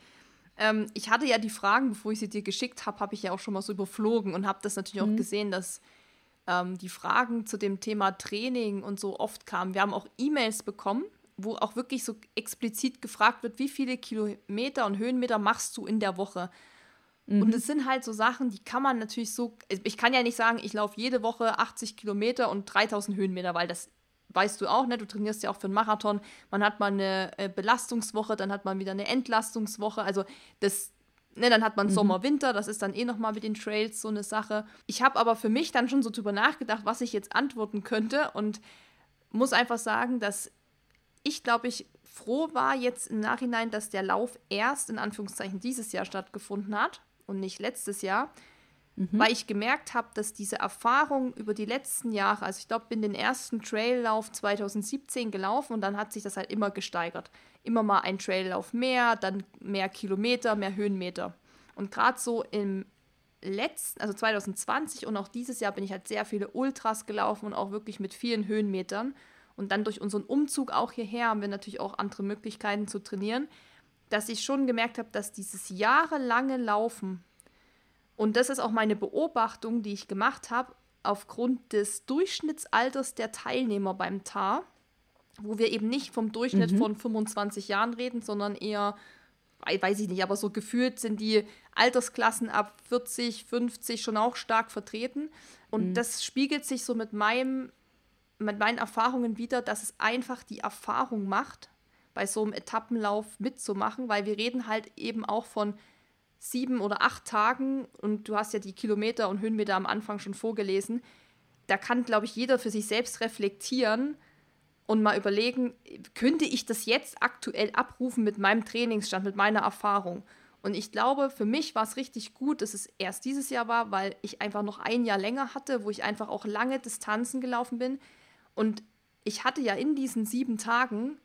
Ähm, 0.58 0.88
ich 0.92 1.08
hatte 1.08 1.24
ja 1.24 1.38
die 1.38 1.48
Fragen, 1.48 1.88
bevor 1.88 2.12
ich 2.12 2.18
sie 2.18 2.28
dir 2.28 2.42
geschickt 2.42 2.84
habe, 2.84 3.00
habe 3.00 3.14
ich 3.14 3.22
ja 3.22 3.32
auch 3.32 3.38
schon 3.38 3.54
mal 3.54 3.62
so 3.62 3.72
überflogen 3.72 4.34
und 4.34 4.46
habe 4.46 4.58
das 4.60 4.76
natürlich 4.76 5.02
mhm. 5.02 5.14
auch 5.14 5.16
gesehen, 5.16 5.50
dass 5.50 5.80
ähm, 6.46 6.76
die 6.76 6.90
Fragen 6.90 7.46
zu 7.46 7.56
dem 7.56 7.80
Thema 7.80 8.12
Training 8.12 8.82
und 8.82 9.00
so 9.00 9.18
oft 9.18 9.46
kamen. 9.46 9.72
Wir 9.72 9.80
haben 9.80 9.94
auch 9.94 10.06
E-Mails 10.18 10.62
bekommen 10.62 11.04
wo 11.44 11.56
auch 11.56 11.76
wirklich 11.76 12.04
so 12.04 12.16
explizit 12.34 13.02
gefragt 13.02 13.42
wird, 13.42 13.58
wie 13.58 13.68
viele 13.68 13.96
Kilometer 13.96 14.86
und 14.86 14.98
Höhenmeter 14.98 15.38
machst 15.38 15.76
du 15.76 15.86
in 15.86 16.00
der 16.00 16.16
Woche? 16.16 16.50
Mhm. 17.26 17.42
Und 17.42 17.54
es 17.54 17.66
sind 17.66 17.86
halt 17.86 18.04
so 18.04 18.12
Sachen, 18.12 18.50
die 18.50 18.62
kann 18.62 18.82
man 18.82 18.98
natürlich 18.98 19.34
so, 19.34 19.56
ich 19.84 19.96
kann 19.96 20.12
ja 20.12 20.22
nicht 20.22 20.36
sagen, 20.36 20.58
ich 20.62 20.72
laufe 20.72 21.00
jede 21.00 21.22
Woche 21.22 21.58
80 21.58 21.96
Kilometer 21.96 22.50
und 22.50 22.64
3000 22.66 23.16
Höhenmeter, 23.16 23.54
weil 23.54 23.68
das 23.68 23.90
weißt 24.32 24.60
du 24.60 24.66
auch, 24.68 24.86
ne? 24.86 24.98
Du 24.98 25.06
trainierst 25.06 25.42
ja 25.42 25.50
auch 25.50 25.56
für 25.56 25.66
einen 25.66 25.74
Marathon. 25.74 26.20
Man 26.50 26.62
hat 26.62 26.80
mal 26.80 26.86
eine 26.86 27.32
äh, 27.38 27.48
Belastungswoche, 27.48 28.36
dann 28.36 28.52
hat 28.52 28.64
man 28.64 28.78
wieder 28.78 28.92
eine 28.92 29.06
Entlastungswoche. 29.06 30.02
Also 30.02 30.24
das, 30.60 30.92
ne, 31.34 31.50
dann 31.50 31.64
hat 31.64 31.76
man 31.76 31.88
mhm. 31.88 31.92
Sommer, 31.92 32.22
Winter, 32.22 32.52
das 32.52 32.68
ist 32.68 32.82
dann 32.82 32.94
eh 32.94 33.04
nochmal 33.04 33.32
mit 33.32 33.42
den 33.42 33.54
Trails 33.54 34.00
so 34.00 34.08
eine 34.08 34.22
Sache. 34.22 34.66
Ich 34.86 35.02
habe 35.02 35.18
aber 35.18 35.36
für 35.36 35.48
mich 35.48 35.72
dann 35.72 35.88
schon 35.88 36.02
so 36.02 36.10
drüber 36.10 36.32
nachgedacht, 36.32 36.84
was 36.84 37.00
ich 37.00 37.12
jetzt 37.12 37.34
antworten 37.34 37.82
könnte 37.82 38.30
und 38.32 38.60
muss 39.30 39.52
einfach 39.52 39.78
sagen, 39.78 40.20
dass 40.20 40.52
ich 41.22 41.42
glaube, 41.42 41.68
ich 41.68 41.86
froh 42.02 42.48
war 42.52 42.74
jetzt 42.74 43.08
im 43.08 43.20
Nachhinein, 43.20 43.70
dass 43.70 43.90
der 43.90 44.02
Lauf 44.02 44.38
erst 44.48 44.90
in 44.90 44.98
Anführungszeichen 44.98 45.60
dieses 45.60 45.92
Jahr 45.92 46.04
stattgefunden 46.04 46.78
hat 46.78 47.00
und 47.26 47.40
nicht 47.40 47.60
letztes 47.60 48.02
Jahr, 48.02 48.30
mhm. 48.96 49.08
weil 49.12 49.32
ich 49.32 49.46
gemerkt 49.46 49.94
habe, 49.94 50.08
dass 50.14 50.32
diese 50.32 50.56
Erfahrung 50.56 51.32
über 51.34 51.54
die 51.54 51.64
letzten 51.64 52.12
Jahre, 52.12 52.44
also 52.44 52.58
ich 52.58 52.68
glaube, 52.68 52.86
bin 52.88 53.02
den 53.02 53.14
ersten 53.14 53.62
Traillauf 53.62 54.32
2017 54.32 55.30
gelaufen 55.30 55.74
und 55.74 55.80
dann 55.80 55.96
hat 55.96 56.12
sich 56.12 56.22
das 56.22 56.36
halt 56.36 56.50
immer 56.50 56.70
gesteigert. 56.70 57.30
Immer 57.62 57.82
mal 57.82 58.00
ein 58.00 58.18
Traillauf 58.18 58.72
mehr, 58.72 59.16
dann 59.16 59.44
mehr 59.60 59.88
Kilometer, 59.88 60.56
mehr 60.56 60.74
Höhenmeter. 60.74 61.34
Und 61.74 61.90
gerade 61.90 62.18
so 62.18 62.42
im 62.50 62.86
letzten, 63.42 64.00
also 64.00 64.12
2020 64.12 65.06
und 65.06 65.16
auch 65.16 65.28
dieses 65.28 65.60
Jahr 65.60 65.72
bin 65.72 65.84
ich 65.84 65.92
halt 65.92 66.08
sehr 66.08 66.24
viele 66.24 66.48
Ultras 66.48 67.06
gelaufen 67.06 67.46
und 67.46 67.54
auch 67.54 67.70
wirklich 67.70 68.00
mit 68.00 68.12
vielen 68.14 68.46
Höhenmetern. 68.46 69.14
Und 69.60 69.72
dann 69.72 69.84
durch 69.84 70.00
unseren 70.00 70.22
Umzug 70.22 70.72
auch 70.72 70.90
hierher 70.90 71.28
haben 71.28 71.42
wir 71.42 71.48
natürlich 71.48 71.80
auch 71.80 71.98
andere 71.98 72.22
Möglichkeiten 72.22 72.88
zu 72.88 72.98
trainieren, 72.98 73.46
dass 74.08 74.30
ich 74.30 74.42
schon 74.42 74.66
gemerkt 74.66 74.96
habe, 74.96 75.10
dass 75.12 75.32
dieses 75.32 75.68
jahrelange 75.68 76.56
Laufen, 76.56 77.22
und 78.16 78.36
das 78.36 78.48
ist 78.48 78.58
auch 78.58 78.70
meine 78.70 78.96
Beobachtung, 78.96 79.82
die 79.82 79.92
ich 79.92 80.08
gemacht 80.08 80.50
habe, 80.50 80.74
aufgrund 81.02 81.74
des 81.74 82.06
Durchschnittsalters 82.06 83.14
der 83.14 83.32
Teilnehmer 83.32 83.92
beim 83.92 84.24
TAR, 84.24 84.64
wo 85.42 85.58
wir 85.58 85.70
eben 85.70 85.90
nicht 85.90 86.10
vom 86.10 86.32
Durchschnitt 86.32 86.72
mhm. 86.72 86.78
von 86.78 86.96
25 86.96 87.68
Jahren 87.68 87.92
reden, 87.92 88.22
sondern 88.22 88.54
eher 88.54 88.96
weiß 89.62 90.00
ich 90.00 90.08
nicht, 90.08 90.22
aber 90.22 90.36
so 90.36 90.48
gefühlt 90.48 90.98
sind 90.98 91.20
die 91.20 91.44
Altersklassen 91.74 92.48
ab 92.48 92.80
40, 92.88 93.44
50 93.44 94.00
schon 94.00 94.16
auch 94.16 94.36
stark 94.36 94.70
vertreten. 94.70 95.28
Und 95.70 95.90
mhm. 95.90 95.94
das 95.94 96.24
spiegelt 96.24 96.64
sich 96.64 96.82
so 96.82 96.94
mit, 96.94 97.12
meinem, 97.12 97.70
mit 98.40 98.58
meinen 98.58 98.78
Erfahrungen 98.78 99.38
wieder, 99.38 99.62
dass 99.62 99.82
es 99.82 99.94
einfach 99.98 100.42
die 100.42 100.60
Erfahrung 100.60 101.28
macht, 101.28 101.70
bei 102.14 102.26
so 102.26 102.42
einem 102.42 102.52
Etappenlauf 102.52 103.38
mitzumachen, 103.38 104.08
weil 104.08 104.26
wir 104.26 104.36
reden 104.36 104.66
halt 104.66 104.90
eben 104.96 105.24
auch 105.24 105.44
von 105.44 105.74
sieben 106.38 106.80
oder 106.80 107.02
acht 107.02 107.24
Tagen 107.24 107.86
und 107.98 108.28
du 108.28 108.36
hast 108.36 108.52
ja 108.52 108.58
die 108.58 108.72
Kilometer 108.72 109.28
und 109.28 109.40
Höhenmeter 109.40 109.76
am 109.76 109.86
Anfang 109.86 110.18
schon 110.18 110.34
vorgelesen. 110.34 111.02
Da 111.66 111.76
kann, 111.76 112.04
glaube 112.04 112.26
ich, 112.26 112.34
jeder 112.34 112.58
für 112.58 112.70
sich 112.70 112.86
selbst 112.86 113.20
reflektieren, 113.20 114.16
und 114.90 115.04
mal 115.04 115.16
überlegen, 115.16 115.72
könnte 116.16 116.44
ich 116.44 116.66
das 116.66 116.84
jetzt 116.84 117.22
aktuell 117.22 117.70
abrufen 117.74 118.24
mit 118.24 118.38
meinem 118.38 118.64
Trainingsstand, 118.64 119.24
mit 119.24 119.36
meiner 119.36 119.60
Erfahrung? 119.60 120.24
Und 120.62 120.74
ich 120.74 120.90
glaube, 120.90 121.30
für 121.30 121.44
mich 121.44 121.76
war 121.76 121.84
es 121.84 121.96
richtig 121.96 122.34
gut, 122.34 122.60
dass 122.60 122.74
es 122.74 122.86
erst 122.98 123.24
dieses 123.24 123.50
Jahr 123.50 123.68
war, 123.68 123.92
weil 123.92 124.16
ich 124.20 124.42
einfach 124.42 124.64
noch 124.64 124.80
ein 124.80 125.04
Jahr 125.04 125.16
länger 125.16 125.54
hatte, 125.54 125.84
wo 125.84 125.90
ich 125.90 126.02
einfach 126.02 126.28
auch 126.28 126.44
lange 126.44 126.80
Distanzen 126.80 127.40
gelaufen 127.40 127.78
bin. 127.78 128.00
Und 128.60 128.82
ich 129.24 129.42
hatte 129.42 129.62
ja 129.62 129.72
in 129.72 129.94
diesen 129.94 130.26
sieben 130.26 130.58
Tagen, 130.58 131.16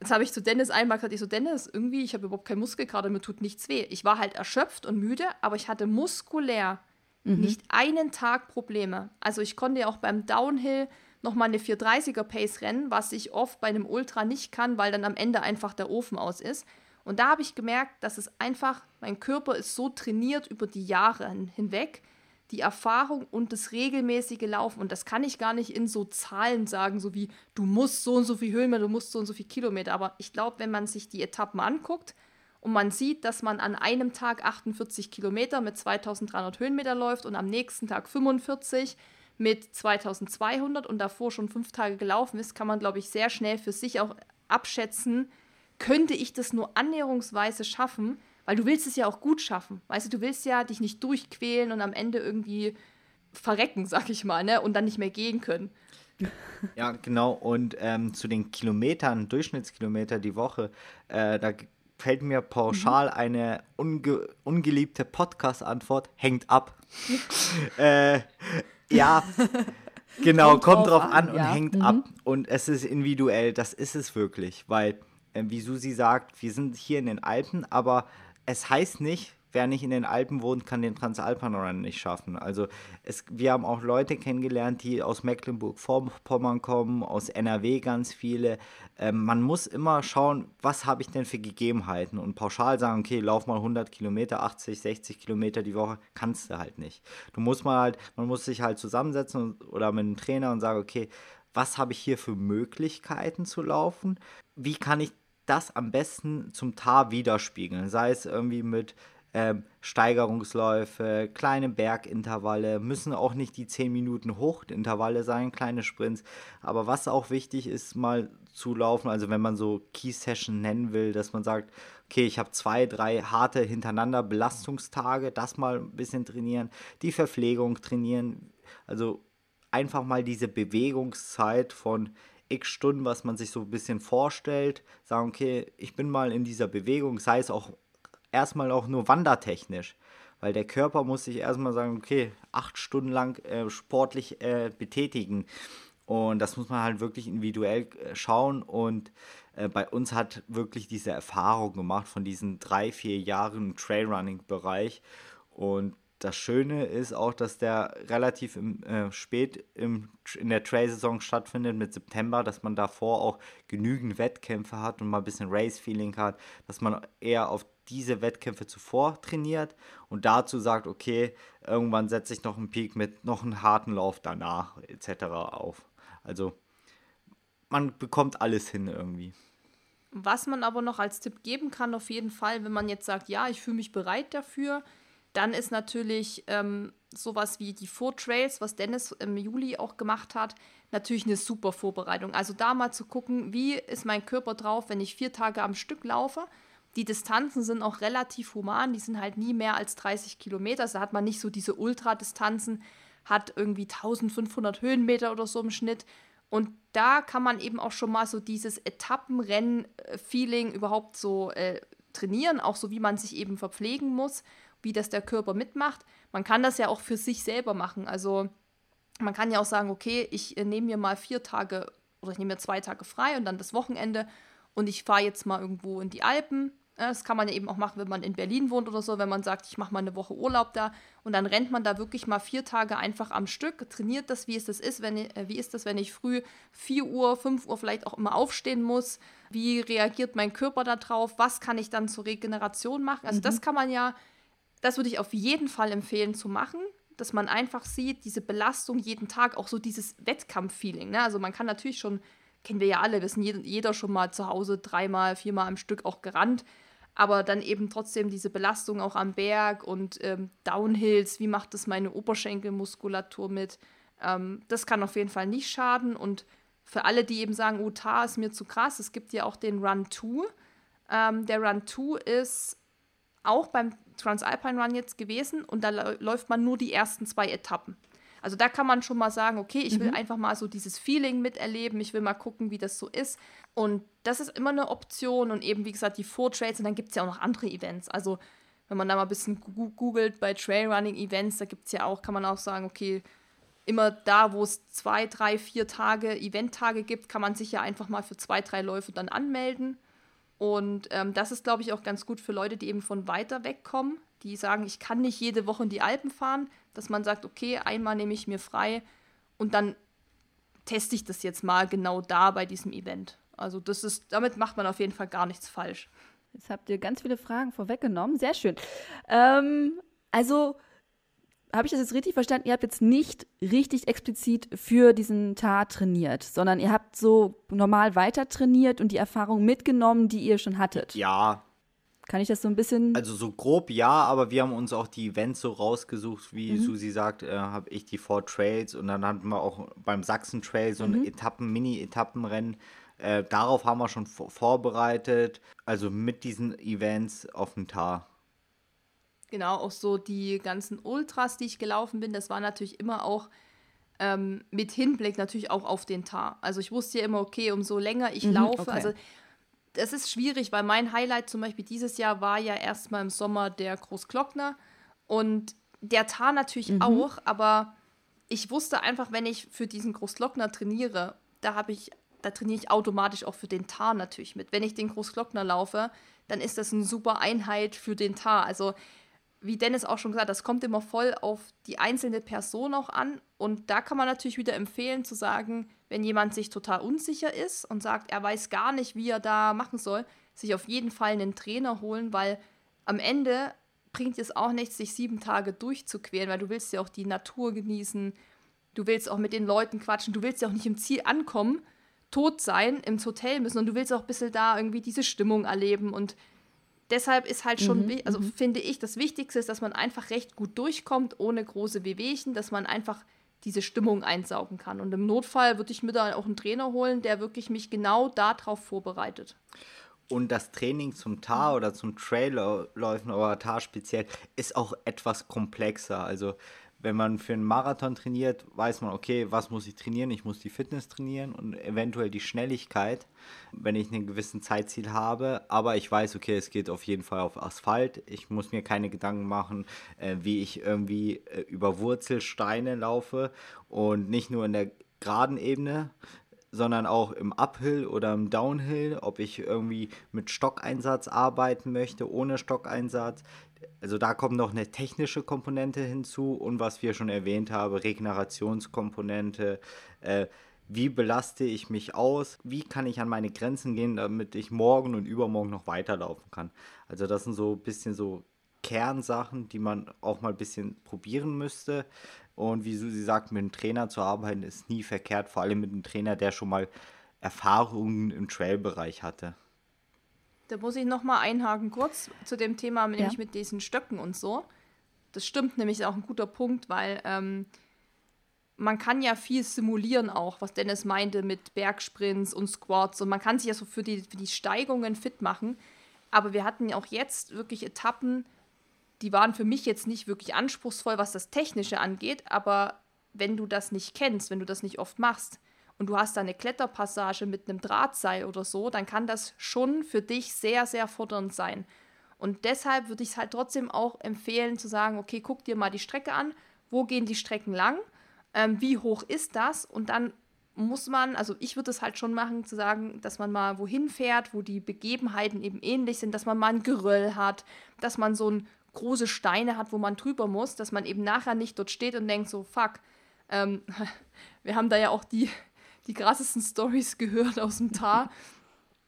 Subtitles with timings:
[0.00, 2.58] das habe ich zu Dennis einmal gesagt, ich so, Dennis, irgendwie, ich habe überhaupt keinen
[2.58, 3.82] Muskelkater, mir tut nichts weh.
[3.82, 6.80] Ich war halt erschöpft und müde, aber ich hatte muskulär
[7.22, 7.38] mhm.
[7.38, 9.10] nicht einen Tag Probleme.
[9.20, 10.88] Also ich konnte ja auch beim Downhill
[11.22, 15.04] nochmal eine 430er Pace rennen, was ich oft bei einem Ultra nicht kann, weil dann
[15.04, 16.66] am Ende einfach der Ofen aus ist.
[17.04, 20.84] Und da habe ich gemerkt, dass es einfach, mein Körper ist so trainiert über die
[20.84, 22.02] Jahre hinweg,
[22.50, 24.80] die Erfahrung und das regelmäßige Laufen.
[24.80, 28.14] Und das kann ich gar nicht in so Zahlen sagen, so wie du musst so
[28.14, 29.92] und so viel Höhenmeter, du musst so und so viel Kilometer.
[29.92, 32.14] Aber ich glaube, wenn man sich die Etappen anguckt
[32.60, 37.36] und man sieht, dass man an einem Tag 48 Kilometer mit 2300 Höhenmeter läuft und
[37.36, 38.96] am nächsten Tag 45,
[39.40, 43.56] mit 2200 und davor schon fünf Tage gelaufen ist, kann man, glaube ich, sehr schnell
[43.56, 44.14] für sich auch
[44.48, 45.32] abschätzen,
[45.78, 48.18] könnte ich das nur annäherungsweise schaffen,
[48.50, 49.80] weil du willst es ja auch gut schaffen.
[49.86, 52.74] Weißt du, du willst ja dich nicht durchquälen und am Ende irgendwie
[53.30, 54.60] verrecken, sag ich mal, ne?
[54.60, 55.70] Und dann nicht mehr gehen können.
[56.74, 57.30] Ja, genau.
[57.30, 60.70] Und ähm, zu den Kilometern, Durchschnittskilometer die Woche,
[61.08, 61.52] äh, da
[61.96, 63.12] fällt mir pauschal mhm.
[63.12, 66.76] eine unge ungeliebte Podcast-Antwort, hängt ab.
[67.78, 68.20] äh,
[68.90, 69.22] ja,
[70.22, 71.52] genau, kommt, kommt drauf, an, an und ja.
[71.52, 71.82] hängt mhm.
[71.82, 72.04] ab.
[72.24, 74.64] Und es ist individuell, das ist es wirklich.
[74.66, 74.98] Weil,
[75.32, 78.06] äh, wie Susi sagt, wir sind hier in den Alpen, aber
[78.46, 82.36] es heißt nicht, wer nicht in den Alpen wohnt, kann den Transalpan Run nicht schaffen.
[82.36, 82.68] Also
[83.02, 88.58] es, wir haben auch Leute kennengelernt, die aus Mecklenburg-Vorpommern kommen, aus NRW ganz viele.
[88.98, 93.20] Ähm, man muss immer schauen, was habe ich denn für Gegebenheiten und pauschal sagen, okay,
[93.20, 97.02] lauf mal 100 Kilometer, 80, 60 Kilometer die Woche, kannst du halt nicht.
[97.32, 100.60] Du musst mal halt, man muss sich halt zusammensetzen und, oder mit einem Trainer und
[100.60, 101.08] sagen, okay,
[101.52, 104.20] was habe ich hier für Möglichkeiten zu laufen?
[104.54, 105.12] Wie kann ich
[105.50, 107.88] das am besten zum Tar widerspiegeln?
[107.88, 108.94] Sei es irgendwie mit
[109.32, 116.24] ähm, Steigerungsläufe, kleine Bergintervalle, müssen auch nicht die 10 Minuten Hochintervalle sein, kleine Sprints.
[116.60, 120.92] Aber was auch wichtig ist, mal zu laufen, also wenn man so Key Session nennen
[120.92, 121.72] will, dass man sagt,
[122.06, 126.70] okay, ich habe zwei, drei harte hintereinander Belastungstage, das mal ein bisschen trainieren,
[127.02, 128.52] die Verpflegung trainieren,
[128.86, 129.24] also
[129.70, 132.10] einfach mal diese Bewegungszeit von
[132.50, 136.44] x Stunden, was man sich so ein bisschen vorstellt, sagen, okay, ich bin mal in
[136.44, 137.70] dieser Bewegung, sei es auch
[138.32, 139.96] erstmal auch nur wandertechnisch.
[140.40, 145.44] Weil der Körper muss sich erstmal sagen, okay, acht Stunden lang äh, sportlich äh, betätigen.
[146.06, 148.62] Und das muss man halt wirklich individuell äh, schauen.
[148.62, 149.12] Und
[149.54, 155.02] äh, bei uns hat wirklich diese Erfahrung gemacht von diesen drei, vier Jahren Trailrunning-Bereich.
[155.50, 161.20] Und das Schöne ist auch, dass der relativ im, äh, spät im, in der Trail-Saison
[161.20, 166.16] stattfindet, mit September, dass man davor auch genügend Wettkämpfe hat und mal ein bisschen Race-Feeling
[166.16, 169.74] hat, dass man eher auf diese Wettkämpfe zuvor trainiert
[170.08, 171.34] und dazu sagt, okay,
[171.66, 175.24] irgendwann setze ich noch einen Peak mit noch einen harten Lauf danach etc.
[175.24, 175.82] auf.
[176.22, 176.52] Also
[177.70, 179.32] man bekommt alles hin irgendwie.
[180.12, 183.28] Was man aber noch als Tipp geben kann, auf jeden Fall, wenn man jetzt sagt,
[183.28, 184.82] ja, ich fühle mich bereit dafür,
[185.32, 190.34] dann ist natürlich ähm, sowas wie die Four Trails, was Dennis im Juli auch gemacht
[190.34, 190.54] hat,
[190.92, 192.34] natürlich eine super Vorbereitung.
[192.34, 195.74] Also da mal zu gucken, wie ist mein Körper drauf, wenn ich vier Tage am
[195.74, 196.46] Stück laufe
[196.96, 200.82] die Distanzen sind auch relativ human, die sind halt nie mehr als 30 Kilometer.
[200.82, 202.82] Also da hat man nicht so diese Ultradistanzen,
[203.24, 206.04] hat irgendwie 1500 Höhenmeter oder so im Schnitt.
[206.48, 211.80] Und da kann man eben auch schon mal so dieses Etappenrennen-Feeling überhaupt so äh,
[212.12, 214.42] trainieren, auch so wie man sich eben verpflegen muss.
[214.82, 216.04] Wie das der Körper mitmacht.
[216.32, 218.06] Man kann das ja auch für sich selber machen.
[218.08, 218.48] Also
[219.20, 222.38] man kann ja auch sagen, okay, ich äh, nehme mir mal vier Tage oder ich
[222.38, 224.26] nehme mir zwei Tage frei und dann das Wochenende
[224.74, 226.72] und ich fahre jetzt mal irgendwo in die Alpen.
[226.96, 229.28] Das kann man ja eben auch machen, wenn man in Berlin wohnt oder so, wenn
[229.28, 232.26] man sagt, ich mache mal eine Woche Urlaub da und dann rennt man da wirklich
[232.26, 235.58] mal vier Tage einfach am Stück, trainiert das, wie es das ist, wenn äh, wie
[235.58, 239.18] ist das, wenn ich früh 4 Uhr, 5 Uhr vielleicht auch immer aufstehen muss,
[239.48, 243.26] wie reagiert mein Körper darauf, was kann ich dann zur Regeneration machen.
[243.26, 243.42] Also mhm.
[243.42, 244.14] das kann man ja,
[244.80, 246.80] das würde ich auf jeden Fall empfehlen zu machen,
[247.16, 251.10] dass man einfach sieht, diese Belastung jeden Tag, auch so dieses Wettkampffeeling.
[251.10, 251.22] Ne?
[251.22, 252.20] Also man kann natürlich schon,
[252.64, 256.04] kennen wir ja alle, wir sind jeder schon mal zu Hause dreimal, viermal am Stück
[256.04, 256.64] auch gerannt,
[257.14, 261.86] aber dann eben trotzdem diese Belastung auch am Berg und ähm, Downhills, wie macht das
[261.86, 263.78] meine Oberschenkelmuskulatur mit?
[264.22, 266.46] Ähm, das kann auf jeden Fall nicht schaden und
[266.84, 269.56] für alle, die eben sagen, oh, Tar ist mir zu krass, es gibt ja auch
[269.56, 270.44] den Run 2.
[271.10, 272.79] Ähm, der Run 2 ist
[273.42, 277.96] auch beim Transalpine Run jetzt gewesen und da läuft man nur die ersten zwei Etappen.
[278.42, 280.14] Also da kann man schon mal sagen, okay, ich will mhm.
[280.14, 283.38] einfach mal so dieses Feeling miterleben, ich will mal gucken, wie das so ist.
[283.74, 287.10] Und das ist immer eine Option und eben, wie gesagt, die Four-Trails und dann gibt
[287.10, 288.08] es ja auch noch andere Events.
[288.08, 288.38] Also
[288.88, 292.34] wenn man da mal ein bisschen googelt bei Trailrunning-Events, da gibt es ja auch, kann
[292.34, 293.22] man auch sagen, okay,
[293.86, 298.08] immer da, wo es zwei, drei, vier Tage, Event-Tage gibt, kann man sich ja einfach
[298.08, 299.98] mal für zwei, drei Läufe dann anmelden.
[300.60, 303.64] Und ähm, das ist, glaube ich, auch ganz gut für Leute, die eben von weiter
[303.64, 307.24] weg kommen, die sagen, ich kann nicht jede Woche in die Alpen fahren, dass man
[307.24, 309.02] sagt, okay, einmal nehme ich mir frei
[309.56, 309.96] und dann
[310.84, 313.38] teste ich das jetzt mal genau da bei diesem Event.
[313.56, 316.10] Also das ist, damit macht man auf jeden Fall gar nichts falsch.
[316.52, 318.38] Jetzt habt ihr ganz viele Fragen vorweggenommen.
[318.38, 318.76] Sehr schön.
[319.28, 319.98] Ähm,
[320.30, 320.76] also
[321.74, 322.66] habe ich das jetzt richtig verstanden?
[322.68, 328.14] Ihr habt jetzt nicht richtig explizit für diesen Tar trainiert, sondern ihr habt so normal
[328.14, 331.14] weiter trainiert und die Erfahrung mitgenommen, die ihr schon hattet.
[331.14, 331.62] Ja.
[332.28, 333.14] Kann ich das so ein bisschen.
[333.16, 336.78] Also so grob ja, aber wir haben uns auch die Events so rausgesucht, wie mhm.
[336.78, 340.62] Susi sagt, äh, habe ich die Four Trails und dann hatten wir auch beim Sachsen
[340.62, 341.24] Trail so ein mhm.
[341.24, 342.76] Etappen, Mini-Etappenrennen.
[343.18, 348.29] Äh, darauf haben wir schon vorbereitet, also mit diesen Events auf dem Tar.
[349.50, 353.48] Genau, auch so die ganzen Ultras, die ich gelaufen bin, das war natürlich immer auch
[354.20, 356.58] ähm, mit Hinblick natürlich auch auf den Tar.
[356.60, 358.90] Also ich wusste ja immer, okay, umso länger ich mhm, laufe, okay.
[358.90, 359.12] also
[359.94, 363.70] das ist schwierig, weil mein Highlight zum Beispiel dieses Jahr war ja erstmal im Sommer
[363.70, 364.76] der Großglockner
[365.26, 367.02] und der Tar natürlich mhm.
[367.02, 367.94] auch, aber
[368.48, 372.10] ich wusste einfach, wenn ich für diesen Großglockner trainiere, da habe ich,
[372.42, 374.72] da trainiere ich automatisch auch für den Tar natürlich mit.
[374.72, 376.10] Wenn ich den Großglockner laufe,
[376.48, 378.64] dann ist das eine super Einheit für den Tar.
[378.64, 378.94] Also
[379.60, 383.40] wie Dennis auch schon gesagt das kommt immer voll auf die einzelne Person auch an.
[383.58, 387.84] Und da kann man natürlich wieder empfehlen zu sagen, wenn jemand sich total unsicher ist
[387.84, 391.32] und sagt, er weiß gar nicht, wie er da machen soll, sich auf jeden Fall
[391.32, 392.58] einen Trainer holen, weil
[393.04, 393.74] am Ende
[394.12, 397.72] bringt es auch nichts, sich sieben Tage durchzuqueren, weil du willst ja auch die Natur
[397.72, 398.32] genießen,
[398.94, 401.82] du willst auch mit den Leuten quatschen, du willst ja auch nicht im Ziel ankommen,
[402.30, 403.78] tot sein, ins Hotel müssen.
[403.78, 406.12] Und du willst auch ein bisschen da irgendwie diese Stimmung erleben.
[406.12, 406.36] Und
[407.10, 408.52] deshalb ist halt schon, mhm, also mhm.
[408.52, 412.70] finde ich, das Wichtigste ist, dass man einfach recht gut durchkommt, ohne große Wehwehchen, dass
[412.70, 413.24] man einfach
[413.64, 415.00] diese Stimmung einsaugen kann.
[415.00, 418.28] Und im Notfall würde ich mir da auch einen Trainer holen, der wirklich mich genau
[418.28, 419.56] darauf vorbereitet.
[420.28, 426.24] Und das Training zum Tar oder zum Trailläufen oder Tar speziell ist auch etwas komplexer.
[426.24, 426.54] Also
[427.02, 430.30] wenn man für einen Marathon trainiert, weiß man, okay, was muss ich trainieren?
[430.30, 433.26] Ich muss die Fitness trainieren und eventuell die Schnelligkeit,
[433.72, 435.62] wenn ich einen gewissen Zeitziel habe.
[435.68, 438.22] Aber ich weiß, okay, es geht auf jeden Fall auf Asphalt.
[438.26, 439.86] Ich muss mir keine Gedanken machen,
[440.18, 443.50] äh, wie ich irgendwie äh, über Wurzelsteine laufe
[443.88, 444.90] und nicht nur in der
[445.20, 446.10] geraden Ebene,
[446.72, 452.58] sondern auch im Uphill oder im Downhill, ob ich irgendwie mit Stockeinsatz arbeiten möchte, ohne
[452.58, 453.42] Stockeinsatz.
[454.00, 459.80] Also da kommt noch eine technische Komponente hinzu und was wir schon erwähnt haben, Regenerationskomponente.
[460.20, 460.46] Äh,
[460.88, 462.58] wie belaste ich mich aus?
[462.64, 466.70] Wie kann ich an meine Grenzen gehen, damit ich morgen und übermorgen noch weiterlaufen kann?
[467.06, 468.42] Also das sind so ein bisschen so
[468.82, 472.06] Kernsachen, die man auch mal ein bisschen probieren müsste.
[472.56, 475.92] Und wie Susi sagt, mit einem Trainer zu arbeiten ist nie verkehrt, vor allem mit
[475.92, 476.88] einem Trainer, der schon mal
[477.40, 479.54] Erfahrungen im Trail-Bereich hatte.
[480.70, 483.38] Da muss ich noch mal einhaken kurz zu dem Thema, nämlich ja.
[483.38, 484.64] mit diesen Stöcken und so.
[485.32, 487.66] Das stimmt nämlich auch ein guter Punkt, weil ähm,
[488.76, 493.40] man kann ja viel simulieren auch, was Dennis meinte mit Bergsprints und Squats und man
[493.40, 495.76] kann sich ja so für die, für die Steigungen fit machen.
[496.30, 498.46] Aber wir hatten ja auch jetzt wirklich Etappen,
[499.22, 503.00] die waren für mich jetzt nicht wirklich anspruchsvoll, was das Technische angeht, aber
[503.32, 505.58] wenn du das nicht kennst, wenn du das nicht oft machst,
[506.00, 510.02] und du hast da eine Kletterpassage mit einem Drahtseil oder so, dann kann das schon
[510.02, 511.84] für dich sehr, sehr fordernd sein.
[512.38, 515.90] Und deshalb würde ich es halt trotzdem auch empfehlen zu sagen, okay, guck dir mal
[515.90, 516.54] die Strecke an,
[516.88, 517.98] wo gehen die Strecken lang,
[518.54, 520.32] ähm, wie hoch ist das und dann
[520.74, 524.08] muss man, also ich würde es halt schon machen, zu sagen, dass man mal wohin
[524.08, 527.66] fährt, wo die Begebenheiten eben ähnlich sind, dass man mal ein Geröll hat,
[528.00, 531.54] dass man so ein große Steine hat, wo man drüber muss, dass man eben nachher
[531.54, 533.00] nicht dort steht und denkt so, fuck,
[533.50, 533.82] ähm,
[534.62, 535.50] wir haben da ja auch die,
[536.06, 538.30] die krassesten Stories gehört aus dem Tar.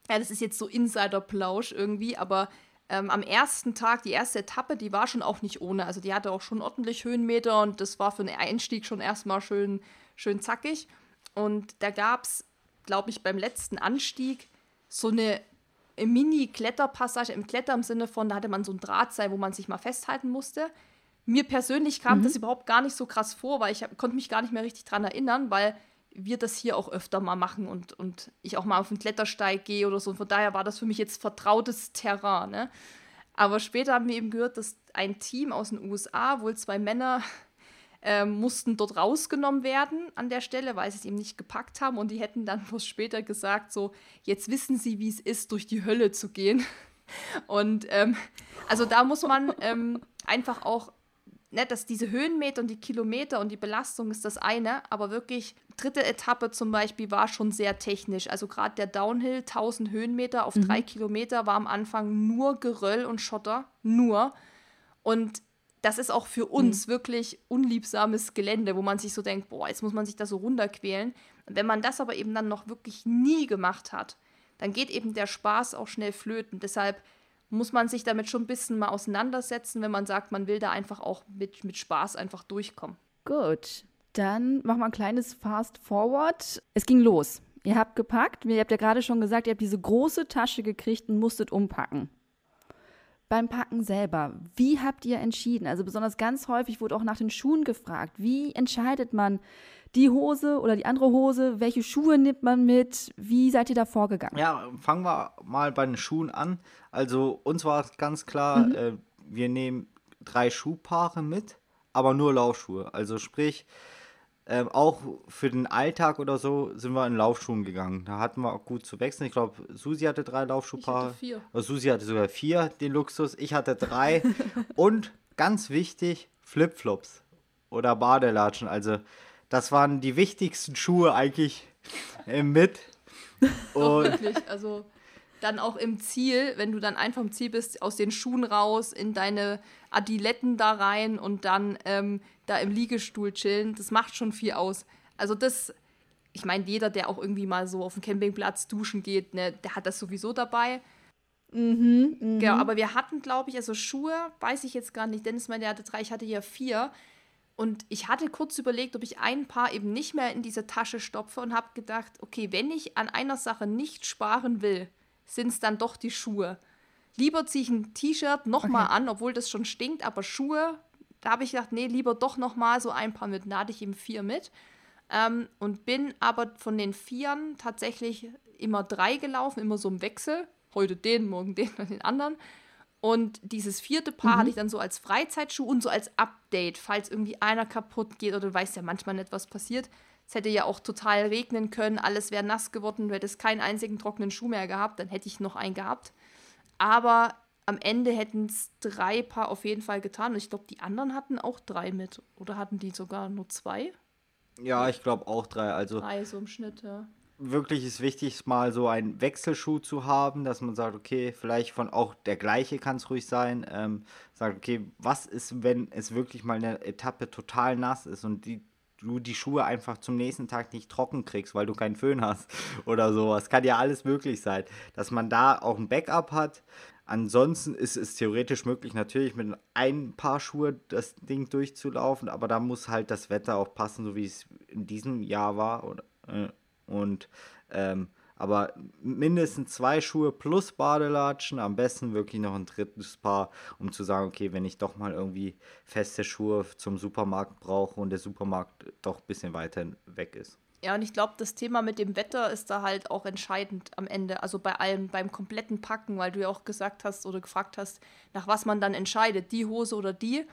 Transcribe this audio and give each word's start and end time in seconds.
ja, 0.09 0.19
das 0.19 0.31
ist 0.31 0.41
jetzt 0.41 0.57
so 0.57 0.67
Insider-Plausch 0.67 1.71
irgendwie, 1.71 2.17
aber 2.17 2.49
ähm, 2.89 3.09
am 3.09 3.21
ersten 3.21 3.73
Tag, 3.73 4.03
die 4.03 4.11
erste 4.11 4.39
Etappe, 4.39 4.77
die 4.77 4.91
war 4.91 5.07
schon 5.07 5.21
auch 5.21 5.41
nicht 5.41 5.61
ohne. 5.61 5.85
Also 5.85 6.01
die 6.01 6.13
hatte 6.13 6.31
auch 6.31 6.41
schon 6.41 6.61
ordentlich 6.61 7.05
Höhenmeter 7.05 7.61
und 7.61 7.81
das 7.81 7.97
war 7.97 8.11
für 8.11 8.21
einen 8.23 8.35
Einstieg 8.35 8.85
schon 8.85 8.99
erstmal 8.99 9.41
schön, 9.41 9.81
schön 10.15 10.41
zackig. 10.41 10.87
Und 11.33 11.75
da 11.79 11.89
gab 11.89 12.25
es, 12.25 12.45
glaube 12.85 13.09
ich, 13.09 13.23
beim 13.23 13.37
letzten 13.37 13.77
Anstieg 13.77 14.49
so 14.89 15.07
eine 15.07 15.41
Mini-Kletterpassage 15.97 17.33
im 17.33 17.47
Kletter 17.47 17.73
im 17.73 17.83
Sinne 17.83 18.07
von, 18.07 18.29
da 18.29 18.35
hatte 18.35 18.49
man 18.49 18.63
so 18.63 18.71
ein 18.71 18.79
Drahtseil, 18.79 19.31
wo 19.31 19.37
man 19.37 19.53
sich 19.53 19.67
mal 19.67 19.77
festhalten 19.77 20.29
musste. 20.29 20.69
Mir 21.25 21.45
persönlich 21.45 22.01
kam 22.01 22.19
mhm. 22.19 22.23
das 22.23 22.35
überhaupt 22.35 22.65
gar 22.65 22.81
nicht 22.81 22.95
so 22.95 23.05
krass 23.05 23.33
vor, 23.33 23.59
weil 23.59 23.71
ich 23.71 23.83
hab, 23.83 23.97
konnte 23.97 24.15
mich 24.15 24.29
gar 24.29 24.41
nicht 24.41 24.53
mehr 24.53 24.63
richtig 24.63 24.85
dran 24.85 25.05
erinnern, 25.05 25.49
weil 25.49 25.75
wir 26.15 26.37
das 26.37 26.57
hier 26.57 26.77
auch 26.77 26.89
öfter 26.89 27.19
mal 27.19 27.35
machen 27.35 27.67
und, 27.67 27.93
und 27.93 28.31
ich 28.41 28.57
auch 28.57 28.65
mal 28.65 28.79
auf 28.79 28.89
den 28.89 28.99
Klettersteig 28.99 29.65
gehe 29.65 29.87
oder 29.87 29.99
so. 29.99 30.13
Von 30.13 30.27
daher 30.27 30.53
war 30.53 30.63
das 30.63 30.79
für 30.79 30.85
mich 30.85 30.97
jetzt 30.97 31.21
vertrautes 31.21 31.91
Terrain. 31.91 32.51
Ne? 32.51 32.69
Aber 33.33 33.59
später 33.59 33.93
haben 33.93 34.07
wir 34.07 34.15
eben 34.15 34.29
gehört, 34.29 34.57
dass 34.57 34.77
ein 34.93 35.19
Team 35.19 35.51
aus 35.51 35.69
den 35.69 35.89
USA, 35.89 36.41
wohl 36.41 36.55
zwei 36.55 36.77
Männer, 36.77 37.23
ähm, 38.01 38.39
mussten 38.39 38.77
dort 38.77 38.97
rausgenommen 38.97 39.63
werden 39.63 40.11
an 40.15 40.29
der 40.29 40.41
Stelle, 40.41 40.75
weil 40.75 40.91
sie 40.91 40.97
es 40.99 41.05
eben 41.05 41.15
nicht 41.15 41.37
gepackt 41.37 41.81
haben. 41.81 41.97
Und 41.97 42.11
die 42.11 42.19
hätten 42.19 42.45
dann 42.45 42.63
bloß 42.69 42.85
später 42.85 43.21
gesagt, 43.21 43.71
so, 43.71 43.93
jetzt 44.23 44.49
wissen 44.49 44.77
sie, 44.77 44.99
wie 44.99 45.09
es 45.09 45.19
ist, 45.19 45.51
durch 45.51 45.65
die 45.65 45.83
Hölle 45.83 46.11
zu 46.11 46.29
gehen. 46.29 46.65
Und 47.47 47.85
ähm, 47.89 48.15
also 48.69 48.85
da 48.85 49.03
muss 49.03 49.23
man 49.23 49.53
ähm, 49.61 50.01
einfach 50.25 50.61
auch, 50.61 50.93
ne, 51.53 51.65
dass 51.65 51.85
diese 51.85 52.09
Höhenmeter 52.09 52.61
und 52.61 52.67
die 52.67 52.79
Kilometer 52.79 53.39
und 53.39 53.51
die 53.51 53.57
Belastung 53.57 54.09
ist 54.09 54.25
das 54.25 54.37
eine, 54.37 54.81
aber 54.91 55.11
wirklich 55.11 55.55
dritte 55.77 56.03
Etappe 56.03 56.49
zum 56.51 56.71
Beispiel 56.71 57.11
war 57.11 57.27
schon 57.27 57.51
sehr 57.51 57.77
technisch. 57.77 58.27
Also 58.27 58.47
gerade 58.47 58.75
der 58.75 58.87
Downhill, 58.87 59.37
1000 59.37 59.91
Höhenmeter 59.91 60.45
auf 60.45 60.55
mhm. 60.55 60.67
drei 60.67 60.81
Kilometer, 60.81 61.45
war 61.45 61.55
am 61.55 61.67
Anfang 61.67 62.27
nur 62.27 62.59
Geröll 62.59 63.05
und 63.05 63.21
Schotter, 63.21 63.65
nur. 63.83 64.33
Und 65.03 65.43
das 65.83 65.99
ist 65.99 66.11
auch 66.11 66.25
für 66.25 66.47
uns 66.47 66.87
mhm. 66.87 66.91
wirklich 66.91 67.39
unliebsames 67.49 68.33
Gelände, 68.33 68.75
wo 68.75 68.81
man 68.81 68.97
sich 68.97 69.13
so 69.13 69.21
denkt, 69.21 69.49
boah, 69.49 69.67
jetzt 69.67 69.83
muss 69.83 69.93
man 69.93 70.07
sich 70.07 70.15
da 70.15 70.25
so 70.25 70.37
runterquälen. 70.37 71.13
Und 71.45 71.55
wenn 71.55 71.67
man 71.67 71.83
das 71.83 72.01
aber 72.01 72.15
eben 72.15 72.33
dann 72.33 72.47
noch 72.47 72.67
wirklich 72.67 73.05
nie 73.05 73.45
gemacht 73.45 73.91
hat, 73.91 74.17
dann 74.57 74.73
geht 74.73 74.89
eben 74.89 75.13
der 75.13 75.27
Spaß 75.27 75.75
auch 75.75 75.87
schnell 75.87 76.13
flöten. 76.13 76.59
Deshalb 76.59 77.01
muss 77.53 77.71
man 77.71 77.87
sich 77.87 78.03
damit 78.03 78.29
schon 78.29 78.43
ein 78.43 78.47
bisschen 78.47 78.79
mal 78.79 78.89
auseinandersetzen, 78.89 79.81
wenn 79.81 79.91
man 79.91 80.05
sagt, 80.05 80.31
man 80.31 80.47
will 80.47 80.59
da 80.59 80.71
einfach 80.71 80.99
auch 80.99 81.23
mit, 81.27 81.63
mit 81.63 81.77
Spaß 81.77 82.15
einfach 82.15 82.43
durchkommen. 82.43 82.97
Gut, 83.25 83.85
dann 84.13 84.61
machen 84.63 84.79
wir 84.79 84.85
ein 84.85 84.91
kleines 84.91 85.33
Fast 85.33 85.77
Forward. 85.77 86.61
Es 86.73 86.85
ging 86.85 86.99
los. 86.99 87.41
Ihr 87.63 87.75
habt 87.75 87.95
gepackt. 87.95 88.45
Ihr 88.45 88.59
habt 88.59 88.71
ja 88.71 88.77
gerade 88.77 89.01
schon 89.01 89.21
gesagt, 89.21 89.47
ihr 89.47 89.51
habt 89.51 89.61
diese 89.61 89.79
große 89.79 90.27
Tasche 90.27 90.63
gekriegt 90.63 91.09
und 91.09 91.19
musstet 91.19 91.51
umpacken 91.51 92.09
beim 93.33 93.47
Packen 93.47 93.81
selber, 93.81 94.33
wie 94.55 94.79
habt 94.79 95.05
ihr 95.05 95.19
entschieden? 95.19 95.65
Also 95.65 95.83
besonders 95.83 96.17
ganz 96.17 96.47
häufig 96.47 96.81
wurde 96.81 96.95
auch 96.95 97.03
nach 97.03 97.17
den 97.17 97.31
Schuhen 97.31 97.63
gefragt. 97.63 98.13
Wie 98.17 98.53
entscheidet 98.53 99.11
man 99.11 99.39
die 99.95 100.09
Hose 100.09 100.59
oder 100.59 100.75
die 100.75 100.85
andere 100.85 101.05
Hose? 101.05 101.59
Welche 101.59 101.83
Schuhe 101.83 102.17
nimmt 102.17 102.43
man 102.43 102.65
mit? 102.65 103.11
Wie 103.15 103.51
seid 103.51 103.69
ihr 103.69 103.75
da 103.75 103.85
vorgegangen? 103.85 104.37
Ja, 104.37 104.69
fangen 104.79 105.03
wir 105.03 105.33
mal 105.43 105.71
bei 105.71 105.85
den 105.85 105.97
Schuhen 105.97 106.29
an. 106.29 106.59
Also 106.91 107.39
uns 107.43 107.65
war 107.65 107.85
ganz 107.97 108.25
klar, 108.25 108.57
mhm. 108.57 108.75
äh, 108.75 108.91
wir 109.29 109.49
nehmen 109.49 109.87
drei 110.21 110.49
Schuhpaare 110.49 111.21
mit, 111.21 111.57
aber 111.91 112.13
nur 112.13 112.33
Laufschuhe. 112.33 112.93
Also 112.93 113.17
sprich, 113.17 113.65
ähm, 114.45 114.67
auch 114.67 114.99
für 115.29 115.49
den 115.49 115.67
Alltag 115.67 116.19
oder 116.19 116.37
so 116.37 116.71
sind 116.75 116.91
wir 116.93 117.07
in 117.07 117.15
Laufschuhen 117.15 117.63
gegangen. 117.63 118.03
Da 118.03 118.19
hatten 118.19 118.41
wir 118.41 118.53
auch 118.53 118.65
gut 118.65 118.85
zu 118.85 118.99
wechseln. 118.99 119.27
Ich 119.27 119.33
glaube, 119.33 119.55
Susi 119.73 120.05
hatte 120.05 120.25
drei 120.25 120.43
Laufschuhpaare. 120.43 121.05
Ich 121.05 121.09
hatte 121.09 121.17
vier. 121.19 121.41
Also 121.53 121.73
Susi 121.73 121.87
hatte 121.87 122.03
sogar 122.03 122.27
vier, 122.27 122.69
den 122.81 122.91
Luxus. 122.91 123.35
Ich 123.35 123.53
hatte 123.53 123.75
drei. 123.75 124.21
Und 124.75 125.13
ganz 125.37 125.69
wichtig, 125.69 126.29
Flipflops 126.41 127.23
oder 127.69 127.95
Badelatschen. 127.95 128.67
Also 128.67 128.97
das 129.53 129.71
waren 129.71 130.01
die 130.01 130.15
wichtigsten 130.15 130.75
Schuhe 130.75 131.13
eigentlich 131.13 131.67
äh, 132.25 132.41
mit. 132.41 132.79
Und 133.75 134.05
wirklich, 134.05 134.49
also 134.49 134.83
dann 135.41 135.59
auch 135.59 135.75
im 135.75 135.99
Ziel, 135.99 136.53
wenn 136.55 136.71
du 136.71 136.79
dann 136.79 136.95
einfach 136.95 137.21
im 137.21 137.31
Ziel 137.31 137.51
bist, 137.51 137.81
aus 137.83 137.95
den 137.95 138.09
Schuhen 138.09 138.45
raus, 138.45 138.93
in 138.93 139.13
deine 139.13 139.59
Adiletten 139.91 140.57
da 140.57 140.71
rein 140.71 141.19
und 141.19 141.45
dann 141.45 141.77
ähm, 141.85 142.21
da 142.45 142.57
im 142.57 142.71
Liegestuhl 142.71 143.31
chillen, 143.31 143.75
das 143.75 143.91
macht 143.91 144.15
schon 144.15 144.31
viel 144.31 144.53
aus. 144.53 144.85
Also 145.17 145.35
das, 145.35 145.71
ich 146.31 146.45
meine, 146.45 146.63
jeder, 146.65 146.89
der 146.89 147.07
auch 147.07 147.19
irgendwie 147.19 147.45
mal 147.45 147.67
so 147.67 147.83
auf 147.83 147.93
dem 147.93 148.01
Campingplatz 148.01 148.67
duschen 148.67 149.03
geht, 149.03 149.35
ne, 149.35 149.51
der 149.51 149.75
hat 149.75 149.85
das 149.85 149.99
sowieso 149.99 150.33
dabei. 150.33 150.81
Mhm, 151.51 152.17
mh. 152.19 152.39
Genau, 152.39 152.55
aber 152.55 152.75
wir 152.75 152.95
hatten, 152.95 153.21
glaube 153.21 153.51
ich, 153.51 153.57
also 153.57 153.75
Schuhe, 153.75 154.15
weiß 154.39 154.63
ich 154.63 154.73
jetzt 154.73 154.93
gar 154.93 155.05
nicht. 155.05 155.25
Dennis 155.25 155.47
meinte, 155.47 155.65
er 155.65 155.71
hatte 155.71 155.83
drei, 155.83 156.01
ich 156.01 156.11
hatte 156.11 156.25
ja 156.25 156.41
vier. 156.41 156.91
Und 157.55 157.85
ich 157.89 158.07
hatte 158.07 158.29
kurz 158.29 158.57
überlegt, 158.57 158.95
ob 158.95 159.03
ich 159.03 159.19
ein 159.19 159.47
Paar 159.47 159.71
eben 159.73 159.93
nicht 159.93 160.15
mehr 160.15 160.33
in 160.33 160.41
diese 160.41 160.65
Tasche 160.65 160.99
stopfe 160.99 161.41
und 161.41 161.53
habe 161.53 161.67
gedacht, 161.75 162.11
okay, 162.19 162.51
wenn 162.51 162.71
ich 162.71 162.97
an 162.97 163.09
einer 163.09 163.37
Sache 163.37 163.67
nicht 163.67 164.05
sparen 164.05 164.61
will, 164.61 164.89
sind 165.25 165.49
es 165.49 165.59
dann 165.59 165.77
doch 165.77 165.95
die 165.95 166.11
Schuhe. 166.11 166.59
Lieber 167.15 167.45
ziehe 167.45 167.63
ich 167.63 167.69
ein 167.69 167.93
T-Shirt 167.93 168.47
nochmal 168.47 168.85
okay. 168.85 168.93
an, 168.95 169.09
obwohl 169.09 169.33
das 169.33 169.49
schon 169.49 169.65
stinkt, 169.65 170.03
aber 170.03 170.23
Schuhe, 170.23 170.79
da 171.21 171.31
habe 171.31 171.43
ich 171.43 171.51
gedacht, 171.51 171.71
nee, 171.71 171.87
lieber 171.87 172.15
doch 172.15 172.37
nochmal 172.37 172.81
so 172.81 172.89
ein 172.89 173.13
paar 173.13 173.27
mit. 173.27 173.43
Da 173.45 173.59
hatte 173.59 173.71
ich 173.71 173.81
eben 173.81 173.93
vier 173.93 174.23
mit. 174.23 174.51
Ähm, 175.09 175.47
und 175.59 175.85
bin 175.85 176.13
aber 176.19 176.53
von 176.57 176.77
den 176.77 176.93
Vieren 176.93 177.55
tatsächlich 177.57 178.29
immer 178.57 178.83
drei 178.83 179.17
gelaufen, 179.17 179.59
immer 179.59 179.77
so 179.77 179.89
im 179.89 180.01
Wechsel. 180.01 180.47
Heute 180.73 180.95
den, 180.95 181.29
morgen 181.29 181.53
den 181.53 181.69
und 181.77 181.89
den 181.91 182.01
anderen. 182.01 182.35
Und 183.03 183.41
dieses 183.43 183.81
vierte 183.81 184.13
Paar 184.13 184.35
mhm. 184.35 184.39
hatte 184.39 184.49
ich 184.51 184.55
dann 184.55 184.69
so 184.69 184.79
als 184.79 184.97
Freizeitschuh 184.97 185.65
und 185.65 185.83
so 185.83 185.89
als 185.89 186.09
Update, 186.17 186.77
falls 186.77 187.09
irgendwie 187.09 187.41
einer 187.41 187.65
kaputt 187.65 188.17
geht 188.17 188.31
oder 188.33 188.47
du 188.47 188.53
weißt 188.53 188.77
ja 188.77 188.81
manchmal 188.81 189.15
nicht, 189.15 189.33
was 189.33 189.45
passiert. 189.45 189.89
Es 190.25 190.35
hätte 190.35 190.47
ja 190.47 190.63
auch 190.63 190.79
total 190.79 191.23
regnen 191.23 191.69
können, 191.69 191.99
alles 191.99 192.31
wäre 192.31 192.45
nass 192.45 192.71
geworden, 192.71 193.09
du 193.09 193.13
hättest 193.13 193.39
keinen 193.39 193.59
einzigen 193.59 193.99
trockenen 193.99 194.31
Schuh 194.31 194.47
mehr 194.47 194.69
gehabt, 194.69 195.01
dann 195.01 195.09
hätte 195.09 195.27
ich 195.27 195.41
noch 195.41 195.57
einen 195.57 195.73
gehabt. 195.73 196.13
Aber 196.77 197.35
am 197.65 197.77
Ende 197.77 198.11
hätten 198.11 198.45
es 198.45 198.71
drei 198.79 199.21
Paar 199.21 199.49
auf 199.49 199.65
jeden 199.65 199.81
Fall 199.81 199.99
getan. 199.99 200.31
Und 200.31 200.37
ich 200.37 200.49
glaube, 200.49 200.63
die 200.69 200.79
anderen 200.79 201.13
hatten 201.13 201.39
auch 201.39 201.59
drei 201.59 201.91
mit. 201.91 202.21
Oder 202.37 202.55
hatten 202.55 202.79
die 202.79 202.91
sogar 202.91 203.27
nur 203.27 203.49
zwei? 203.49 203.91
Ja, 204.61 204.87
ich 204.87 205.03
glaube 205.03 205.27
auch 205.27 205.45
drei. 205.45 205.73
Also 205.73 205.99
drei 205.99 206.23
so 206.23 206.37
im 206.37 206.47
Schnitt, 206.47 206.83
ja. 206.83 207.05
Wirklich 207.39 207.83
ist 207.83 207.99
wichtig, 207.99 208.45
mal 208.45 208.71
so 208.71 208.87
einen 208.87 209.19
Wechselschuh 209.19 209.79
zu 209.79 210.05
haben, 210.05 210.43
dass 210.43 210.61
man 210.61 210.75
sagt, 210.75 210.95
okay, 210.95 211.33
vielleicht 211.33 211.71
von 211.71 211.89
auch 211.89 212.13
der 212.13 212.37
gleiche 212.37 212.77
kann 212.77 212.97
es 212.97 213.09
ruhig 213.09 213.25
sein. 213.25 213.65
Ähm, 213.69 214.05
sagt, 214.33 214.57
okay, 214.57 214.85
was 214.97 215.25
ist, 215.25 215.63
wenn 215.63 215.91
es 215.91 216.13
wirklich 216.13 216.43
mal 216.43 216.57
eine 216.57 216.85
Etappe 216.85 217.29
total 217.29 217.75
nass 217.75 218.05
ist 218.05 218.23
und 218.23 218.45
die 218.45 218.61
du 219.03 219.19
die 219.19 219.35
Schuhe 219.35 219.63
einfach 219.63 219.97
zum 219.97 220.15
nächsten 220.15 220.47
Tag 220.47 220.73
nicht 220.73 220.89
trocken 220.89 221.25
kriegst, 221.25 221.53
weil 221.55 221.65
du 221.65 221.73
keinen 221.73 221.95
Föhn 221.95 222.21
hast 222.21 222.49
oder 222.85 223.13
sowas. 223.13 223.49
Kann 223.49 223.63
ja 223.63 223.77
alles 223.77 224.03
möglich 224.05 224.41
sein. 224.41 224.63
Dass 224.93 225.11
man 225.11 225.29
da 225.29 225.57
auch 225.57 225.77
ein 225.77 225.89
Backup 225.89 226.31
hat. 226.31 226.63
Ansonsten 227.05 227.75
ist 227.75 227.97
es 227.97 228.15
theoretisch 228.15 228.65
möglich, 228.65 228.93
natürlich 228.93 229.35
mit 229.35 229.57
ein 229.73 230.13
paar 230.15 230.39
Schuhe 230.39 230.79
das 230.87 231.15
Ding 231.15 231.49
durchzulaufen, 231.49 232.29
aber 232.29 232.47
da 232.47 232.61
muss 232.61 232.87
halt 232.87 233.11
das 233.11 233.29
Wetter 233.29 233.57
auch 233.57 233.75
passen, 233.75 234.05
so 234.05 234.15
wie 234.15 234.23
es 234.23 234.45
in 234.67 234.87
diesem 234.87 235.21
Jahr 235.21 235.57
war. 235.57 235.83
Oder, 235.83 236.03
äh, 236.27 236.47
und 236.93 237.29
ähm, 237.71 238.09
aber 238.35 238.73
mindestens 239.01 239.71
zwei 239.71 240.01
Schuhe 240.01 240.31
plus 240.31 240.71
Badelatschen, 240.71 241.59
am 241.59 241.75
besten 241.75 242.13
wirklich 242.13 242.41
noch 242.41 242.55
ein 242.55 242.65
drittes 242.65 243.15
Paar, 243.15 243.51
um 243.77 243.91
zu 243.91 244.03
sagen, 244.03 244.27
okay, 244.27 244.51
wenn 244.51 244.65
ich 244.65 244.77
doch 244.77 244.97
mal 244.97 245.13
irgendwie 245.13 245.55
feste 245.85 246.23
Schuhe 246.23 246.65
zum 246.77 246.97
Supermarkt 246.97 247.59
brauche 247.59 248.01
und 248.01 248.09
der 248.09 248.19
Supermarkt 248.19 248.91
doch 249.01 249.19
ein 249.19 249.27
bisschen 249.27 249.53
weiter 249.53 249.85
weg 250.05 250.35
ist. 250.35 250.59
Ja, 250.83 250.95
und 250.95 251.01
ich 251.01 251.13
glaube, 251.13 251.35
das 251.37 251.55
Thema 251.55 251.81
mit 251.81 251.97
dem 251.97 252.17
Wetter 252.17 252.51
ist 252.51 252.69
da 252.69 252.81
halt 252.81 253.09
auch 253.09 253.25
entscheidend 253.25 253.91
am 253.95 254.05
Ende, 254.05 254.43
also 254.43 254.59
bei 254.59 254.73
allem, 254.73 255.07
beim 255.07 255.31
kompletten 255.31 255.79
Packen, 255.79 256.17
weil 256.17 256.33
du 256.33 256.41
ja 256.41 256.49
auch 256.49 256.65
gesagt 256.65 257.05
hast 257.05 257.25
oder 257.25 257.39
gefragt 257.39 257.77
hast, 257.77 258.01
nach 258.33 258.47
was 258.47 258.65
man 258.65 258.81
dann 258.81 258.93
entscheidet, 258.93 259.53
die 259.53 259.65
Hose 259.65 259.95
oder 259.95 260.11
die. 260.11 260.45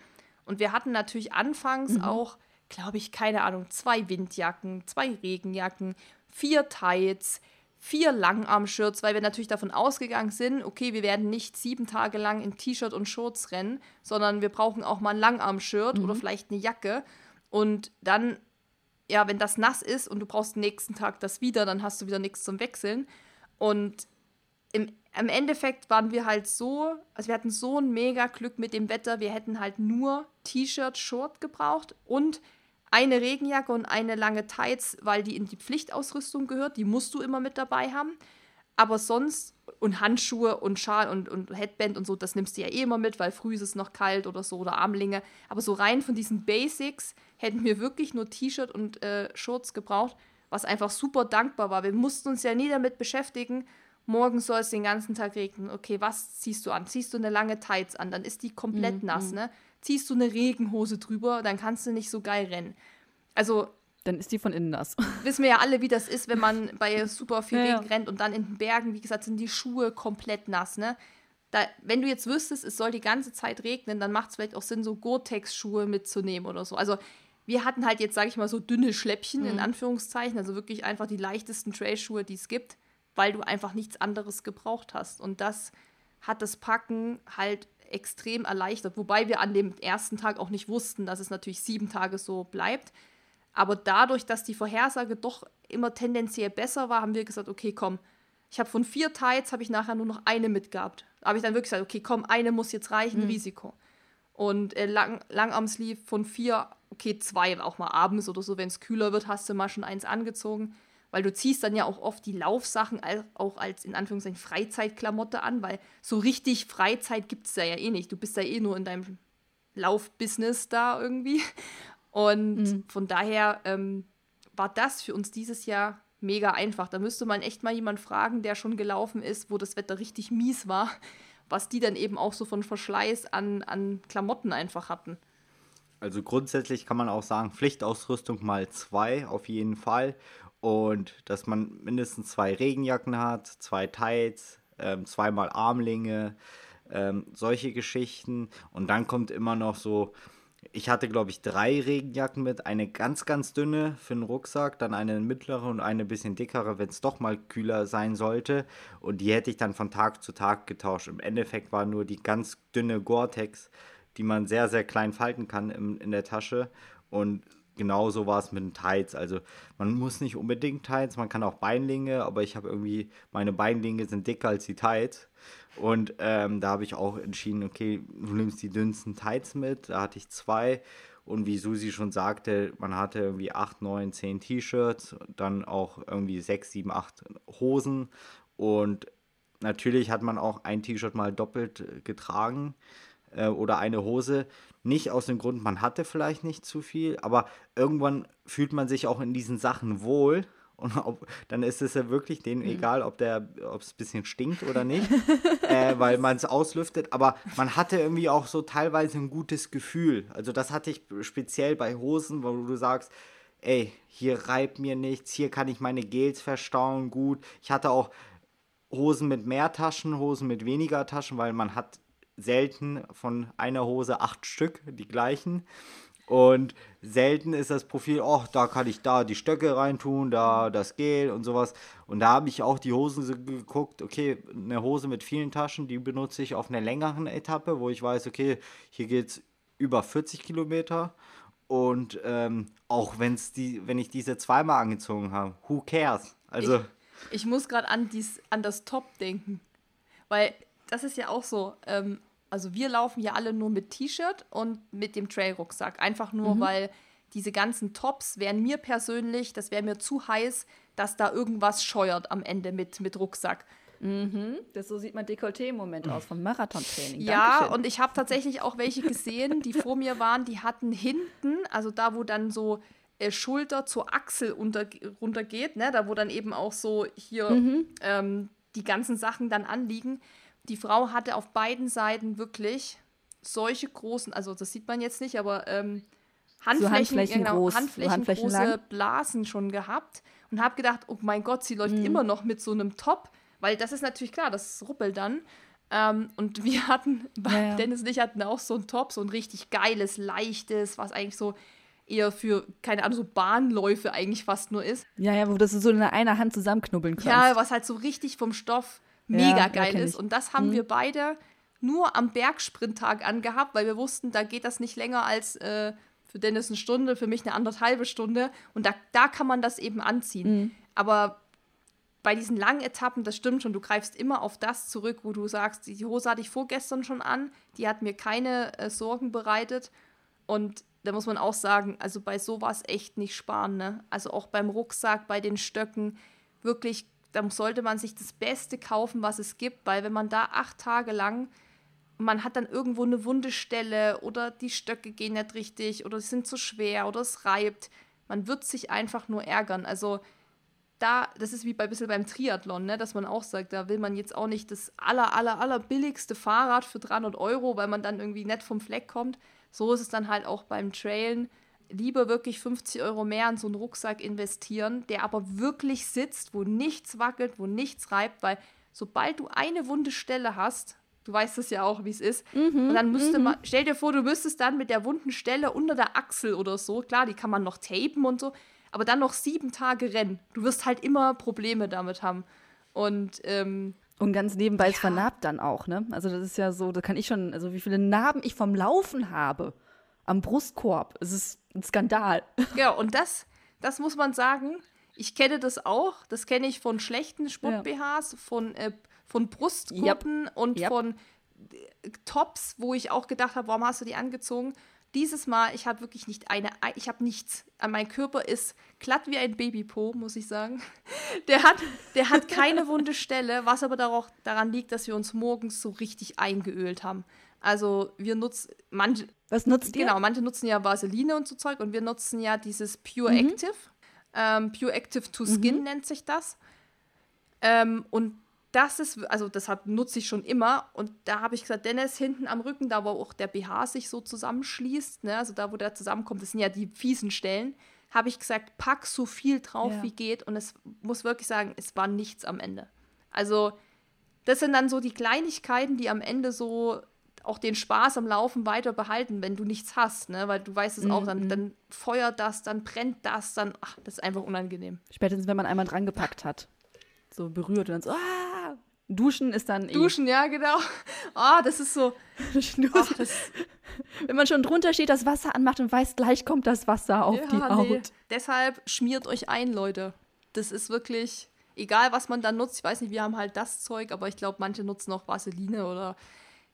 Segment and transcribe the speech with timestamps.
[0.45, 2.05] Und wir hatten natürlich anfangs mhm.
[2.05, 2.39] auch,
[2.69, 5.97] glaube ich, keine Ahnung, zwei Windjacken, zwei Regenjacken,
[6.31, 7.41] vier Tights,
[7.79, 12.43] vier Langarm-Shirts, weil wir natürlich davon ausgegangen sind, okay, wir werden nicht sieben Tage lang
[12.43, 16.05] in T-Shirt und Shorts rennen, sondern wir brauchen auch mal ein Langarm-Shirt mhm.
[16.05, 17.03] oder vielleicht eine Jacke.
[17.49, 18.39] Und dann,
[19.11, 22.07] ja, wenn das nass ist und du brauchst nächsten Tag das wieder, dann hast du
[22.07, 23.09] wieder nichts zum Wechseln.
[23.59, 24.07] Und
[24.73, 28.75] im, im Endeffekt waren wir halt so, also wir hatten so ein mega Glück mit
[28.75, 32.43] dem Wetter, wir hätten halt nur T-Shirt, Short gebraucht und
[32.91, 36.77] eine Regenjacke und eine lange Tights, weil die in die Pflichtausrüstung gehört.
[36.77, 38.17] Die musst du immer mit dabei haben.
[38.77, 42.69] Aber sonst, und Handschuhe und Schal und, und Headband und so, das nimmst du ja
[42.69, 45.23] eh immer mit, weil früh ist es noch kalt oder so oder Armlinge.
[45.49, 50.17] Aber so rein von diesen Basics hätten wir wirklich nur T-Shirt und äh, Shorts gebraucht,
[50.49, 51.83] was einfach super dankbar war.
[51.83, 53.67] Wir mussten uns ja nie damit beschäftigen,
[54.07, 55.71] morgen soll es den ganzen Tag regnen.
[55.71, 56.87] Okay, was ziehst du an?
[56.87, 58.11] Ziehst du eine lange Tights an?
[58.11, 59.07] Dann ist die komplett mhm.
[59.07, 59.51] nass, ne?
[59.81, 62.77] Ziehst du eine Regenhose drüber, dann kannst du nicht so geil rennen.
[63.35, 63.69] Also.
[64.05, 64.97] Dann ist die von innen nass.
[65.25, 68.09] Wissen wir ja alle, wie das ist, wenn man bei super viel ja, Regen rennt
[68.09, 70.97] und dann in den Bergen, wie gesagt, sind die Schuhe komplett nass, ne?
[71.51, 74.55] Da, wenn du jetzt wüsstest, es soll die ganze Zeit regnen, dann macht es vielleicht
[74.55, 76.77] auch Sinn, so Gore-Tex-Schuhe mitzunehmen oder so.
[76.77, 76.97] Also
[77.45, 79.49] wir hatten halt jetzt, sage ich mal, so dünne Schläppchen mhm.
[79.49, 82.77] in Anführungszeichen, also wirklich einfach die leichtesten Trailschuhe, die es gibt,
[83.17, 85.21] weil du einfach nichts anderes gebraucht hast.
[85.21, 85.73] Und das
[86.21, 88.97] hat das Packen halt extrem erleichtert.
[88.97, 92.45] Wobei wir an dem ersten Tag auch nicht wussten, dass es natürlich sieben Tage so
[92.45, 92.93] bleibt.
[93.53, 97.99] Aber dadurch, dass die Vorhersage doch immer tendenziell besser war, haben wir gesagt, okay, komm,
[98.51, 101.05] ich habe von vier Tights habe ich nachher nur noch eine mitgehabt.
[101.21, 103.27] Da habe ich dann wirklich gesagt, okay, komm, eine muss jetzt reichen, mhm.
[103.27, 103.75] Risiko.
[104.33, 108.81] Und äh, Lang Langarmsleeve von vier, okay, zwei auch mal abends oder so, wenn es
[108.81, 110.75] kühler wird, hast du mal schon eins angezogen
[111.11, 113.01] weil du ziehst dann ja auch oft die Laufsachen
[113.35, 117.91] auch als in Anführungszeichen Freizeitklamotte an, weil so richtig Freizeit gibt es da ja eh
[117.91, 118.13] nicht.
[118.13, 119.19] Du bist ja eh nur in deinem
[119.75, 121.43] Laufbusiness da irgendwie.
[122.11, 122.85] Und mhm.
[122.89, 124.05] von daher ähm,
[124.55, 126.89] war das für uns dieses Jahr mega einfach.
[126.89, 130.31] Da müsste man echt mal jemanden fragen, der schon gelaufen ist, wo das Wetter richtig
[130.31, 130.91] mies war,
[131.49, 135.19] was die dann eben auch so von Verschleiß an, an Klamotten einfach hatten.
[136.01, 140.15] Also grundsätzlich kann man auch sagen, Pflichtausrüstung mal zwei auf jeden Fall
[140.61, 146.37] und dass man mindestens zwei Regenjacken hat, zwei Tights, ähm, zweimal Armlinge,
[146.91, 148.49] ähm, solche Geschichten.
[148.73, 150.13] Und dann kommt immer noch so,
[150.73, 154.93] ich hatte glaube ich drei Regenjacken mit, eine ganz, ganz dünne für den Rucksack, dann
[154.93, 158.67] eine mittlere und eine bisschen dickere, wenn es doch mal kühler sein sollte.
[159.01, 161.09] Und die hätte ich dann von Tag zu Tag getauscht.
[161.09, 163.71] Im Endeffekt war nur die ganz dünne Gore-Tex,
[164.17, 166.71] die man sehr, sehr klein falten kann im, in der Tasche.
[167.09, 167.43] Und
[167.77, 169.15] genauso war es mit den Tights.
[169.15, 169.41] Also
[169.79, 174.07] man muss nicht unbedingt Tights, man kann auch Beinlinge, aber ich habe irgendwie, meine Beinlinge
[174.07, 175.29] sind dicker als die Tights.
[175.77, 179.89] Und ähm, da habe ich auch entschieden, okay, du nimmst die dünnsten Tights mit.
[179.89, 180.83] Da hatte ich zwei.
[181.25, 186.41] Und wie Susi schon sagte, man hatte irgendwie 8, 9, 10 T-Shirts, dann auch irgendwie
[186.41, 187.25] 6, 7, 8
[187.61, 188.09] Hosen.
[188.57, 189.07] Und
[189.61, 192.75] natürlich hat man auch ein T-Shirt mal doppelt getragen
[193.31, 194.47] äh, oder eine Hose.
[194.83, 199.07] Nicht aus dem Grund, man hatte vielleicht nicht zu viel, aber irgendwann fühlt man sich
[199.07, 200.47] auch in diesen Sachen wohl.
[200.81, 202.71] Und ob, dann ist es ja wirklich denen mhm.
[202.71, 205.07] egal, ob der, ob es ein bisschen stinkt oder nicht,
[205.69, 207.13] äh, weil man es auslüftet.
[207.13, 210.25] Aber man hatte irgendwie auch so teilweise ein gutes Gefühl.
[210.33, 213.13] Also das hatte ich speziell bei Hosen, wo du sagst,
[213.61, 217.45] ey, hier reibt mir nichts, hier kann ich meine Gels verstauen gut.
[217.61, 218.11] Ich hatte auch
[218.91, 222.01] Hosen mit mehr Taschen, Hosen mit weniger Taschen, weil man hat
[222.41, 225.65] selten von einer Hose acht Stück, die gleichen.
[226.31, 230.95] Und selten ist das Profil, oh, da kann ich da die Stöcke reintun, da das
[230.95, 231.75] Gel und sowas.
[232.07, 235.99] Und da habe ich auch die Hosen geguckt, okay, eine Hose mit vielen Taschen, die
[235.99, 238.59] benutze ich auf einer längeren Etappe, wo ich weiß, okay,
[238.91, 239.43] hier geht es
[239.79, 241.15] über 40 Kilometer.
[241.67, 246.37] Und ähm, auch wenn's die, wenn ich diese zweimal angezogen habe, who cares?
[246.47, 246.77] Also.
[247.31, 248.09] Ich, ich muss gerade an,
[248.51, 249.61] an das Top denken.
[250.29, 250.55] Weil
[250.87, 251.75] das ist ja auch so.
[251.89, 252.21] Ähm,
[252.51, 256.01] also wir laufen ja alle nur mit T-Shirt und mit dem Trail-Rucksack.
[256.03, 256.61] Einfach nur, mhm.
[256.61, 256.91] weil
[257.33, 262.31] diese ganzen Tops wären mir persönlich, das wäre mir zu heiß, dass da irgendwas scheuert
[262.31, 263.65] am Ende mit, mit Rucksack.
[264.01, 264.59] Mhm.
[264.73, 267.21] Das, so sieht mein Dekolleté im Moment aus vom Marathontraining.
[267.21, 267.75] Ja, Dankeschön.
[267.75, 271.91] und ich habe tatsächlich auch welche gesehen, die vor mir waren, die hatten hinten, also
[271.91, 272.83] da, wo dann so
[273.19, 274.87] äh, Schulter zur Achsel unter,
[275.21, 277.87] runtergeht, ne, da wo dann eben auch so hier mhm.
[278.01, 280.21] ähm, die ganzen Sachen dann anliegen,
[280.65, 282.99] die Frau hatte auf beiden Seiten wirklich
[283.43, 286.05] solche großen, also das sieht man jetzt nicht, aber ähm,
[286.61, 288.81] Handflächen, so Handflächen, genau, groß, Handflächen, Handflächen große lang.
[288.89, 292.05] Blasen schon gehabt und habe gedacht, oh mein Gott, sie läuft mhm.
[292.05, 293.31] immer noch mit so einem Top,
[293.61, 295.41] weil das ist natürlich klar, das ruppelt dann.
[295.91, 297.77] Ähm, und wir hatten, ja, ja.
[297.77, 301.37] Dennis und ich hatten auch so ein Top, so ein richtig geiles, leichtes, was eigentlich
[301.37, 301.55] so
[302.07, 305.07] eher für, keine Ahnung, so Bahnläufe eigentlich fast nur ist.
[305.17, 307.27] Ja, ja, wo du so in einer Hand zusammenknubbeln kannst.
[307.27, 309.01] Ja, was halt so richtig vom Stoff
[309.31, 310.15] mega Ja, geil ist.
[310.15, 310.73] Und das haben Mhm.
[310.73, 311.37] wir beide
[311.81, 315.93] nur am Bergsprinttag angehabt, weil wir wussten, da geht das nicht länger als äh,
[316.25, 318.51] für Dennis eine Stunde, für mich eine anderthalbe Stunde.
[318.75, 320.61] Und da, da kann man das eben anziehen.
[320.61, 320.71] Mhm.
[320.95, 321.41] Aber
[322.23, 325.49] bei diesen langen Etappen, das stimmt schon, du greifst immer auf das zurück, wo du
[325.49, 329.91] sagst, die Hose hatte ich vorgestern schon an, die hat mir keine äh, Sorgen bereitet.
[330.47, 334.05] Und da muss man auch sagen, also bei sowas echt nicht sparen, ne?
[334.11, 336.19] Also auch beim Rucksack, bei den Stöcken,
[336.61, 340.49] wirklich, da sollte man sich das Beste kaufen, was es gibt, weil wenn man da
[340.53, 341.49] acht Tage lang,
[342.19, 346.47] man hat dann irgendwo eine wunde Stelle oder die Stöcke gehen nicht richtig oder sind
[346.47, 347.91] zu schwer oder es reibt,
[348.29, 349.87] man wird sich einfach nur ärgern.
[349.87, 350.21] Also
[351.01, 353.99] da, das ist wie bei bisschen beim Triathlon, ne, dass man auch sagt, da will
[353.99, 358.03] man jetzt auch nicht das aller, aller, aller billigste Fahrrad für 300 Euro, weil man
[358.03, 359.39] dann irgendwie nicht vom Fleck kommt.
[359.71, 361.49] So ist es dann halt auch beim Trailen.
[361.91, 366.63] Lieber wirklich 50 Euro mehr in so einen Rucksack investieren, der aber wirklich sitzt, wo
[366.63, 368.59] nichts wackelt, wo nichts reibt, weil
[368.93, 372.45] sobald du eine wunde Stelle hast, du weißt es ja auch, wie es ist,
[372.89, 375.95] und dann müsste man, stell dir vor, du müsstest dann mit der wunden Stelle unter
[375.95, 378.53] der Achsel oder so, klar, die kann man noch tapen und so,
[378.91, 380.41] aber dann noch sieben Tage rennen.
[380.55, 382.43] Du wirst halt immer Probleme damit haben.
[382.93, 386.05] Und ähm, Und ganz nebenbei ist vernarbt dann auch, ne?
[386.11, 388.75] Also das ist ja so, da kann ich schon, also wie viele Narben ich vom
[388.75, 389.75] Laufen habe
[390.27, 391.15] am Brustkorb.
[391.21, 392.43] Es ist ein Skandal.
[392.77, 393.47] ja, und das,
[393.81, 394.77] das muss man sagen.
[395.17, 396.15] Ich kenne das auch.
[396.29, 398.93] Das kenne ich von schlechten Sport-BHs, von, äh,
[399.27, 400.89] von Brustgurten und Yep.
[400.89, 401.15] von
[402.03, 404.73] äh, Tops, wo ich auch gedacht habe, warum hast du die angezogen?
[405.15, 407.65] Dieses Mal, ich habe wirklich nicht eine, ich habe nichts.
[407.79, 410.81] An Mein Körper ist glatt wie ein Babypo, muss ich sagen.
[411.49, 411.77] Der hat,
[412.15, 416.39] der hat keine wunde Stelle, was aber daran liegt, dass wir uns morgens so richtig
[416.39, 417.25] eingeölt haben.
[417.61, 420.07] Also wir nutzen, manche, Was nutzt ihr?
[420.07, 423.49] Genau, manche nutzen ja Vaseline und so Zeug und wir nutzen ja dieses Pure Mhm.
[423.49, 423.75] Active.
[424.33, 426.57] Ähm, Pure Active to Skin nennt sich das.
[427.61, 428.39] Ähm, und
[428.73, 430.89] das ist, also deshalb nutze ich schon immer.
[430.93, 434.09] Und da habe ich gesagt, Dennis, hinten am Rücken, da wo auch der BH sich
[434.09, 437.75] so zusammenschließt, ne, also da, wo der zusammenkommt, das sind ja die fiesen Stellen,
[438.13, 440.03] habe ich gesagt, pack so viel drauf, Ja.
[440.03, 440.45] wie geht.
[440.45, 442.89] Und es muss wirklich sagen, es war nichts am Ende.
[443.33, 443.73] Also,
[444.45, 447.01] das sind dann so die Kleinigkeiten, die am Ende so
[447.51, 450.47] auch den Spaß am Laufen weiter behalten, wenn du nichts hast, ne?
[450.47, 454.15] Weil du weißt es auch, dann, dann feuert das, dann brennt das, dann, ach, das
[454.15, 455.01] ist einfach unangenehm.
[455.11, 456.69] Spätestens, wenn man einmal dran gepackt hat.
[457.35, 458.77] So berührt und dann so, ah!
[459.09, 459.93] Duschen ist dann eh.
[459.93, 460.77] Duschen, ja, genau.
[461.35, 462.13] Ah, das ist so,
[462.95, 463.51] ach, das,
[464.27, 467.41] Wenn man schon drunter steht, das Wasser anmacht und weiß, gleich kommt das Wasser auf
[467.51, 467.89] die ja, Haut.
[467.89, 468.03] nee.
[468.31, 470.15] Deshalb schmiert euch ein, Leute.
[470.53, 473.81] Das ist wirklich, egal was man da nutzt, ich weiß nicht, wir haben halt das
[473.81, 476.15] Zeug, aber ich glaube, manche nutzen auch Vaseline oder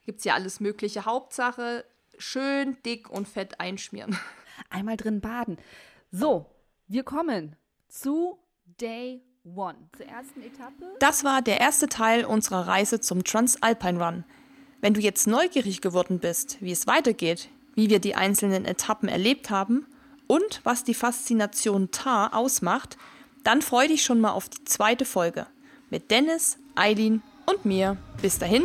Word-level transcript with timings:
gibt 0.07 0.21
es 0.21 0.25
ja 0.25 0.35
alles 0.35 0.61
mögliche. 0.61 1.05
Hauptsache, 1.05 1.85
schön 2.17 2.79
dick 2.87 3.11
und 3.11 3.29
fett 3.29 3.61
einschmieren. 3.61 4.19
Einmal 4.71 4.97
drin 4.97 5.21
baden. 5.21 5.59
So, 6.11 6.47
wir 6.87 7.03
kommen 7.03 7.57
zu 7.89 8.39
Day 8.81 9.23
One, 9.45 9.77
zur 9.97 10.07
ersten 10.07 10.43
Etappe. 10.43 10.97
Das 10.99 11.25
war 11.25 11.43
der 11.43 11.61
erste 11.61 11.89
Teil 11.89 12.25
unserer 12.25 12.67
Reise 12.67 13.01
zum 13.01 13.23
Transalpine 13.23 14.03
Run. 14.03 14.25
Wenn 14.81 14.95
du 14.95 15.01
jetzt 15.01 15.27
neugierig 15.27 15.81
geworden 15.81 16.19
bist, 16.19 16.61
wie 16.61 16.73
es 16.73 16.87
weitergeht, 16.87 17.49
wie 17.75 17.91
wir 17.91 17.99
die 17.99 18.15
einzelnen 18.15 18.65
Etappen 18.65 19.09
erlebt 19.09 19.51
haben 19.51 19.87
und 20.27 20.61
was 20.65 20.85
die 20.85 20.95
Faszination 20.95 21.91
Tar 21.91 22.35
ausmacht, 22.35 22.97
dann 23.45 23.63
freu 23.63 23.87
dich 23.87 24.03
schon 24.03 24.21
mal 24.21 24.33
auf 24.33 24.49
die 24.49 24.65
zweite 24.65 25.05
Folge 25.05 25.47
mit 25.91 26.11
Dennis, 26.11 26.59
Eileen 26.75 27.23
und 27.47 27.65
mir. 27.65 27.97
Bis 28.21 28.39
dahin, 28.39 28.65